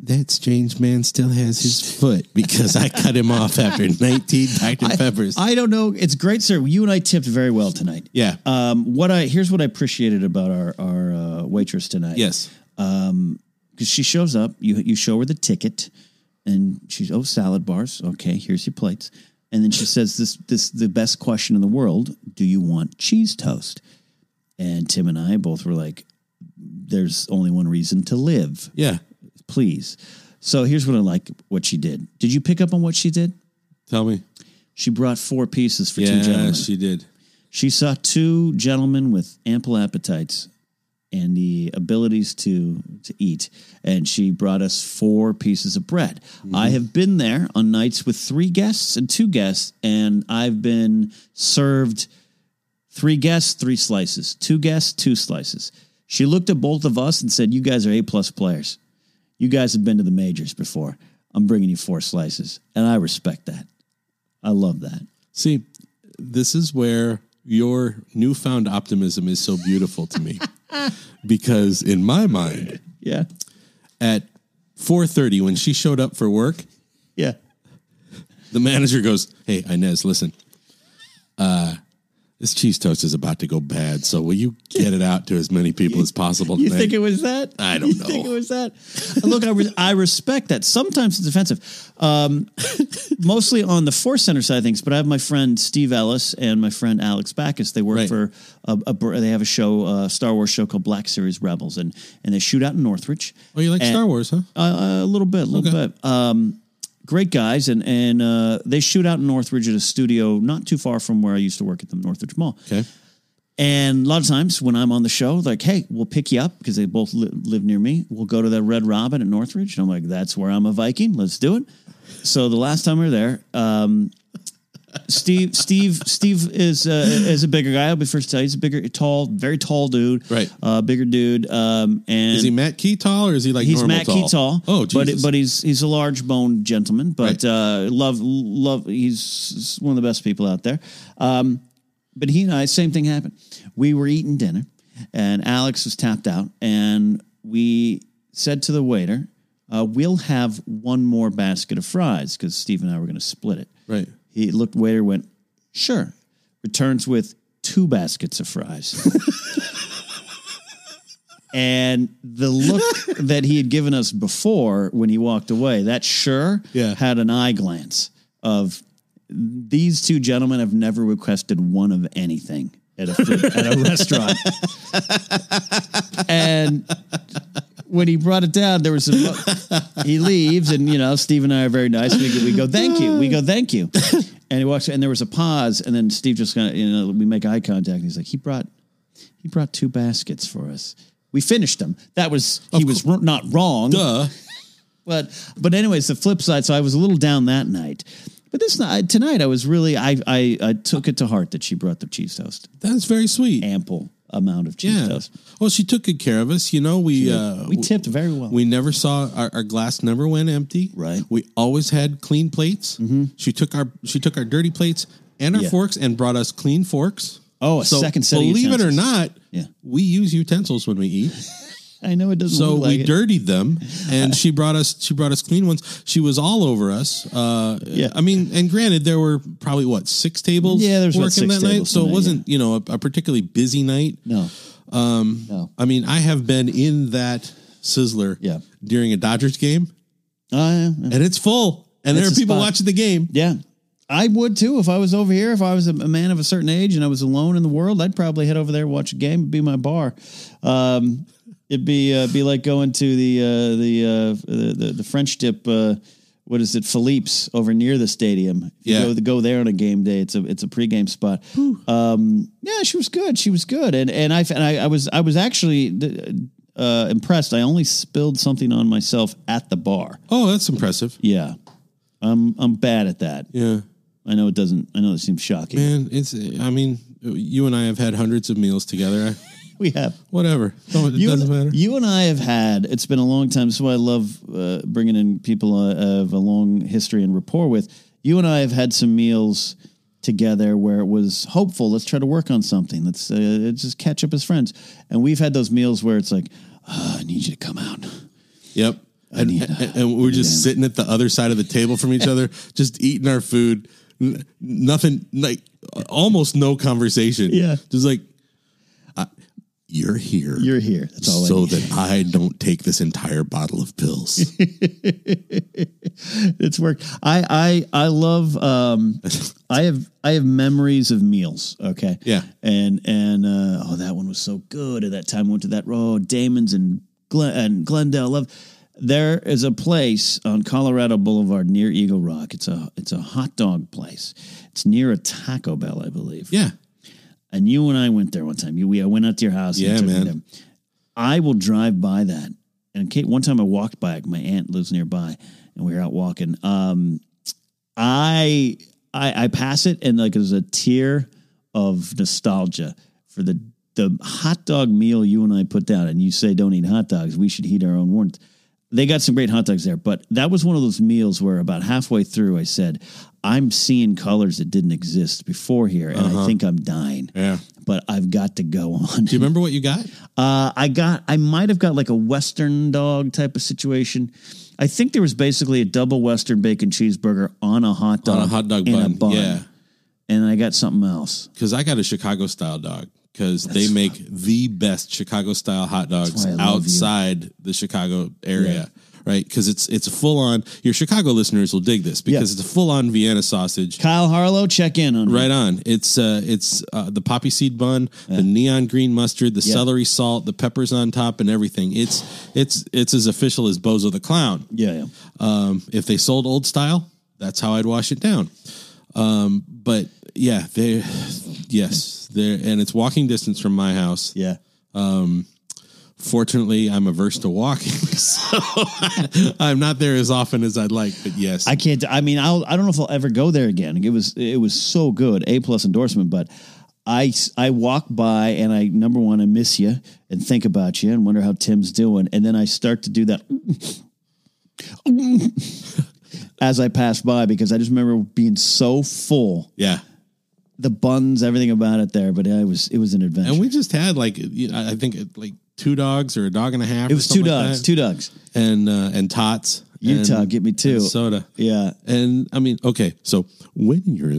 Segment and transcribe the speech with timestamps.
[0.04, 4.96] that strange man still has his foot because I cut him off after 19 Dr.
[4.96, 5.36] Peppers.
[5.36, 5.92] I don't know.
[5.96, 6.58] It's great, sir.
[6.60, 8.08] You and I tipped very well tonight.
[8.12, 8.36] Yeah.
[8.46, 12.16] Um, what I here's what I appreciated about our our uh, waitress tonight.
[12.16, 12.48] yes.
[12.76, 14.52] because she shows up.
[14.60, 15.90] You you show her the ticket,
[16.46, 18.00] and she's oh salad bars.
[18.04, 19.10] Okay, here's your plates.
[19.50, 22.14] And then she says this this the best question in the world.
[22.34, 23.80] Do you want cheese toast?
[24.60, 26.04] And Tim and I both were like,
[26.56, 28.70] "There's only one reason to live.
[28.74, 28.98] Yeah.
[29.48, 29.96] Please."
[30.40, 31.28] So here's what I like.
[31.48, 32.06] What she did.
[32.18, 33.32] Did you pick up on what she did?
[33.88, 34.22] Tell me.
[34.74, 36.54] She brought four pieces for two Yeah, gentlemen.
[36.54, 37.04] she did.
[37.50, 40.48] She saw two gentlemen with ample appetites
[41.10, 43.48] and the abilities to to eat,
[43.82, 46.20] and she brought us four pieces of bread.
[46.20, 46.72] I mm-hmm.
[46.74, 52.06] have been there on nights with three guests and two guests, and I've been served
[52.90, 55.72] three guests, three slices, two guests, two slices.
[56.06, 58.78] She looked at both of us and said, "You guys are A plus players.
[59.38, 60.98] You guys have been to the majors before.
[61.34, 63.66] I'm bringing you four slices, and I respect that.
[64.42, 65.62] I love that." See,
[66.18, 70.38] this is where your newfound optimism is so beautiful to me.
[71.26, 73.24] because in my mind, Yeah,
[74.00, 74.24] at
[74.76, 76.64] 4:30 when she showed up for work,
[77.16, 77.34] yeah.
[78.52, 80.32] the manager goes, "Hey, Inez, listen.
[81.36, 81.76] Uh
[82.40, 85.34] this cheese toast is about to go bad, so will you get it out to
[85.34, 87.52] as many people as possible You think it was that?
[87.58, 88.04] I don't you know.
[88.06, 88.72] think it was that?
[89.24, 90.62] Look, I, re- I respect that.
[90.64, 91.92] Sometimes it's offensive.
[91.98, 92.48] Um,
[93.18, 96.34] mostly on the Force Center side of things, but I have my friend Steve Ellis
[96.34, 97.72] and my friend Alex Backus.
[97.72, 98.08] They work Right.
[98.08, 98.30] for
[98.66, 101.92] a, a they have a show, a Star Wars show called Black Series Rebels, and
[102.24, 103.34] and they shoot out in Northridge.
[103.56, 104.42] oh, you like And- Star Wars, huh?
[104.54, 105.88] Uh, a little bit, a little Okay.
[105.88, 106.04] bit.
[106.04, 106.60] Um,
[107.08, 110.78] great guys, and and uh, they shoot out in Northridge at a studio not too
[110.78, 112.56] far from where I used to work at the Northridge Mall.
[112.66, 112.84] Okay.
[113.60, 116.40] And a lot of times when I'm on the show, like, hey, we'll pick you
[116.40, 118.04] up because they both li- live near me.
[118.08, 119.76] We'll go to the Red Robin at Northridge.
[119.76, 121.14] And I'm like, that's where I'm a Viking.
[121.14, 121.64] Let's do it.
[122.22, 124.12] So the last time we were there, um,
[125.08, 127.88] Steve, Steve, Steve is uh, is a bigger guy.
[127.88, 130.30] I'll be first to tell you, he's a bigger, tall, very tall dude.
[130.30, 130.50] Right.
[130.62, 131.50] Uh, bigger dude.
[131.50, 134.14] Um, and Is he Matt Key tall or is he like he's Matt tall?
[134.14, 134.62] Key tall.
[134.66, 135.22] Oh, but Jesus.
[135.22, 137.12] but he's he's a large boned gentleman.
[137.12, 137.44] But Right.
[137.44, 138.86] uh, love love.
[138.86, 140.80] He's one of the best people out there.
[141.18, 141.60] Um,
[142.16, 143.38] but he and I, same thing happened.
[143.76, 144.64] We were eating dinner,
[145.12, 149.28] and Alex was tapped out, and we said to the waiter,
[149.72, 153.20] uh, "We'll have one more basket of fries because Steve and I were going to
[153.20, 154.08] split it." Right.
[154.30, 154.74] He looked.
[154.76, 155.28] Waiter went,
[155.72, 156.14] "Sure."
[156.62, 158.94] Returns with two baskets of fries.
[161.54, 162.82] And the look
[163.20, 166.94] that he had given us before when he walked away, that sure Yeah.
[166.94, 168.10] had an eye glance
[168.42, 168.82] of
[169.30, 174.36] these two gentlemen have never requested one of anything at a food, at a restaurant.
[176.28, 176.84] and
[177.88, 181.52] when he brought it down, there was a he leaves, and you know, Steve and
[181.52, 182.14] I are very nice.
[182.14, 183.18] We go, we go thank you.
[183.18, 183.90] We go thank you.
[184.50, 186.88] And he walks, and there was a pause, and then Steve just kind of, you
[186.88, 187.96] know, we make eye contact.
[187.96, 188.66] And he's like, he brought
[189.36, 190.96] he brought two baskets for us.
[191.32, 191.96] We finished them.
[192.14, 193.90] That was he was r- not wrong.
[193.90, 194.26] Duh.
[195.04, 196.64] But but anyways, the flip side.
[196.64, 198.04] So I was a little down that night.
[198.50, 201.62] But this night tonight, I was really I I, I took it to heart that
[201.62, 203.64] she brought the cheese toast, That's very sweet.
[203.64, 205.18] ample amount of cheese yeah.
[205.60, 206.72] Well, she took good care of us.
[206.72, 208.50] You know, we uh, we tipped very well.
[208.50, 210.90] We never saw our, our glass never went empty.
[210.94, 211.22] Right.
[211.28, 213.00] We always had clean plates.
[213.36, 215.06] She took our she took our dirty plates
[215.40, 215.70] and our Yeah.
[215.70, 217.40] forks and brought us clean forks.
[217.60, 219.64] Oh, a second set of Believe it or not, Yeah.
[219.82, 221.32] we use utensils when we eat.
[222.02, 222.56] I know it doesn't.
[222.56, 223.06] So look like we it.
[223.06, 223.78] dirtied them,
[224.10, 226.02] and she brought us she brought us clean ones.
[226.04, 227.26] She was all over us.
[227.34, 228.08] Uh, Yeah.
[228.14, 230.80] I mean, and granted, there were probably what six tables.
[230.82, 232.98] Yeah, there was about working six that night, so it wasn't you know a, a
[232.98, 234.18] particularly busy night.
[234.24, 234.48] No.
[234.92, 235.44] Um.
[235.48, 235.70] No.
[235.76, 238.58] I mean, I have been in that sizzler Yeah.
[238.84, 239.88] during a Dodgers game,
[240.52, 241.04] Oh, yeah, yeah.
[241.14, 242.60] and it's full, and there are people spot.
[242.66, 243.28] watching the game.
[243.32, 243.54] Yeah.
[244.10, 245.52] I would too if I was over here.
[245.52, 247.68] If I was a, man of a certain age and I was alone in the
[247.68, 249.50] world, I'd probably head over there watch a game.
[249.50, 250.14] Be my bar.
[250.62, 251.26] Um,
[251.68, 255.38] it'd be uh, be like going to the uh, the, uh, the the the French
[255.38, 255.66] dip.
[255.66, 255.96] Uh,
[256.44, 258.64] what is it, Philippe's over near the stadium?
[258.80, 259.12] If you Yeah.
[259.12, 260.20] go, go there on a game day.
[260.20, 261.42] It's a it's a pregame spot.
[261.86, 263.38] Um, yeah, she was good.
[263.38, 265.92] She was good, and and I and I, I was I was actually
[266.74, 267.52] uh, impressed.
[267.52, 270.18] I only spilled something on myself at the bar.
[270.30, 271.18] Oh, that's impressive.
[271.20, 271.52] Yeah,
[272.22, 273.46] I'm I'm bad at that.
[273.52, 273.80] Yeah,
[274.26, 274.88] I know it doesn't.
[274.94, 275.78] I know it seems shocking.
[275.78, 276.32] man, it's.
[276.34, 279.34] I mean, you and I have had hundreds of meals together.
[279.34, 279.36] I,
[279.84, 281.76] We have whatever, Don't, it you doesn't and, matter.
[281.76, 282.84] you and I have had.
[282.86, 283.70] It's been a long time.
[283.70, 287.88] So I love uh, bringing in people uh, of a long history and rapport with.
[288.24, 289.76] You and I have had some meals
[290.20, 291.92] together where it was hopeful.
[291.92, 293.04] Let's try to work on something.
[293.04, 294.72] Let's uh, just catch up as friends.
[295.10, 296.46] And we've had those meals where it's like,
[296.88, 298.00] "Ah, I need you to come out.
[298.74, 298.96] Yep.
[299.30, 302.12] and, need- and, and we're just sitting at the other side of the table from
[302.12, 303.88] each other, just eating our food.
[304.20, 305.60] N- nothing like
[306.08, 307.50] almost no conversation.
[307.52, 307.76] Yeah.
[307.90, 308.20] just like
[309.16, 309.26] I,
[309.90, 310.58] you're here.
[310.58, 311.08] You're here.
[311.12, 311.70] That's all I so need.
[311.70, 314.54] that I don't take this entire bottle of pills.
[316.58, 317.04] it's worked.
[317.22, 318.56] I I I love.
[318.56, 319.20] Um,
[319.70, 321.76] I have I have memories of meals.
[321.80, 322.18] Okay.
[322.22, 322.42] Yeah.
[322.62, 325.04] And and uh, oh, that one was so good.
[325.04, 328.28] At that time, we went to that oh Damon's and Glen and Glendale.
[328.28, 328.74] Love.
[329.00, 332.52] There is a place on Colorado Boulevard near Eagle Rock.
[332.52, 334.34] It's a it's a hot dog place.
[334.72, 336.48] It's near a Taco Bell, I believe.
[336.52, 336.70] yeah,
[337.50, 338.76] And you and I went there one time.
[338.76, 339.78] You we I went out to your house.
[339.78, 340.42] Yeah, man.
[341.16, 342.54] I will drive by that.
[342.94, 344.20] And Kate, one time I walked by.
[344.24, 345.36] My aunt lives nearby,
[345.74, 346.56] and we were out walking.
[346.62, 347.20] Um,
[347.96, 348.76] I
[349.14, 351.28] I I pass it, and like there's a tear
[351.74, 352.94] of nostalgia
[353.28, 353.60] for the
[353.94, 356.06] the hot dog meal you and I put down.
[356.06, 357.36] And you say don't eat hot dogs.
[357.36, 358.38] We should heat our own ones.
[358.90, 361.58] They got some great hot dogs there, but that was one of those meals where
[361.58, 363.02] about halfway through I said,
[363.44, 367.58] "I'm seeing colors that didn't exist before here, and I think I'm dying." yeah.
[367.84, 369.24] but I've got to go on.
[369.26, 370.04] Do you remember what you got?
[370.36, 374.30] Uh, I got, I might have got like a Western dog type of situation.
[374.78, 378.42] I think there was basically a double Western bacon cheeseburger on a hot dog, On
[378.44, 379.02] a hot dog bun.
[379.02, 379.60] a bun, Yeah.
[380.28, 381.48] and I got something else.
[381.48, 383.08] Because I got a Chicago style dog.
[383.38, 386.60] Because they make the best Chicago style hot dogs love you.
[386.60, 388.90] outside the Chicago area,
[389.24, 389.44] right?
[389.46, 390.64] Because it's it's a full on.
[390.82, 392.60] Your Chicago listeners will dig this because Yeah.
[392.60, 394.00] it's a full on Vienna sausage.
[394.00, 395.30] Kyle Harlow, check in on.
[395.30, 395.82] Right on.
[395.86, 399.74] It's uh, it's uh, the poppy seed bun, the neon green mustard, the Yeah.
[399.74, 401.92] celery salt, the peppers on top, and everything.
[401.94, 402.24] It's
[402.56, 404.64] it's it's as official as Bozo the Clown.
[404.72, 405.04] Yeah, yeah.
[405.38, 407.08] Um, if they sold old style,
[407.38, 408.50] that's how I'd wash it down.
[409.14, 411.04] Um, but yeah, they
[411.68, 414.34] yes, there and it's walking distance from my house.
[414.36, 414.56] yeah.
[414.94, 415.46] Um,
[416.18, 418.58] Fortunately, I'm averse to walking, so
[419.60, 421.14] I'm not there as often as I'd like.
[421.22, 422.04] But yes, I can't.
[422.10, 424.02] I mean, I'll, I don't know if I'll ever go there again.
[424.02, 426.28] It was it was so good, a plus endorsement.
[426.28, 426.48] But
[427.06, 429.94] I I walk by and I number one I miss you
[430.28, 433.24] and think about you and wonder how Tim's doing, and then I start to do
[433.26, 433.42] that
[436.60, 440.00] as I pass by because I just remember being so full, yeah.
[440.78, 442.32] The buns, everything about it there.
[442.32, 443.50] But it was it was an adventure.
[443.52, 446.86] And we just had like I think like two dogs or a dog and a
[446.86, 447.10] half.
[447.10, 448.30] it was two dogs, two dogs.
[448.54, 449.82] and uh, and tots.
[450.00, 451.00] Utah, and- get me two.
[451.00, 451.44] soda.
[451.56, 454.38] Yeah, And I mean, okay, so when you're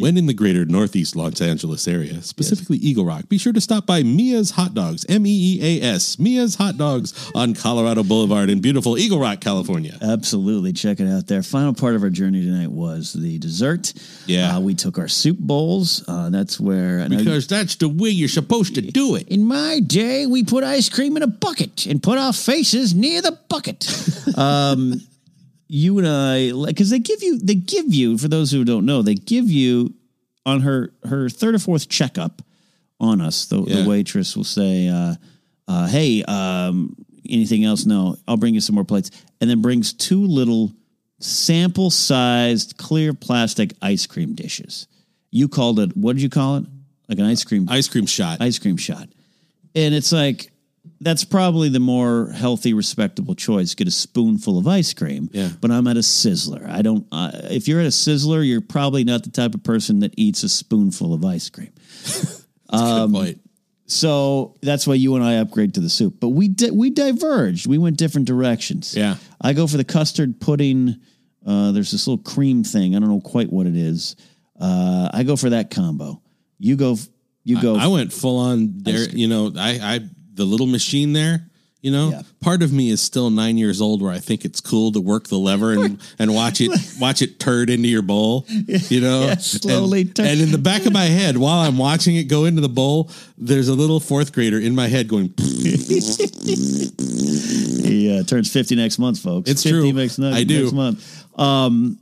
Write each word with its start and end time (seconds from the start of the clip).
when 0.00 0.16
in 0.16 0.26
the 0.26 0.34
greater 0.34 0.64
Northeast 0.64 1.14
Los 1.16 1.40
Angeles 1.40 1.86
area, 1.88 2.22
specifically 2.22 2.78
Eagle 2.78 3.04
Rock, 3.04 3.28
be 3.28 3.38
sure 3.38 3.52
to 3.52 3.60
stop 3.60 3.86
by 3.86 4.02
Mia's 4.02 4.50
Hot 4.52 4.74
Dogs, 4.74 5.04
M 5.08 5.26
E 5.26 5.30
E 5.60 5.80
A 5.82 5.86
S, 5.94 6.18
Mia's 6.18 6.54
Hot 6.56 6.76
Dogs 6.76 7.30
on 7.34 7.54
Colorado 7.54 8.02
Boulevard 8.02 8.50
in 8.50 8.60
beautiful 8.60 8.98
Eagle 8.98 9.20
Rock, 9.20 9.40
California. 9.40 9.96
Absolutely. 10.02 10.72
Check 10.72 11.00
it 11.00 11.08
out 11.08 11.26
there. 11.26 11.42
Final 11.42 11.74
part 11.74 11.94
of 11.94 12.02
our 12.02 12.10
journey 12.10 12.44
tonight 12.44 12.70
was 12.70 13.12
the 13.12 13.38
dessert. 13.38 13.92
Yeah. 14.26 14.56
Uh, 14.56 14.60
we 14.60 14.74
took 14.74 14.98
our 14.98 15.08
soup 15.08 15.38
bowls. 15.38 16.04
Uh, 16.08 16.30
that's 16.30 16.58
where. 16.60 16.98
and 17.00 17.14
I- 17.14 17.18
Because 17.18 17.46
that's 17.46 17.76
the 17.76 17.88
way 17.88 18.10
you're 18.10 18.28
supposed 18.28 18.74
to 18.76 18.82
do 18.82 19.14
it. 19.16 19.28
in 19.28 19.44
my 19.44 19.80
day, 19.80 20.26
we 20.26 20.44
put 20.44 20.64
ice 20.64 20.88
cream 20.88 21.16
in 21.16 21.22
a 21.22 21.26
bucket 21.26 21.86
and 21.86 22.02
put 22.02 22.18
our 22.18 22.32
faces 22.32 22.94
near 22.94 23.20
the 23.22 23.38
bucket. 23.48 23.86
um, 24.38 25.00
you 25.72 25.98
and 25.98 26.08
I, 26.08 26.52
because 26.66 26.90
they 26.90 26.98
give 26.98 27.22
you, 27.22 27.38
they 27.38 27.54
give 27.54 27.94
you, 27.94 28.18
for 28.18 28.26
those 28.28 28.50
who 28.50 28.64
don't 28.64 28.84
know, 28.84 29.02
they 29.02 29.14
give 29.14 29.48
you 29.48 29.94
on 30.44 30.62
her 30.62 30.92
her 31.04 31.28
third 31.28 31.54
or 31.54 31.58
fourth 31.60 31.88
checkup 31.88 32.42
on 32.98 33.20
us. 33.20 33.46
The, 33.46 33.62
Yeah. 33.62 33.82
the 33.82 33.88
waitress 33.88 34.36
will 34.36 34.44
say, 34.44 34.88
uh, 34.88 35.14
uh, 35.68 35.86
"Hey, 35.86 36.24
um, 36.24 36.96
anything 37.28 37.64
else? 37.64 37.86
No, 37.86 38.16
I'll 38.26 38.36
bring 38.36 38.54
you 38.54 38.60
some 38.60 38.74
more 38.74 38.84
plates," 38.84 39.10
and 39.40 39.48
then 39.48 39.62
brings 39.62 39.92
two 39.92 40.26
little 40.26 40.72
sample 41.20 41.90
sized 41.90 42.76
clear 42.76 43.12
plastic 43.14 43.74
ice 43.80 44.06
cream 44.06 44.34
dishes. 44.34 44.88
You 45.30 45.46
called 45.46 45.78
it. 45.78 45.96
What 45.96 46.14
did 46.16 46.22
you 46.22 46.30
call 46.30 46.56
it? 46.56 46.64
Like 47.08 47.18
an 47.18 47.26
ice 47.26 47.44
cream 47.44 47.66
Ice 47.70 47.86
cream 47.88 48.06
shot. 48.06 48.40
ice 48.40 48.58
cream 48.58 48.76
shot. 48.76 49.08
And 49.74 49.94
it's 49.94 50.10
like, 50.12 50.49
that's 51.00 51.24
probably 51.24 51.68
the 51.70 51.80
more 51.80 52.30
healthy, 52.30 52.74
respectable 52.74 53.34
choice. 53.34 53.74
Get 53.74 53.88
a 53.88 53.90
spoonful 53.90 54.58
of 54.58 54.68
ice 54.68 54.92
cream. 54.92 55.30
Yeah. 55.32 55.48
But 55.60 55.70
I'm 55.70 55.86
at 55.86 55.96
a 55.96 56.00
Sizzler. 56.00 56.68
I 56.68 56.82
don't, 56.82 57.06
uh, 57.10 57.30
if 57.44 57.68
you're 57.68 57.80
at 57.80 57.86
a 57.86 57.90
Sizzler, 57.90 58.46
you're 58.46 58.60
probably 58.60 59.04
not 59.04 59.24
the 59.24 59.30
type 59.30 59.54
of 59.54 59.62
person 59.62 60.00
that 60.00 60.12
eats 60.16 60.42
a 60.42 60.48
spoonful 60.48 61.14
of 61.14 61.24
ice 61.24 61.48
cream. 61.48 61.72
Good 62.70 63.12
point. 63.12 63.40
So 63.86 64.56
that's 64.62 64.86
why 64.86 64.94
you 64.94 65.16
and 65.16 65.24
I 65.24 65.34
upgrade 65.36 65.74
to 65.74 65.80
the 65.80 65.90
soup. 65.90 66.20
But 66.20 66.28
we 66.28 66.48
di- 66.48 66.70
we 66.70 66.90
diverged. 66.90 67.66
We 67.66 67.76
went 67.76 67.96
different 67.96 68.28
directions. 68.28 68.96
Yeah. 68.96 69.16
I 69.40 69.52
go 69.52 69.66
for 69.66 69.78
the 69.78 69.84
custard 69.84 70.40
pudding. 70.40 71.00
Uh, 71.44 71.72
there's 71.72 71.90
this 71.90 72.06
little 72.06 72.22
cream 72.22 72.62
thing. 72.62 72.94
I 72.94 73.00
don't 73.00 73.08
know 73.08 73.20
quite 73.20 73.50
what 73.50 73.66
it 73.66 73.74
is. 73.74 74.14
Uh, 74.60 75.10
I 75.12 75.24
go 75.24 75.34
for 75.34 75.50
that 75.50 75.70
combo. 75.70 76.22
You 76.58 76.76
go. 76.76 76.98
You 77.42 77.60
go. 77.60 77.74
I 77.74 77.88
went 77.88 78.12
full 78.12 78.38
on 78.38 78.74
there. 78.82 79.08
You 79.08 79.26
know, 79.26 79.50
I, 79.56 79.80
I 79.82 80.00
the 80.40 80.46
little 80.46 80.66
machine 80.66 81.12
there. 81.12 81.46
You 81.82 81.90
know, 81.90 82.10
Yeah. 82.10 82.22
part 82.40 82.62
of 82.62 82.74
me 82.74 82.90
is 82.90 83.00
still 83.00 83.30
nine 83.30 83.56
years 83.56 83.80
old, 83.80 84.02
where 84.02 84.12
I 84.12 84.18
think 84.18 84.44
it's 84.44 84.60
cool 84.60 84.92
to 84.92 85.00
work 85.00 85.28
the 85.28 85.38
lever 85.38 85.72
and, 85.72 85.98
and 86.18 86.34
watch 86.34 86.60
it 86.60 86.70
watch 87.00 87.22
it 87.22 87.38
turd 87.40 87.70
into 87.70 87.88
your 87.88 88.02
bowl. 88.02 88.44
You 88.48 89.00
know, 89.00 89.24
Yeah, 89.26 89.36
slowly 89.38 90.02
And, 90.02 90.14
turn- 90.16 90.26
and 90.26 90.40
in 90.42 90.52
the 90.52 90.58
back 90.58 90.84
of 90.84 90.92
my 90.92 91.04
head, 91.20 91.38
while 91.38 91.60
I'm 91.60 91.78
watching 91.78 92.16
it 92.16 92.24
go 92.24 92.44
into 92.44 92.60
the 92.60 92.68
bowl, 92.68 93.10
there's 93.38 93.68
a 93.68 93.74
little 93.74 93.98
fourth 93.98 94.32
grader 94.34 94.58
in 94.58 94.74
my 94.74 94.88
head 94.88 95.08
going. 95.08 95.32
He 97.90 98.18
uh, 98.18 98.22
turns 98.24 98.52
50 98.52 98.76
next 98.76 98.98
month, 98.98 99.18
folks. 99.20 99.50
It's 99.50 99.62
50 99.62 99.70
true. 99.80 99.92
Next, 99.92 100.18
next, 100.18 100.36
I 100.36 100.44
do. 100.44 100.62
Next 100.62 100.72
month. 100.72 101.38
Um, 101.38 101.98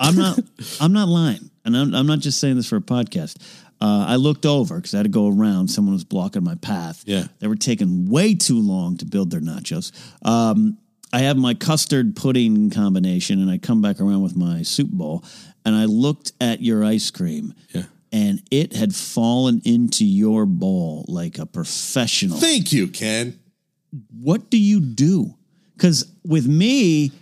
I'm 0.00 0.14
not. 0.16 0.38
I'm 0.80 0.92
not 0.92 1.08
lying, 1.08 1.50
and 1.64 1.76
I'm, 1.76 1.94
I'm 1.94 2.06
not 2.06 2.20
just 2.20 2.38
saying 2.38 2.56
this 2.56 2.68
for 2.68 2.76
a 2.76 2.80
podcast. 2.80 3.36
Uh, 3.80 4.06
I 4.08 4.16
looked 4.16 4.44
over 4.44 4.76
because 4.76 4.92
I 4.94 4.98
had 4.98 5.04
to 5.04 5.08
go 5.08 5.28
around. 5.28 5.68
Someone 5.68 5.94
was 5.94 6.04
blocking 6.04 6.42
my 6.42 6.56
path. 6.56 7.02
Yeah. 7.06 7.28
they 7.38 7.46
were 7.46 7.56
taking 7.56 8.08
way 8.08 8.34
too 8.34 8.60
long 8.60 8.96
to 8.98 9.04
build 9.06 9.30
their 9.30 9.40
nachos. 9.40 9.92
Um, 10.26 10.78
I 11.12 11.20
have 11.20 11.36
my 11.36 11.54
custard 11.54 12.16
pudding 12.16 12.70
combination, 12.70 13.40
and 13.40 13.50
I 13.50 13.58
come 13.58 13.80
back 13.80 14.00
around 14.00 14.22
with 14.22 14.36
my 14.36 14.62
soup 14.62 14.90
bowl, 14.90 15.24
and 15.64 15.74
I 15.74 15.84
looked 15.86 16.32
at 16.40 16.60
your 16.60 16.84
ice 16.84 17.10
cream. 17.10 17.54
Yeah. 17.70 17.84
And 18.12 18.42
it 18.50 18.74
had 18.74 18.94
fallen 18.94 19.62
into 19.64 20.04
your 20.04 20.44
bowl 20.46 21.04
like 21.08 21.38
a 21.38 21.46
professional 21.46 22.38
Thank 22.38 22.72
you, 22.72 22.88
Ken. 22.88 23.38
what 24.20 24.50
do 24.50 24.58
you 24.58 24.80
do? 24.80 25.34
Because 25.76 26.10
with 26.24 26.46
me, 26.46 27.12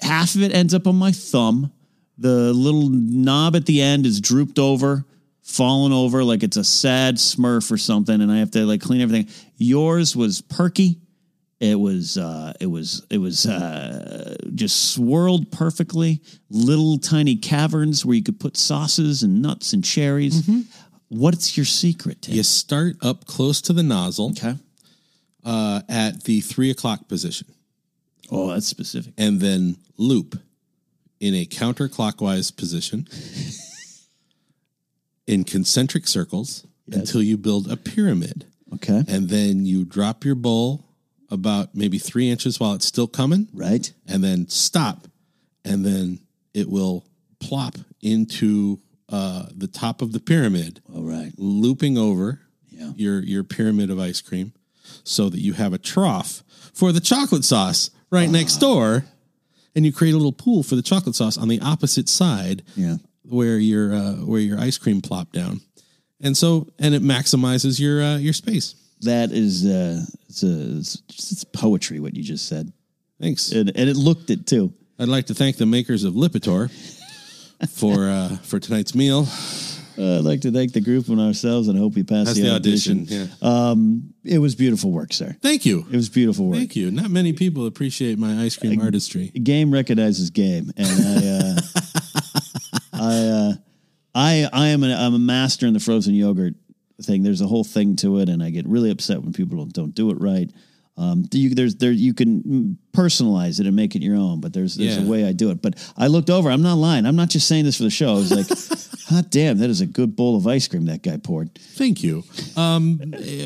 half 0.00 0.34
of 0.34 0.42
it 0.42 0.54
ends 0.54 0.72
up 0.72 0.86
on 0.86 0.96
my 0.96 1.12
thumb. 1.12 1.72
The 2.18 2.52
little 2.52 2.88
knob 2.88 3.54
at 3.56 3.66
the 3.66 3.82
end 3.82 4.06
is 4.06 4.20
drooped 4.20 4.58
over, 4.58 5.04
fallen 5.46 5.92
over 5.92 6.22
like 6.24 6.42
it's 6.42 6.56
a 6.56 6.64
sad 6.64 7.16
smurf 7.16 7.70
or 7.70 7.78
something, 7.78 8.20
and 8.20 8.30
I 8.30 8.38
have 8.38 8.50
to 8.52 8.66
like 8.66 8.80
clean 8.82 9.00
everything. 9.00 9.28
Yours 9.56 10.14
was 10.16 10.42
perky 10.42 10.98
It 11.60 11.78
was 11.80 12.18
uh, 12.18 12.52
it 12.60 12.66
was 12.66 13.06
it 13.08 13.18
was 13.18 13.46
uh, 13.46 14.36
just 14.54 14.92
swirled 14.92 15.50
perfectly. 15.50 16.20
Little 16.50 16.98
tiny 16.98 17.36
caverns 17.36 18.04
where 18.04 18.16
you 18.16 18.22
could 18.22 18.38
put 18.40 18.56
sauces 18.56 19.22
and 19.22 19.40
nuts 19.40 19.72
and 19.72 19.82
cherries. 19.84 20.42
Mm-hmm. 20.42 20.60
What's 21.08 21.56
your 21.56 21.64
secret? 21.66 22.22
Tim? 22.22 22.34
You 22.34 22.42
start 22.42 22.96
up 23.00 23.24
close 23.26 23.60
to 23.62 23.72
the 23.72 23.82
nozzle 23.84 24.30
Okay. 24.32 24.56
uh, 25.44 25.80
at 25.88 26.24
the 26.24 26.40
three 26.40 26.70
o'clock 26.70 27.08
position, 27.08 27.46
Oh, 28.30 28.48
that's 28.50 28.66
specific. 28.66 29.14
and 29.16 29.40
then 29.40 29.76
loop 29.96 30.36
in 31.20 31.34
a 31.34 31.46
counterclockwise 31.46 32.54
position 32.54 33.06
in 35.26 35.44
concentric 35.44 36.06
circles 36.06 36.66
until 36.90 37.22
you 37.22 37.36
build 37.36 37.70
a 37.70 37.76
pyramid. 37.76 38.46
Okay. 38.74 39.02
And 39.08 39.28
then 39.28 39.64
you 39.66 39.84
drop 39.84 40.24
your 40.24 40.34
bowl 40.34 40.84
about 41.30 41.74
maybe 41.74 41.98
three 41.98 42.30
inches 42.30 42.60
while 42.60 42.74
it's 42.74 42.86
still 42.86 43.08
coming, 43.08 43.48
Right. 43.52 43.92
and 44.06 44.22
then 44.22 44.48
stop, 44.48 45.08
and 45.64 45.84
then 45.84 46.20
it 46.54 46.68
will 46.68 47.04
plop 47.40 47.76
into 48.00 48.78
uh, 49.08 49.46
the 49.54 49.66
top 49.68 50.02
of 50.02 50.12
the 50.12 50.20
pyramid, 50.20 50.80
All 50.94 51.02
right. 51.02 51.32
looping 51.36 51.96
over 51.98 52.40
Yeah. 52.70 52.92
your 52.96 53.22
your 53.24 53.42
pyramid 53.44 53.90
of 53.90 53.98
ice 53.98 54.20
cream, 54.20 54.52
so 55.04 55.28
that 55.28 55.40
you 55.40 55.52
have 55.54 55.72
a 55.72 55.78
trough 55.78 56.42
for 56.72 56.92
the 56.92 57.00
chocolate 57.00 57.44
sauce 57.44 57.90
right 58.10 58.30
next 58.30 58.56
door, 58.58 59.06
and 59.74 59.84
you 59.84 59.92
create 59.92 60.12
a 60.14 60.16
little 60.16 60.32
pool 60.32 60.62
for 60.62 60.76
the 60.76 60.82
chocolate 60.82 61.14
sauce 61.16 61.36
on 61.36 61.48
the 61.48 61.60
opposite 61.60 62.08
side 62.08 62.62
Yeah. 62.76 62.96
Where 63.28 63.58
your 63.58 63.94
uh, 63.94 64.12
where 64.12 64.40
your 64.40 64.58
ice 64.58 64.78
cream 64.78 65.00
plopped 65.00 65.32
down, 65.32 65.60
and 66.20 66.36
so 66.36 66.68
and 66.78 66.94
it 66.94 67.02
maximizes 67.02 67.80
your 67.80 68.02
uh, 68.02 68.16
your 68.18 68.32
space. 68.32 68.74
That 69.02 69.30
is 69.32 69.66
uh, 69.66 70.04
it's, 70.28 70.42
a, 70.42 70.78
it's 70.78 70.96
just 71.00 71.32
it's 71.32 71.44
poetry. 71.44 72.00
What 72.00 72.14
you 72.14 72.22
just 72.22 72.48
said, 72.48 72.72
Thanks. 73.20 73.52
and, 73.52 73.70
and 73.74 73.88
it 73.88 73.96
looked 73.96 74.30
it 74.30 74.46
too. 74.46 74.72
I'd 74.98 75.08
like 75.08 75.26
to 75.26 75.34
thank 75.34 75.56
the 75.56 75.66
makers 75.66 76.04
of 76.04 76.14
Lipitor 76.14 76.70
for 77.70 78.08
uh, 78.08 78.36
for 78.38 78.58
tonight's 78.58 78.94
meal. 78.94 79.26
Uh, 79.98 80.18
I'd 80.18 80.24
like 80.24 80.42
to 80.42 80.50
thank 80.50 80.72
the 80.72 80.80
group 80.80 81.08
and 81.08 81.18
ourselves, 81.20 81.68
and 81.68 81.78
I 81.78 81.80
hope 81.80 81.94
we 81.94 82.02
pass 82.02 82.34
the, 82.34 82.42
the 82.42 82.54
audition. 82.54 83.02
audition. 83.02 83.30
Yeah. 83.40 83.48
Um, 83.70 84.12
it 84.24 84.38
was 84.38 84.54
beautiful 84.54 84.92
work, 84.92 85.12
sir. 85.12 85.34
Thank 85.40 85.64
you. 85.64 85.86
It 85.90 85.96
was 85.96 86.10
beautiful 86.10 86.48
work. 86.48 86.58
Thank 86.58 86.76
you. 86.76 86.90
Not 86.90 87.10
many 87.10 87.32
people 87.32 87.66
appreciate 87.66 88.18
my 88.18 88.42
ice 88.42 88.56
cream 88.56 88.80
artistry. 88.80 89.28
Game 89.28 89.70
recognizes 89.70 90.28
game, 90.30 90.70
and 90.76 90.86
I, 90.86 90.92
uh, 90.92 91.20
I, 91.22 91.28
uh, 91.28 91.35
I, 94.16 94.48
I 94.52 94.68
am 94.68 94.82
a, 94.82 94.92
I'm 94.94 95.14
a 95.14 95.18
master 95.18 95.66
in 95.66 95.74
the 95.74 95.80
frozen 95.80 96.14
yogurt 96.14 96.54
thing. 97.02 97.22
There's 97.22 97.42
a 97.42 97.46
whole 97.46 97.64
thing 97.64 97.96
to 97.96 98.18
it, 98.20 98.28
and 98.30 98.42
I 98.42 98.48
get 98.50 98.66
really 98.66 98.90
upset 98.90 99.20
when 99.22 99.32
people 99.34 99.58
don't, 99.58 99.72
don't 99.72 99.94
do 99.94 100.10
it 100.10 100.16
right. 100.20 100.50
Um, 100.98 101.26
you, 101.30 101.54
there's 101.54 101.74
there 101.76 101.92
you 101.92 102.14
can 102.14 102.78
personalize 102.94 103.60
it 103.60 103.66
and 103.66 103.76
make 103.76 103.94
it 103.94 104.02
your 104.02 104.16
own, 104.16 104.40
but 104.40 104.54
there's 104.54 104.76
there's 104.76 104.96
Yeah. 104.96 105.04
a 105.04 105.06
way 105.06 105.26
I 105.26 105.32
do 105.32 105.50
it. 105.50 105.60
But 105.60 105.74
I 105.98 106.06
looked 106.06 106.30
over. 106.30 106.50
I'm 106.50 106.62
not 106.62 106.78
lying. 106.78 107.04
I'm 107.04 107.16
not 107.16 107.28
just 107.28 107.46
saying 107.46 107.66
this 107.66 107.76
for 107.76 107.82
the 107.82 107.90
show. 107.90 108.12
I 108.12 108.14
was 108.14 108.32
like, 108.32 108.46
hot 109.08 109.30
damn, 109.30 109.58
that 109.58 109.70
is 109.70 109.80
a 109.80 109.86
good 109.86 110.16
bowl 110.16 110.36
of 110.36 110.46
ice 110.46 110.66
cream 110.68 110.86
that 110.86 111.02
guy 111.02 111.16
poured. 111.16 111.54
Thank 111.74 112.02
you. 112.02 112.24
Um, 112.56 113.00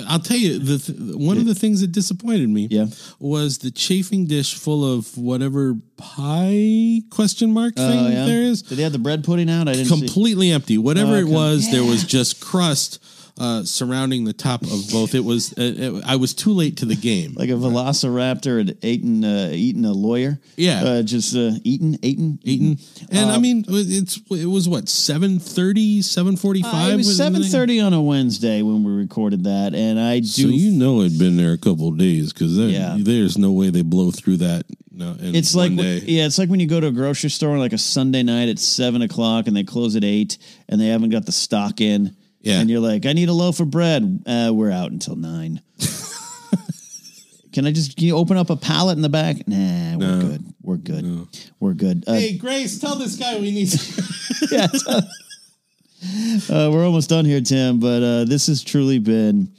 I'll 0.08 0.18
tell 0.18 0.36
you 0.36 0.58
the 0.58 0.78
th- 0.78 0.98
one 1.16 1.36
of 1.38 1.44
the 1.46 1.54
things 1.54 1.80
that 1.82 1.92
disappointed 1.92 2.48
me 2.48 2.66
Yeah. 2.70 2.86
was 3.18 3.58
the 3.58 3.70
chafing 3.70 4.26
dish 4.26 4.54
full 4.54 4.84
of 4.90 5.16
whatever 5.18 5.76
pie 5.98 7.02
question 7.10 7.52
mark 7.52 7.74
thing 7.76 8.06
Oh, 8.06 8.08
yeah? 8.08 8.26
there 8.26 8.42
is 8.42 8.62
Did 8.62 8.78
they 8.78 8.82
have 8.82 8.92
the 8.92 8.98
bread 8.98 9.24
pudding 9.24 9.50
out? 9.50 9.68
I 9.68 9.72
didn't 9.72 9.88
see. 9.88 9.98
completely 9.98 10.50
empty. 10.50 10.78
Whatever 10.78 11.12
Oh, 11.12 11.18
it 11.18 11.22
okay. 11.24 11.32
was, 11.32 11.70
there 11.70 11.84
was 11.84 12.04
just 12.04 12.40
crust 12.40 12.98
uh, 13.40 13.64
surrounding 13.64 14.24
the 14.24 14.32
top 14.34 14.62
of 14.62 14.90
both. 14.92 15.14
It 15.14 15.24
was 15.24 15.52
uh, 15.54 15.62
it, 15.76 16.04
I 16.06 16.16
was 16.16 16.34
too 16.34 16.52
late 16.52 16.76
to 16.76 16.84
the 16.86 16.94
game. 16.94 17.32
like 17.34 17.48
a 17.48 17.54
velociraptor 17.54 18.58
had 18.58 18.84
eaten 18.84 19.24
uh, 19.24 19.48
eaten 19.52 19.84
a 19.84 19.92
lawyer. 19.92 20.38
Yeah. 20.56 20.82
uh, 20.84 21.02
just 21.02 21.34
uh, 21.34 21.52
eaten, 21.64 21.96
eaten, 22.02 22.38
Eaten. 22.44 22.78
And 23.10 23.30
I 23.30 23.36
Um, 23.36 23.42
mean, 23.42 23.64
it's 23.68 24.20
it 24.30 24.46
was 24.46 24.68
what 24.68 24.84
7.30, 24.84 25.98
7.45? 26.00 26.64
Uh, 26.64 26.92
it 26.92 26.96
was 26.96 27.16
seven 27.16 27.42
thirty 27.42 27.80
on 27.80 27.92
a 27.92 28.02
Wednesday 28.02 28.62
when 28.62 28.84
we 28.84 28.92
recorded 28.92 29.44
that, 29.44 29.74
and 29.74 29.98
I 29.98 30.20
do. 30.20 30.26
So 30.26 30.48
you 30.48 30.72
know 30.72 31.00
it'd 31.00 31.18
been 31.18 31.36
there 31.36 31.52
a 31.52 31.58
couple 31.58 31.88
of 31.88 31.98
days 31.98 32.32
because 32.32 32.56
Yeah. 32.58 32.96
there's 32.98 33.38
no 33.38 33.52
way 33.52 33.70
they 33.70 33.82
blow 33.82 34.10
through 34.10 34.38
that. 34.38 34.64
No, 34.92 35.16
it's 35.18 35.54
like 35.54 35.70
one 35.70 35.76
day. 35.76 35.98
yeah, 36.00 36.26
it's 36.26 36.38
like 36.38 36.50
when 36.50 36.60
you 36.60 36.66
go 36.66 36.78
to 36.78 36.88
a 36.88 36.92
grocery 36.92 37.30
store 37.30 37.56
like 37.58 37.72
a 37.72 37.78
Sunday 37.78 38.22
night 38.22 38.50
at 38.50 38.58
seven 38.58 39.00
o'clock, 39.00 39.46
and 39.46 39.56
they 39.56 39.64
close 39.64 39.96
at 39.96 40.04
eight, 40.04 40.36
and 40.68 40.78
they 40.80 40.88
haven't 40.88 41.08
got 41.10 41.24
the 41.24 41.32
stock 41.32 41.80
in. 41.80 42.14
Yeah. 42.42 42.60
and 42.60 42.70
you're 42.70 42.80
like, 42.80 43.04
I 43.06 43.12
need 43.12 43.28
a 43.28 43.32
loaf 43.34 43.60
of 43.60 43.70
bread. 43.70 44.22
Uh, 44.26 44.50
we're 44.54 44.70
out 44.70 44.90
until 44.90 45.16
nine. 45.16 45.60
Can 47.52 47.66
I 47.66 47.72
just 47.72 47.96
can 47.96 48.06
you 48.06 48.16
open 48.16 48.36
up 48.36 48.48
a 48.48 48.54
pallet 48.56 48.96
in 48.96 49.02
the 49.02 49.08
back? 49.08 49.48
Nah, 49.48 49.96
we're 49.96 50.06
No. 50.06 50.20
good. 50.20 50.44
We're 50.62 50.76
good. 50.76 51.26
We're 51.58 51.74
good. 51.74 52.04
Uh, 52.06 52.12
Hey 52.14 52.36
Grace, 52.36 52.78
tell 52.78 52.94
this 52.94 53.16
guy 53.16 53.40
we 53.40 53.50
need. 53.50 53.68
yeah. 54.52 54.68
uh, 56.48 56.70
we're 56.72 56.84
almost 56.86 57.08
done 57.10 57.24
here, 57.24 57.40
Tim. 57.40 57.80
But 57.80 58.02
uh, 58.04 58.24
this 58.24 58.46
has 58.46 58.62
truly 58.62 59.00
been 59.00 59.50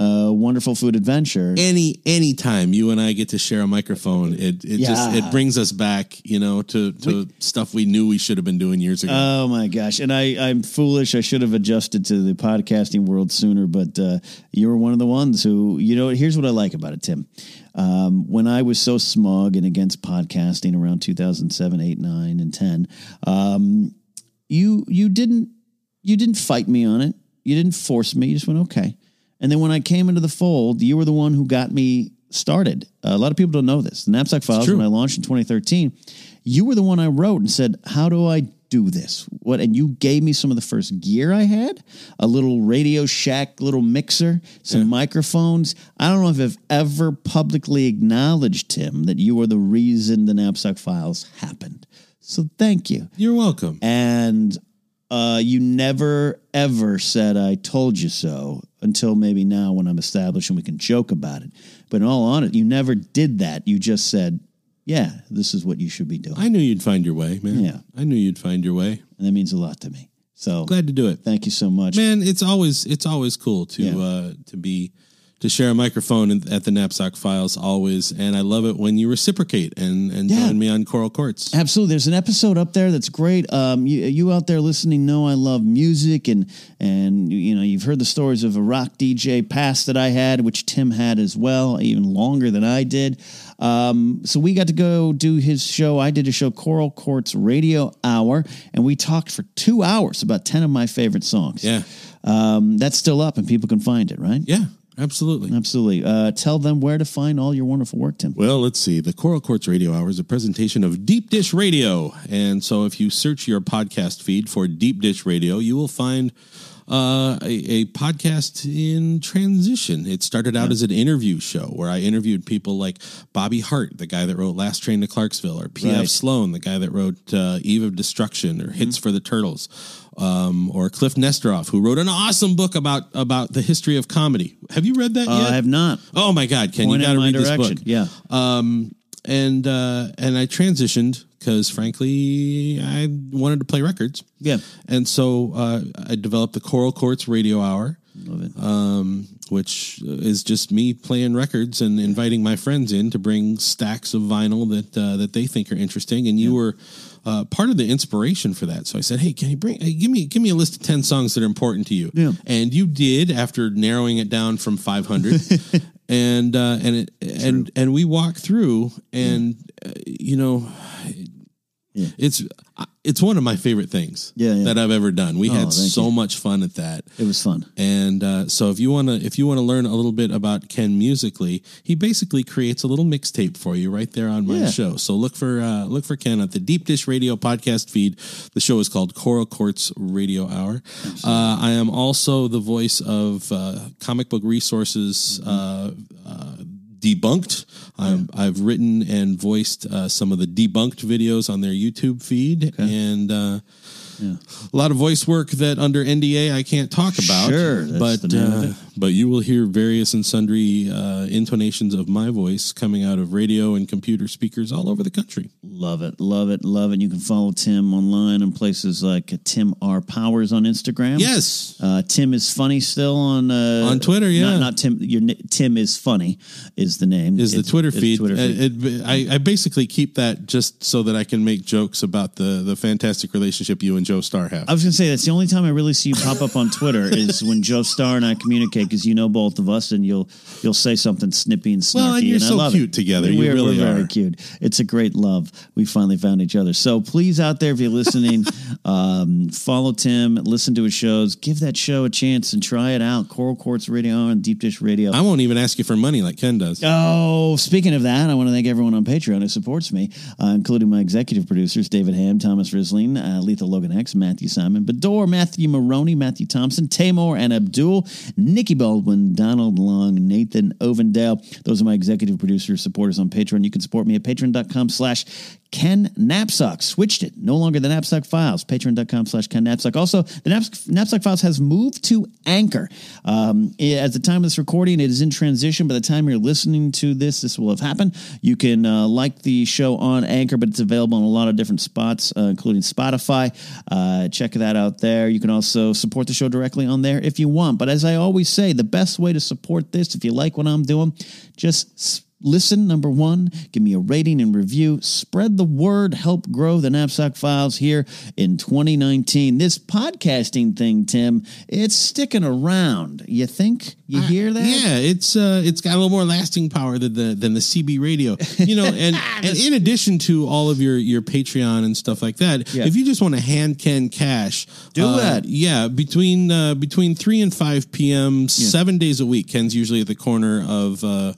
a 0.00 0.32
wonderful 0.32 0.74
food 0.76 0.94
adventure. 0.94 1.54
any 1.58 2.00
any 2.06 2.32
time 2.32 2.72
you 2.72 2.90
and 2.90 3.00
I 3.00 3.12
get 3.14 3.30
to 3.30 3.38
share 3.38 3.62
a 3.62 3.66
microphone, 3.66 4.32
it 4.34 4.64
it 4.64 4.78
just 4.78 5.14
it 5.14 5.30
brings 5.32 5.58
us 5.58 5.72
back, 5.72 6.24
you 6.24 6.38
know, 6.38 6.62
to 6.62 6.92
to 6.92 7.28
stuff 7.40 7.74
we 7.74 7.84
knew 7.84 8.08
we 8.08 8.18
should 8.18 8.38
have 8.38 8.44
been 8.44 8.58
doing 8.58 8.80
years 8.80 9.02
ago. 9.02 9.12
Oh 9.12 9.48
my 9.48 9.66
gosh! 9.66 9.98
And 9.98 10.12
I, 10.12 10.36
I'm 10.48 10.62
foolish. 10.62 11.14
I 11.14 11.20
should 11.20 11.42
have 11.42 11.52
adjusted 11.52 12.04
to 12.06 12.22
the 12.22 12.34
podcasting 12.34 13.06
world 13.06 13.32
sooner. 13.32 13.66
But 13.66 13.98
uh, 13.98 14.20
you 14.52 14.68
were 14.68 14.76
one 14.76 14.92
of 14.92 15.00
the 15.00 15.06
ones 15.06 15.42
who, 15.42 15.78
you 15.78 15.96
know. 15.96 16.08
Here's 16.10 16.36
what 16.36 16.46
I 16.46 16.50
like 16.50 16.74
about 16.74 16.92
it, 16.92 17.02
Tim. 17.02 17.26
Um, 17.74 18.28
when 18.28 18.46
I 18.46 18.62
was 18.62 18.80
so 18.80 18.98
smug 18.98 19.56
and 19.56 19.66
against 19.66 20.02
podcasting 20.02 20.76
around 20.80 21.00
2007, 21.02 21.80
8, 21.80 21.98
9, 21.98 22.40
and 22.40 22.52
10, 22.52 22.88
um, 23.26 23.94
you 24.48 24.84
you 24.88 25.08
didn't 25.08 25.50
you 26.02 26.16
didn't 26.16 26.36
fight 26.36 26.68
me 26.68 26.86
on 26.86 27.00
it. 27.00 27.14
You 27.44 27.56
didn't 27.56 27.74
force 27.74 28.14
me. 28.14 28.28
You 28.28 28.34
just 28.34 28.46
went 28.46 28.60
okay. 28.60 28.96
And 29.40 29.50
then 29.52 29.60
when 29.60 29.70
I 29.70 29.80
came 29.80 30.08
into 30.08 30.20
the 30.20 30.28
fold, 30.28 30.82
you 30.82 30.96
were 30.96 31.04
the 31.04 31.12
one 31.12 31.34
who 31.34 31.46
got 31.46 31.70
me 31.70 32.12
started. 32.30 32.86
a 33.02 33.16
lot 33.16 33.30
of 33.30 33.36
people 33.36 33.52
don't 33.52 33.66
know 33.66 33.80
this. 33.80 34.04
The 34.04 34.12
Napzok 34.12 34.44
Files, 34.44 34.68
when 34.68 34.80
I 34.80 34.86
launched 34.86 35.16
in 35.16 35.22
2013, 35.22 35.92
you 36.44 36.64
were 36.64 36.74
the 36.74 36.82
one 36.82 36.98
I 36.98 37.06
wrote 37.06 37.40
and 37.40 37.50
said, 37.50 37.76
"How 37.84 38.08
do 38.08 38.26
I 38.26 38.40
do 38.70 38.90
this?" 38.90 39.26
What? 39.40 39.60
And 39.60 39.74
you 39.74 39.88
gave 39.88 40.22
me 40.22 40.32
some 40.32 40.50
of 40.50 40.56
the 40.56 40.62
first 40.62 41.00
gear 41.00 41.32
I 41.32 41.44
had, 41.44 41.82
a 42.18 42.26
little 42.26 42.60
Radio 42.62 43.06
Shack 43.06 43.60
little 43.60 43.82
mixer, 43.82 44.42
some 44.62 44.88
microphones. 44.88 45.74
I 45.98 46.08
don't 46.10 46.22
know 46.22 46.28
if 46.28 46.40
I've 46.40 46.58
ever 46.68 47.12
publicly 47.12 47.86
acknowledged 47.86 48.68
Tim 48.68 49.04
that 49.04 49.18
you 49.18 49.34
were 49.34 49.46
the 49.46 49.58
reason 49.58 50.26
the 50.26 50.34
Napzok 50.34 50.78
Files 50.78 51.26
happened. 51.38 51.86
So 52.20 52.50
thank 52.58 52.90
you. 52.90 53.08
You're 53.16 53.34
welcome. 53.34 53.78
And 53.80 54.58
uh, 55.10 55.40
you 55.42 55.60
never 55.60 56.40
ever 56.52 56.98
said 56.98 57.36
I 57.36 57.54
told 57.54 57.98
you 57.98 58.08
so 58.08 58.62
until 58.80 59.14
maybe 59.14 59.44
now 59.44 59.72
when 59.72 59.86
I'm 59.86 59.98
established 59.98 60.50
and 60.50 60.56
we 60.56 60.62
can 60.62 60.78
joke 60.78 61.10
about 61.10 61.42
it. 61.42 61.50
But 61.90 61.98
in 61.98 62.06
all 62.06 62.24
honesty, 62.24 62.58
you 62.58 62.64
never 62.64 62.94
did 62.94 63.38
that. 63.40 63.66
You 63.66 63.78
just 63.78 64.08
said, 64.10 64.40
"Yeah, 64.84 65.10
this 65.30 65.54
is 65.54 65.64
what 65.64 65.80
you 65.80 65.88
should 65.88 66.08
be 66.08 66.18
doing," 66.18 66.36
I 66.38 66.48
knew 66.48 66.58
you'd 66.58 66.82
find 66.82 67.04
your 67.04 67.14
way, 67.14 67.40
man. 67.42 67.60
Yeah. 67.60 67.78
I 67.96 68.04
knew 68.04 68.16
you'd 68.16 68.38
find 68.38 68.64
your 68.64 68.74
way. 68.74 69.02
and 69.18 69.26
that 69.26 69.32
means 69.32 69.52
a 69.52 69.56
lot 69.58 69.80
to 69.80 69.90
me. 69.90 70.10
So 70.34 70.64
Glad 70.66 70.86
to 70.86 70.92
do 70.92 71.08
it. 71.08 71.20
thank 71.24 71.46
you 71.46 71.50
so 71.50 71.68
much. 71.70 71.96
Man, 71.96 72.22
it's 72.22 72.42
always 72.42 72.84
it's 72.86 73.06
always 73.06 73.36
cool 73.36 73.66
to 73.66 73.82
Yeah. 73.82 73.96
uh, 73.98 74.32
to 74.46 74.56
be 74.56 74.92
to 75.40 75.48
share 75.48 75.70
a 75.70 75.74
microphone 75.74 76.30
at 76.32 76.64
the 76.64 76.70
Napzok 76.72 77.16
Files 77.16 77.56
always, 77.56 78.10
and 78.10 78.34
I 78.36 78.40
love 78.40 78.64
it 78.64 78.76
when 78.76 78.98
you 78.98 79.08
reciprocate 79.08 79.78
and 79.78 80.10
and 80.10 80.28
Yeah. 80.30 80.48
join 80.48 80.58
me 80.58 80.68
on 80.68 80.84
Coral 80.84 81.10
Courts. 81.10 81.54
Absolutely. 81.54 81.92
There's 81.92 82.08
an 82.08 82.14
episode 82.14 82.58
up 82.58 82.72
there 82.72 82.90
that's 82.90 83.08
great. 83.08 83.50
Um, 83.52 83.86
you, 83.86 84.04
you 84.06 84.32
out 84.32 84.46
there 84.48 84.60
listening 84.60 85.06
know 85.06 85.28
I 85.28 85.34
love 85.34 85.64
music 85.64 86.26
and 86.26 86.46
and 86.80 87.32
you 87.32 87.54
know 87.54 87.62
you've 87.62 87.84
heard 87.84 87.98
the 88.00 88.04
stories 88.04 88.42
of 88.42 88.56
a 88.56 88.60
rock 88.62 88.98
DJ 88.98 89.48
past 89.48 89.86
that 89.86 89.96
I 89.96 90.08
had, 90.08 90.40
which 90.40 90.66
Tim 90.66 90.90
had 90.90 91.18
as 91.20 91.36
well, 91.36 91.80
even 91.80 92.02
longer 92.02 92.50
than 92.50 92.64
I 92.64 92.82
did. 92.82 93.20
Um, 93.60 94.20
so 94.24 94.38
we 94.40 94.54
got 94.54 94.66
to 94.68 94.72
go 94.72 95.12
do 95.12 95.36
his 95.36 95.64
show. 95.64 95.98
I 95.98 96.10
did 96.10 96.28
a 96.28 96.32
show, 96.32 96.50
Coral 96.50 96.90
Courts 96.90 97.34
Radio 97.34 97.92
Hour, 98.04 98.44
and 98.74 98.84
we 98.84 98.96
talked 98.96 99.30
for 99.32 99.42
two 99.54 99.82
hours 99.82 100.22
about 100.22 100.44
ten 100.44 100.62
of 100.62 100.70
my 100.70 100.86
favorite 100.86 101.24
songs. 101.24 101.62
Yeah, 101.64 101.82
um, 102.24 102.78
that's 102.78 102.96
still 102.96 103.20
up, 103.20 103.36
and 103.38 103.46
people 103.46 103.68
can 103.68 103.80
find 103.80 104.10
it. 104.10 104.18
Right? 104.20 104.42
yeah, 104.44 104.64
absolutely. 104.98 105.56
Absolutely. 105.56 106.04
Uh, 106.04 106.32
tell 106.32 106.58
them 106.58 106.80
where 106.80 106.98
to 106.98 107.04
find 107.04 107.38
all 107.38 107.54
your 107.54 107.64
wonderful 107.64 107.98
work, 107.98 108.18
Tim. 108.18 108.34
Well, 108.36 108.60
let's 108.60 108.78
see. 108.78 109.00
The 109.00 109.12
Coral 109.12 109.40
Courts 109.40 109.68
Radio 109.68 109.94
Hour 109.94 110.08
is 110.08 110.18
a 110.18 110.24
presentation 110.24 110.84
of 110.84 111.06
Deep 111.06 111.30
Dish 111.30 111.54
Radio. 111.54 112.12
And 112.28 112.62
so 112.62 112.84
if 112.84 113.00
you 113.00 113.10
search 113.10 113.46
your 113.48 113.60
podcast 113.60 114.22
feed 114.22 114.48
for 114.50 114.66
Deep 114.66 115.00
Dish 115.00 115.24
Radio, 115.24 115.58
you 115.58 115.76
will 115.76 115.88
find 115.88 116.32
uh, 116.90 117.38
a, 117.42 117.46
a 117.46 117.84
podcast 117.86 118.64
in 118.64 119.20
transition. 119.20 120.06
It 120.06 120.22
started 120.22 120.56
out 120.56 120.70
as 120.70 120.82
an 120.82 120.90
interview 120.90 121.38
show 121.40 121.66
where 121.66 121.90
I 121.90 121.98
interviewed 122.00 122.46
people 122.46 122.78
like 122.78 122.98
Bobby 123.32 123.60
Hart, 123.60 123.98
the 123.98 124.06
guy 124.06 124.24
that 124.26 124.36
wrote 124.36 124.56
Last 124.56 124.82
Train 124.82 125.00
to 125.02 125.06
Clarksville, 125.06 125.60
or 125.60 125.68
P.F. 125.68 125.96
Right. 125.98 126.08
Sloan, 126.08 126.52
the 126.52 126.58
guy 126.58 126.78
that 126.78 126.90
wrote 126.90 127.32
uh, 127.34 127.58
Eve 127.62 127.82
of 127.82 127.94
Destruction 127.96 128.60
or 128.62 128.70
Hits 128.70 128.96
Mm-hmm. 128.98 129.02
for 129.02 129.12
the 129.12 129.20
Turtles, 129.20 129.68
um, 130.16 130.70
or 130.70 130.88
Kliph 130.88 131.14
Nesteroff, 131.16 131.68
who 131.70 131.80
wrote 131.82 131.98
an 131.98 132.08
awesome 132.08 132.56
book 132.56 132.74
about 132.74 133.02
about 133.14 133.52
the 133.52 133.60
history 133.62 133.96
of 133.98 134.08
comedy. 134.08 134.56
Have 134.70 134.86
you 134.86 134.94
read 134.94 135.12
that 135.14 135.28
Uh, 135.28 135.38
yet? 135.42 135.50
I 135.52 135.54
have 135.56 135.66
not. 135.66 135.98
Oh 136.14 136.32
my 136.32 136.46
God, 136.46 136.72
Ken, 136.72 136.86
Point 136.86 137.02
you 137.02 137.06
got 137.06 137.12
to 137.12 137.20
read 137.20 137.34
this 137.34 137.54
book. 137.56 137.78
Yeah. 137.84 138.06
Um, 138.30 138.94
and 139.26 139.66
uh, 139.66 140.08
and 140.16 140.38
I 140.38 140.46
transitioned 140.46 141.24
because 141.38 141.68
frankly 141.70 142.80
I 142.82 143.08
wanted 143.30 143.58
to 143.60 143.64
play 143.64 143.82
records. 143.82 144.24
Yeah. 144.38 144.58
And 144.88 145.06
so 145.06 145.52
uh, 145.54 145.80
I 146.08 146.16
developed 146.16 146.54
the 146.54 146.60
Coral 146.60 146.92
Courts 146.92 147.28
Radio 147.28 147.60
Hour, 147.60 147.98
Love 148.24 148.42
it. 148.44 148.62
um, 148.62 149.28
which 149.48 150.00
is 150.02 150.42
just 150.42 150.72
me 150.72 150.92
playing 150.94 151.34
records 151.34 151.80
and 151.80 151.98
inviting 152.00 152.42
my 152.42 152.56
friends 152.56 152.92
in 152.92 153.10
to 153.10 153.18
bring 153.18 153.58
stacks 153.58 154.14
of 154.14 154.22
vinyl 154.22 154.68
that 154.70 154.96
uh, 155.00 155.16
that 155.16 155.32
they 155.32 155.46
think 155.46 155.70
are 155.72 155.76
interesting. 155.76 156.26
And 156.28 156.38
you 156.38 156.54
were 156.54 156.76
uh, 157.24 157.44
part 157.44 157.70
of 157.70 157.76
the 157.76 157.90
inspiration 157.90 158.54
for 158.54 158.66
that. 158.66 158.86
So 158.86 158.98
I 158.98 159.02
said, 159.02 159.20
"Hey, 159.20 159.32
can 159.32 159.48
you 159.50 159.56
bring? 159.56 159.80
Hey, 159.80 159.92
give 159.92 160.10
me 160.10 160.26
give 160.26 160.42
me 160.42 160.50
a 160.50 160.54
list 160.54 160.76
of 160.76 160.82
ten 160.82 161.02
songs 161.02 161.34
that 161.34 161.42
are 161.42 161.46
important 161.46 161.86
to 161.88 161.94
you." 161.94 162.10
Yeah. 162.14 162.32
And 162.46 162.72
you 162.74 162.86
did 162.86 163.30
after 163.30 163.70
narrowing 163.70 164.18
it 164.18 164.28
down 164.28 164.56
from 164.56 164.76
five 164.76 165.06
hundred. 165.06 165.40
and 166.08 166.56
uh, 166.56 166.78
and 166.82 166.96
it, 166.96 167.10
and 167.20 167.70
and 167.76 167.92
we 167.92 168.04
walk 168.04 168.36
through, 168.36 168.90
and 169.12 169.56
uh, 169.84 169.92
you 170.06 170.36
know, 170.36 170.66
Yeah. 171.94 172.08
it's 172.18 172.42
it's 173.08 173.22
one 173.22 173.36
of 173.38 173.42
my 173.42 173.56
favorite 173.56 173.90
things 173.90 174.32
Yeah, 174.36 174.54
yeah. 174.54 174.64
that 174.66 174.76
I've 174.78 174.90
ever 175.00 175.10
done. 175.10 175.38
We 175.38 175.48
Oh, 175.50 175.54
had 175.54 175.72
so 175.72 176.04
you. 176.06 176.10
much 176.12 176.36
fun 176.38 176.62
at 176.62 176.74
that. 176.74 177.00
It 177.18 177.26
was 177.26 177.42
fun. 177.42 177.64
And 177.76 178.22
uh, 178.22 178.48
so 178.48 178.70
if 178.70 178.78
you 178.78 178.90
want 178.90 179.08
to 179.08 179.14
if 179.28 179.38
you 179.38 179.46
want 179.46 179.58
to 179.58 179.66
learn 179.72 179.86
a 179.86 179.94
little 179.94 180.12
bit 180.22 180.30
about 180.30 180.68
Ken 180.68 180.98
musically, 180.98 181.62
he 181.82 181.94
basically 181.94 182.44
creates 182.44 182.82
a 182.84 182.86
little 182.86 183.04
mixtape 183.04 183.56
for 183.56 183.74
you 183.76 183.90
right 183.90 184.12
there 184.12 184.28
on 184.28 184.46
my 184.46 184.58
Yeah. 184.58 184.70
show. 184.70 184.96
So 184.96 185.14
look 185.14 185.34
for 185.36 185.60
uh, 185.60 185.84
look 185.94 186.04
for 186.04 186.16
Ken 186.16 186.40
at 186.40 186.50
the 186.52 186.60
Deep 186.60 186.84
Dish 186.84 187.08
Radio 187.08 187.36
podcast 187.36 187.88
feed. 187.90 188.18
The 188.54 188.60
show 188.60 188.78
is 188.80 188.88
called 188.88 189.14
Coral 189.14 189.46
Courts 189.46 189.92
Radio 189.96 190.48
Hour. 190.48 190.82
Uh, 191.24 191.58
I 191.68 191.70
am 191.82 191.88
also 191.90 192.48
the 192.48 192.60
voice 192.60 193.00
of 193.00 193.50
uh, 193.52 193.78
comic 194.00 194.28
book 194.28 194.42
resources. 194.44 195.40
Uh, 195.46 195.92
uh, 196.26 196.56
Debunked. 197.00 197.64
I'm, 197.98 198.28
I've 198.34 198.60
written 198.60 199.02
and 199.08 199.38
voiced 199.38 199.86
uh, 199.86 200.08
some 200.08 200.32
of 200.32 200.38
the 200.38 200.46
debunked 200.46 201.04
videos 201.04 201.52
on 201.52 201.60
their 201.60 201.72
YouTube 201.72 202.22
feed, 202.22 202.74
and 202.78 203.30
uh, 203.32 203.60
a 204.22 204.76
lot 204.76 204.90
of 204.90 204.96
voice 204.96 205.26
work 205.26 205.50
that 205.50 205.78
under 205.78 206.04
NDA 206.04 206.52
I 206.52 206.62
can't 206.62 206.90
talk 206.90 207.14
about. 207.18 207.50
Sure, 207.50 207.84
that's 207.84 207.98
but 207.98 208.28
the 208.28 208.36
name 208.36 208.52
of 208.52 208.70
uh. 208.70 208.87
But 208.98 209.08
you 209.08 209.28
will 209.28 209.40
hear 209.40 209.64
various 209.66 210.14
and 210.14 210.24
sundry 210.26 210.90
uh, 210.92 211.26
intonations 211.30 211.94
of 211.94 212.08
my 212.08 212.30
voice 212.30 212.72
coming 212.72 213.04
out 213.04 213.18
of 213.18 213.32
radio 213.32 213.74
and 213.74 213.88
computer 213.88 214.28
speakers 214.28 214.72
all 214.72 214.88
over 214.88 215.02
the 215.02 215.10
country. 215.10 215.50
Love 215.62 216.02
it, 216.02 216.20
love 216.20 216.50
it, 216.50 216.64
love 216.64 216.92
it. 216.92 217.00
You 217.00 217.08
can 217.08 217.20
follow 217.20 217.52
Tim 217.52 217.94
online 217.94 218.42
in 218.42 218.52
places 218.52 219.02
like 219.02 219.32
Tim 219.44 219.74
R 219.80 220.00
Powers 220.00 220.52
on 220.52 220.64
Instagram. 220.64 221.18
Yes. 221.20 221.76
uh, 221.82 222.02
Tim 222.08 222.34
is 222.34 222.52
funny 222.52 222.80
still 222.80 223.16
on 223.16 223.50
uh, 223.50 223.88
On 223.90 224.00
Twitter, 224.00 224.28
yeah. 224.28 224.50
Not, 224.52 224.60
not 224.60 224.76
Tim. 224.76 224.98
Your 225.00 225.22
Tim 225.50 225.76
is 225.76 225.96
funny 225.96 226.38
is 226.76 226.98
the 226.98 227.06
name. 227.06 227.38
Is 227.38 227.52
the 227.52 227.58
It's- 227.60 227.70
Twitter 227.70 227.90
feed? 227.90 228.18
Twitter 228.18 228.36
feed. 228.36 228.84
it- 228.84 229.02
I, 229.04 229.34
I 229.34 229.38
basically 229.38 229.86
keep 229.86 230.14
that 230.16 230.46
just 230.46 230.82
so 230.82 231.02
that 231.04 231.14
I 231.16 231.24
can 231.24 231.44
make 231.44 231.62
jokes 231.64 232.02
about 232.02 232.36
the 232.36 232.62
the 232.64 232.76
fantastic 232.76 233.32
relationship 233.34 233.82
you 233.82 233.96
and 233.96 234.04
Joe 234.04 234.20
Star 234.20 234.48
have. 234.48 234.68
I 234.68 234.72
was 234.72 234.82
gonna 234.82 234.92
say 234.92 235.08
that's 235.10 235.24
the 235.24 235.30
only 235.30 235.46
time 235.46 235.64
I 235.64 235.70
really 235.70 235.92
see 235.92 236.08
you 236.10 236.14
pop 236.16 236.42
up 236.42 236.56
on 236.56 236.70
Twitter 236.70 237.04
is 237.04 237.42
when 237.42 237.62
Joe 237.62 237.82
Star 237.82 238.16
and 238.16 238.24
I 238.26 238.34
communicate 238.34 238.87
because 238.88 239.04
you 239.06 239.14
know 239.14 239.28
both 239.28 239.58
of 239.58 239.68
us 239.68 239.92
and 239.92 240.04
you'll 240.04 240.28
you'll 240.62 240.74
say 240.74 240.96
something 240.96 241.30
snippy 241.30 241.72
and 241.72 241.82
snarky. 241.82 241.94
Well, 241.94 242.14
and 242.14 242.24
you're 242.26 242.36
I 242.36 242.38
so 242.38 242.56
love 242.56 242.72
cute 242.72 242.90
it. 242.90 242.92
together. 242.92 243.28
We 243.28 243.36
You 243.36 243.50
are, 243.50 243.54
really 243.54 243.78
we're 243.78 243.92
very 243.92 244.06
cute. 244.06 244.40
It's 244.60 244.80
a 244.80 244.84
great 244.84 245.14
love. 245.14 245.50
We 245.74 245.84
finally 245.84 246.16
found 246.16 246.42
each 246.42 246.56
other. 246.56 246.72
So 246.72 247.00
please, 247.00 247.40
out 247.40 247.60
there, 247.60 247.72
if 247.72 247.80
you're 247.80 247.90
listening, 247.90 248.44
um, 248.84 249.48
follow 249.50 249.92
Tim, 249.92 250.36
listen 250.36 250.74
to 250.76 250.84
his 250.84 250.94
shows, 250.94 251.36
give 251.36 251.60
that 251.60 251.76
show 251.76 252.04
a 252.04 252.10
chance 252.10 252.52
and 252.52 252.62
try 252.62 252.90
it 252.92 253.02
out. 253.02 253.28
Coral 253.28 253.56
Courts 253.56 253.88
Radio 253.88 254.28
and 254.28 254.42
Deep 254.42 254.60
Dish 254.60 254.80
Radio. 254.80 255.12
I 255.12 255.20
won't 255.20 255.40
even 255.40 255.56
ask 255.58 255.78
you 255.78 255.84
for 255.84 255.96
money 255.96 256.22
like 256.22 256.36
Ken 256.36 256.58
does. 256.58 256.82
Oh, 256.84 257.56
speaking 257.56 257.94
of 257.94 258.02
that, 258.02 258.30
I 258.30 258.34
want 258.34 258.48
to 258.48 258.52
thank 258.52 258.66
everyone 258.66 258.94
on 258.94 259.04
Patreon 259.04 259.42
who 259.42 259.48
supports 259.48 259.92
me, 259.92 260.10
uh, 260.42 260.46
including 260.54 260.88
my 260.88 261.00
executive 261.00 261.46
producers, 261.46 261.88
David 261.88 262.14
Ham, 262.14 262.38
Thomas 262.38 262.70
Risling, 262.70 263.16
uh, 263.16 263.40
Lethal 263.40 263.68
Logan 263.68 263.92
X, 263.92 264.14
Matthew 264.14 264.48
Simon, 264.48 264.84
Bador, 264.84 265.28
Matthew 265.28 265.68
Maroney, 265.68 266.14
Matthew 266.14 266.46
Thompson, 266.46 266.88
Tamor 266.88 267.38
and 267.38 267.52
Abdul, 267.52 268.06
Nikki 268.36 268.74
Baldwin, 268.78 269.34
Donald 269.34 269.78
Long, 269.78 270.14
Nathan 270.14 270.72
Ovendale. 270.80 271.62
Those 271.64 271.82
are 271.82 271.84
my 271.84 271.94
executive 271.94 272.38
producers, 272.38 272.80
supporters 272.80 273.18
on 273.18 273.28
Patreon. 273.28 273.64
You 273.64 273.70
can 273.70 273.80
support 273.80 274.06
me 274.06 274.14
at 274.14 274.22
patreon.com 274.22 274.88
slash 274.88 275.24
Ken 275.70 276.10
Napzok. 276.18 276.82
Switched 276.82 277.22
it. 277.22 277.34
No 277.36 277.56
longer 277.56 277.78
the 277.78 277.88
Napzok 277.88 278.26
Files. 278.26 278.64
Patreon.com 278.64 279.26
slash 279.26 279.48
Ken 279.48 279.64
Napzok. 279.64 279.96
Also, 279.96 280.22
the 280.22 280.50
Knaps- 280.50 280.86
Napzok 280.86 281.22
Files 281.22 281.42
has 281.42 281.60
moved 281.60 282.04
to 282.04 282.26
Anchor. 282.46 282.88
Um, 283.24 283.74
at 283.78 284.12
the 284.12 284.20
time 284.20 284.38
of 284.38 284.42
this 284.44 284.56
recording, 284.56 284.98
it 285.00 285.10
is 285.10 285.20
in 285.20 285.30
transition. 285.30 285.86
By 285.86 285.94
the 285.94 286.00
time 286.00 286.28
you're 286.28 286.38
listening 286.38 286.92
to 286.92 287.12
this, 287.12 287.42
this 287.42 287.58
will 287.58 287.68
have 287.70 287.80
happened. 287.80 288.16
You 288.40 288.56
can 288.56 288.86
uh, 288.86 289.06
like 289.06 289.42
the 289.42 289.66
show 289.66 289.96
on 289.96 290.24
Anchor, 290.24 290.56
but 290.56 290.70
it's 290.70 290.80
available 290.80 291.18
in 291.18 291.24
a 291.24 291.28
lot 291.28 291.48
of 291.48 291.56
different 291.56 291.80
spots, 291.80 292.32
uh, 292.36 292.42
including 292.42 292.82
Spotify. 292.82 293.54
Uh, 293.90 294.28
check 294.28 294.52
that 294.52 294.74
out 294.76 294.98
there. 294.98 295.28
You 295.28 295.40
can 295.40 295.50
also 295.50 295.92
support 295.92 296.28
the 296.28 296.34
show 296.34 296.48
directly 296.48 296.86
on 296.86 297.02
there 297.02 297.20
if 297.22 297.38
you 297.38 297.48
want. 297.48 297.78
But 297.78 297.88
as 297.88 298.04
I 298.04 298.14
always 298.14 298.48
say, 298.48 298.72
the 298.72 298.84
best 298.84 299.18
way 299.18 299.32
to 299.32 299.40
support 299.40 299.92
this, 299.92 300.14
if 300.14 300.24
you 300.24 300.32
like 300.32 300.56
what 300.56 300.66
I'm 300.66 300.82
doing, 300.82 301.12
just 301.56 302.24
Listen, 302.40 302.86
number 302.86 303.10
one, 303.10 303.50
give 303.72 303.82
me 303.82 303.94
a 303.94 303.98
rating 303.98 304.40
and 304.40 304.54
review. 304.54 305.00
Spread 305.02 305.56
the 305.56 305.64
word, 305.64 306.14
help 306.14 306.48
grow 306.52 306.78
the 306.78 306.88
Napzok 306.88 307.36
Files 307.36 307.78
here 307.78 308.06
in 308.36 308.56
2019. 308.56 309.58
This 309.58 309.76
podcasting 309.76 310.76
thing, 310.76 311.04
Tim, 311.04 311.44
it's 311.66 311.96
sticking 311.96 312.44
around. 312.44 313.24
You 313.26 313.46
think? 313.48 313.96
You 314.06 314.20
hear 314.22 314.52
that? 314.52 314.62
Yeah, 314.64 314.96
it's 314.98 315.34
uh, 315.34 315.62
it's 315.64 315.80
got 315.80 315.90
a 315.94 315.96
little 315.96 316.10
more 316.10 316.24
lasting 316.24 316.70
power 316.70 316.96
than 316.96 317.12
the 317.14 317.34
than 317.34 317.54
the 317.54 317.60
CB 317.60 318.00
radio. 318.00 318.36
You 318.56 318.76
know, 318.76 318.84
and 318.84 319.16
and 319.42 319.56
in 319.58 319.74
addition 319.74 320.18
to 320.20 320.46
all 320.46 320.70
of 320.70 320.80
your 320.80 320.96
your 320.96 321.22
Patreon 321.22 321.84
and 321.84 321.96
stuff 321.96 322.22
like 322.22 322.36
that, 322.36 322.72
Yeah. 322.72 322.86
if 322.86 322.94
you 322.94 323.04
just 323.04 323.20
want 323.20 323.34
to 323.34 323.40
hand 323.40 323.80
Ken 323.80 324.08
cash, 324.08 324.66
Do 324.94 325.04
uh, 325.06 325.16
that. 325.16 325.44
Yeah, 325.44 325.88
between 325.88 326.52
uh, 326.52 326.74
between 326.74 327.16
three 327.16 327.40
and 327.42 327.52
five 327.52 327.90
p.m. 327.90 328.48
seven 328.48 328.96
days 328.96 329.20
a 329.20 329.26
week, 329.26 329.48
Ken's 329.48 329.74
usually 329.74 330.00
at 330.02 330.06
the 330.06 330.14
corner 330.14 330.64
of. 330.68 331.02
Uh, 331.02 331.32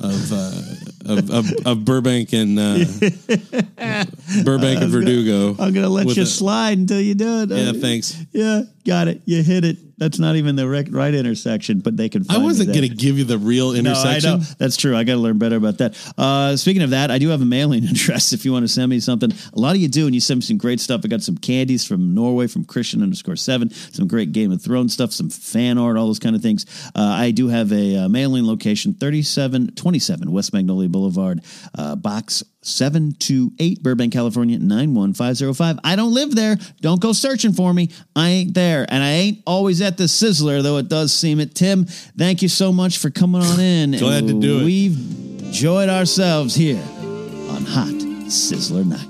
of, 0.00 0.32
uh, 0.32 1.12
of, 1.12 1.30
of 1.30 1.66
of 1.66 1.84
Burbank 1.84 2.32
and 2.32 2.58
uh, 2.58 2.78
Burbank 4.44 4.80
and 4.82 4.90
Verdugo. 4.90 5.50
I'm 5.50 5.72
going 5.72 5.82
to 5.84 5.88
let 5.88 6.16
you 6.16 6.22
a- 6.22 6.26
slide 6.26 6.78
until 6.78 7.00
you 7.00 7.14
do 7.14 7.42
it. 7.42 7.50
Yeah, 7.50 7.72
thanks. 7.72 8.16
Yeah, 8.32 8.62
got 8.84 9.08
it. 9.08 9.22
You 9.24 9.42
hit 9.42 9.64
it. 9.64 9.76
That's 9.98 10.18
not 10.18 10.36
even 10.36 10.56
the 10.56 10.66
rec- 10.66 10.86
right 10.90 11.14
intersection, 11.14 11.80
but 11.80 11.94
they 11.94 12.08
can 12.08 12.24
I 12.30 12.38
wasn't 12.38 12.72
going 12.72 12.88
to 12.88 12.94
give 12.94 13.18
you 13.18 13.24
the 13.24 13.36
real 13.36 13.74
intersection. 13.74 14.30
No, 14.30 14.36
I 14.36 14.38
know. 14.38 14.44
That's 14.56 14.78
true. 14.78 14.96
I 14.96 15.04
got 15.04 15.12
to 15.12 15.18
learn 15.18 15.36
better 15.36 15.56
about 15.56 15.76
that. 15.78 16.12
Uh, 16.16 16.56
speaking 16.56 16.80
of 16.80 16.90
that, 16.90 17.10
I 17.10 17.18
do 17.18 17.28
have 17.28 17.42
a 17.42 17.44
mailing 17.44 17.84
address 17.90 18.32
if 18.32 18.46
you 18.46 18.52
want 18.52 18.64
to 18.64 18.68
send 18.68 18.88
me 18.88 18.98
something. 19.00 19.30
A 19.30 19.58
lot 19.58 19.76
of 19.76 19.82
you 19.82 19.88
do, 19.88 20.06
and 20.06 20.14
you 20.14 20.20
send 20.20 20.38
me 20.38 20.42
some 20.42 20.56
great 20.56 20.80
stuff. 20.80 21.02
I 21.04 21.08
got 21.08 21.22
some 21.22 21.36
candies 21.36 21.86
from 21.86 22.14
Norway 22.14 22.46
from 22.46 22.64
Christian 22.64 23.02
underscore 23.02 23.36
seven, 23.36 23.70
some 23.70 24.08
great 24.08 24.32
Game 24.32 24.50
of 24.52 24.62
Thrones 24.62 24.94
stuff, 24.94 25.12
some 25.12 25.28
fan 25.28 25.76
art, 25.76 25.98
all 25.98 26.06
those 26.06 26.18
kind 26.18 26.34
of 26.34 26.40
things. 26.40 26.64
Uh, 26.94 27.02
I 27.02 27.30
do 27.30 27.48
have 27.48 27.70
a 27.70 28.04
uh, 28.04 28.08
mailing 28.08 28.46
location 28.46 28.94
3727 28.94 30.32
West 30.32 30.54
Magnolia 30.54 30.88
Boulevard, 30.88 31.42
uh, 31.76 31.94
box 31.94 32.42
728 32.62 33.82
Burbank, 33.82 34.12
California 34.12 34.58
91505. 34.58 35.78
I 35.82 35.96
don't 35.96 36.12
live 36.12 36.34
there. 36.34 36.56
Don't 36.80 37.00
go 37.00 37.12
searching 37.12 37.52
for 37.52 37.72
me. 37.72 37.90
I 38.14 38.28
ain't 38.28 38.54
there. 38.54 38.86
And 38.88 39.02
I 39.02 39.10
ain't 39.10 39.42
always 39.46 39.80
at 39.80 39.96
the 39.96 40.04
Sizzler, 40.04 40.62
though 40.62 40.76
it 40.76 40.88
does 40.88 41.12
seem 41.12 41.40
it. 41.40 41.54
Tim, 41.54 41.86
thank 41.86 42.42
you 42.42 42.48
so 42.48 42.72
much 42.72 42.98
for 42.98 43.10
coming 43.10 43.42
on 43.42 43.60
in. 43.60 43.92
Glad 43.92 44.26
to 44.28 44.38
do 44.38 44.60
it. 44.60 44.64
We've 44.64 45.40
enjoyed 45.40 45.88
ourselves 45.88 46.54
here 46.54 46.82
on 47.50 47.64
Hot 47.64 47.94
Sizzler 48.28 48.84
Night. 48.86 49.09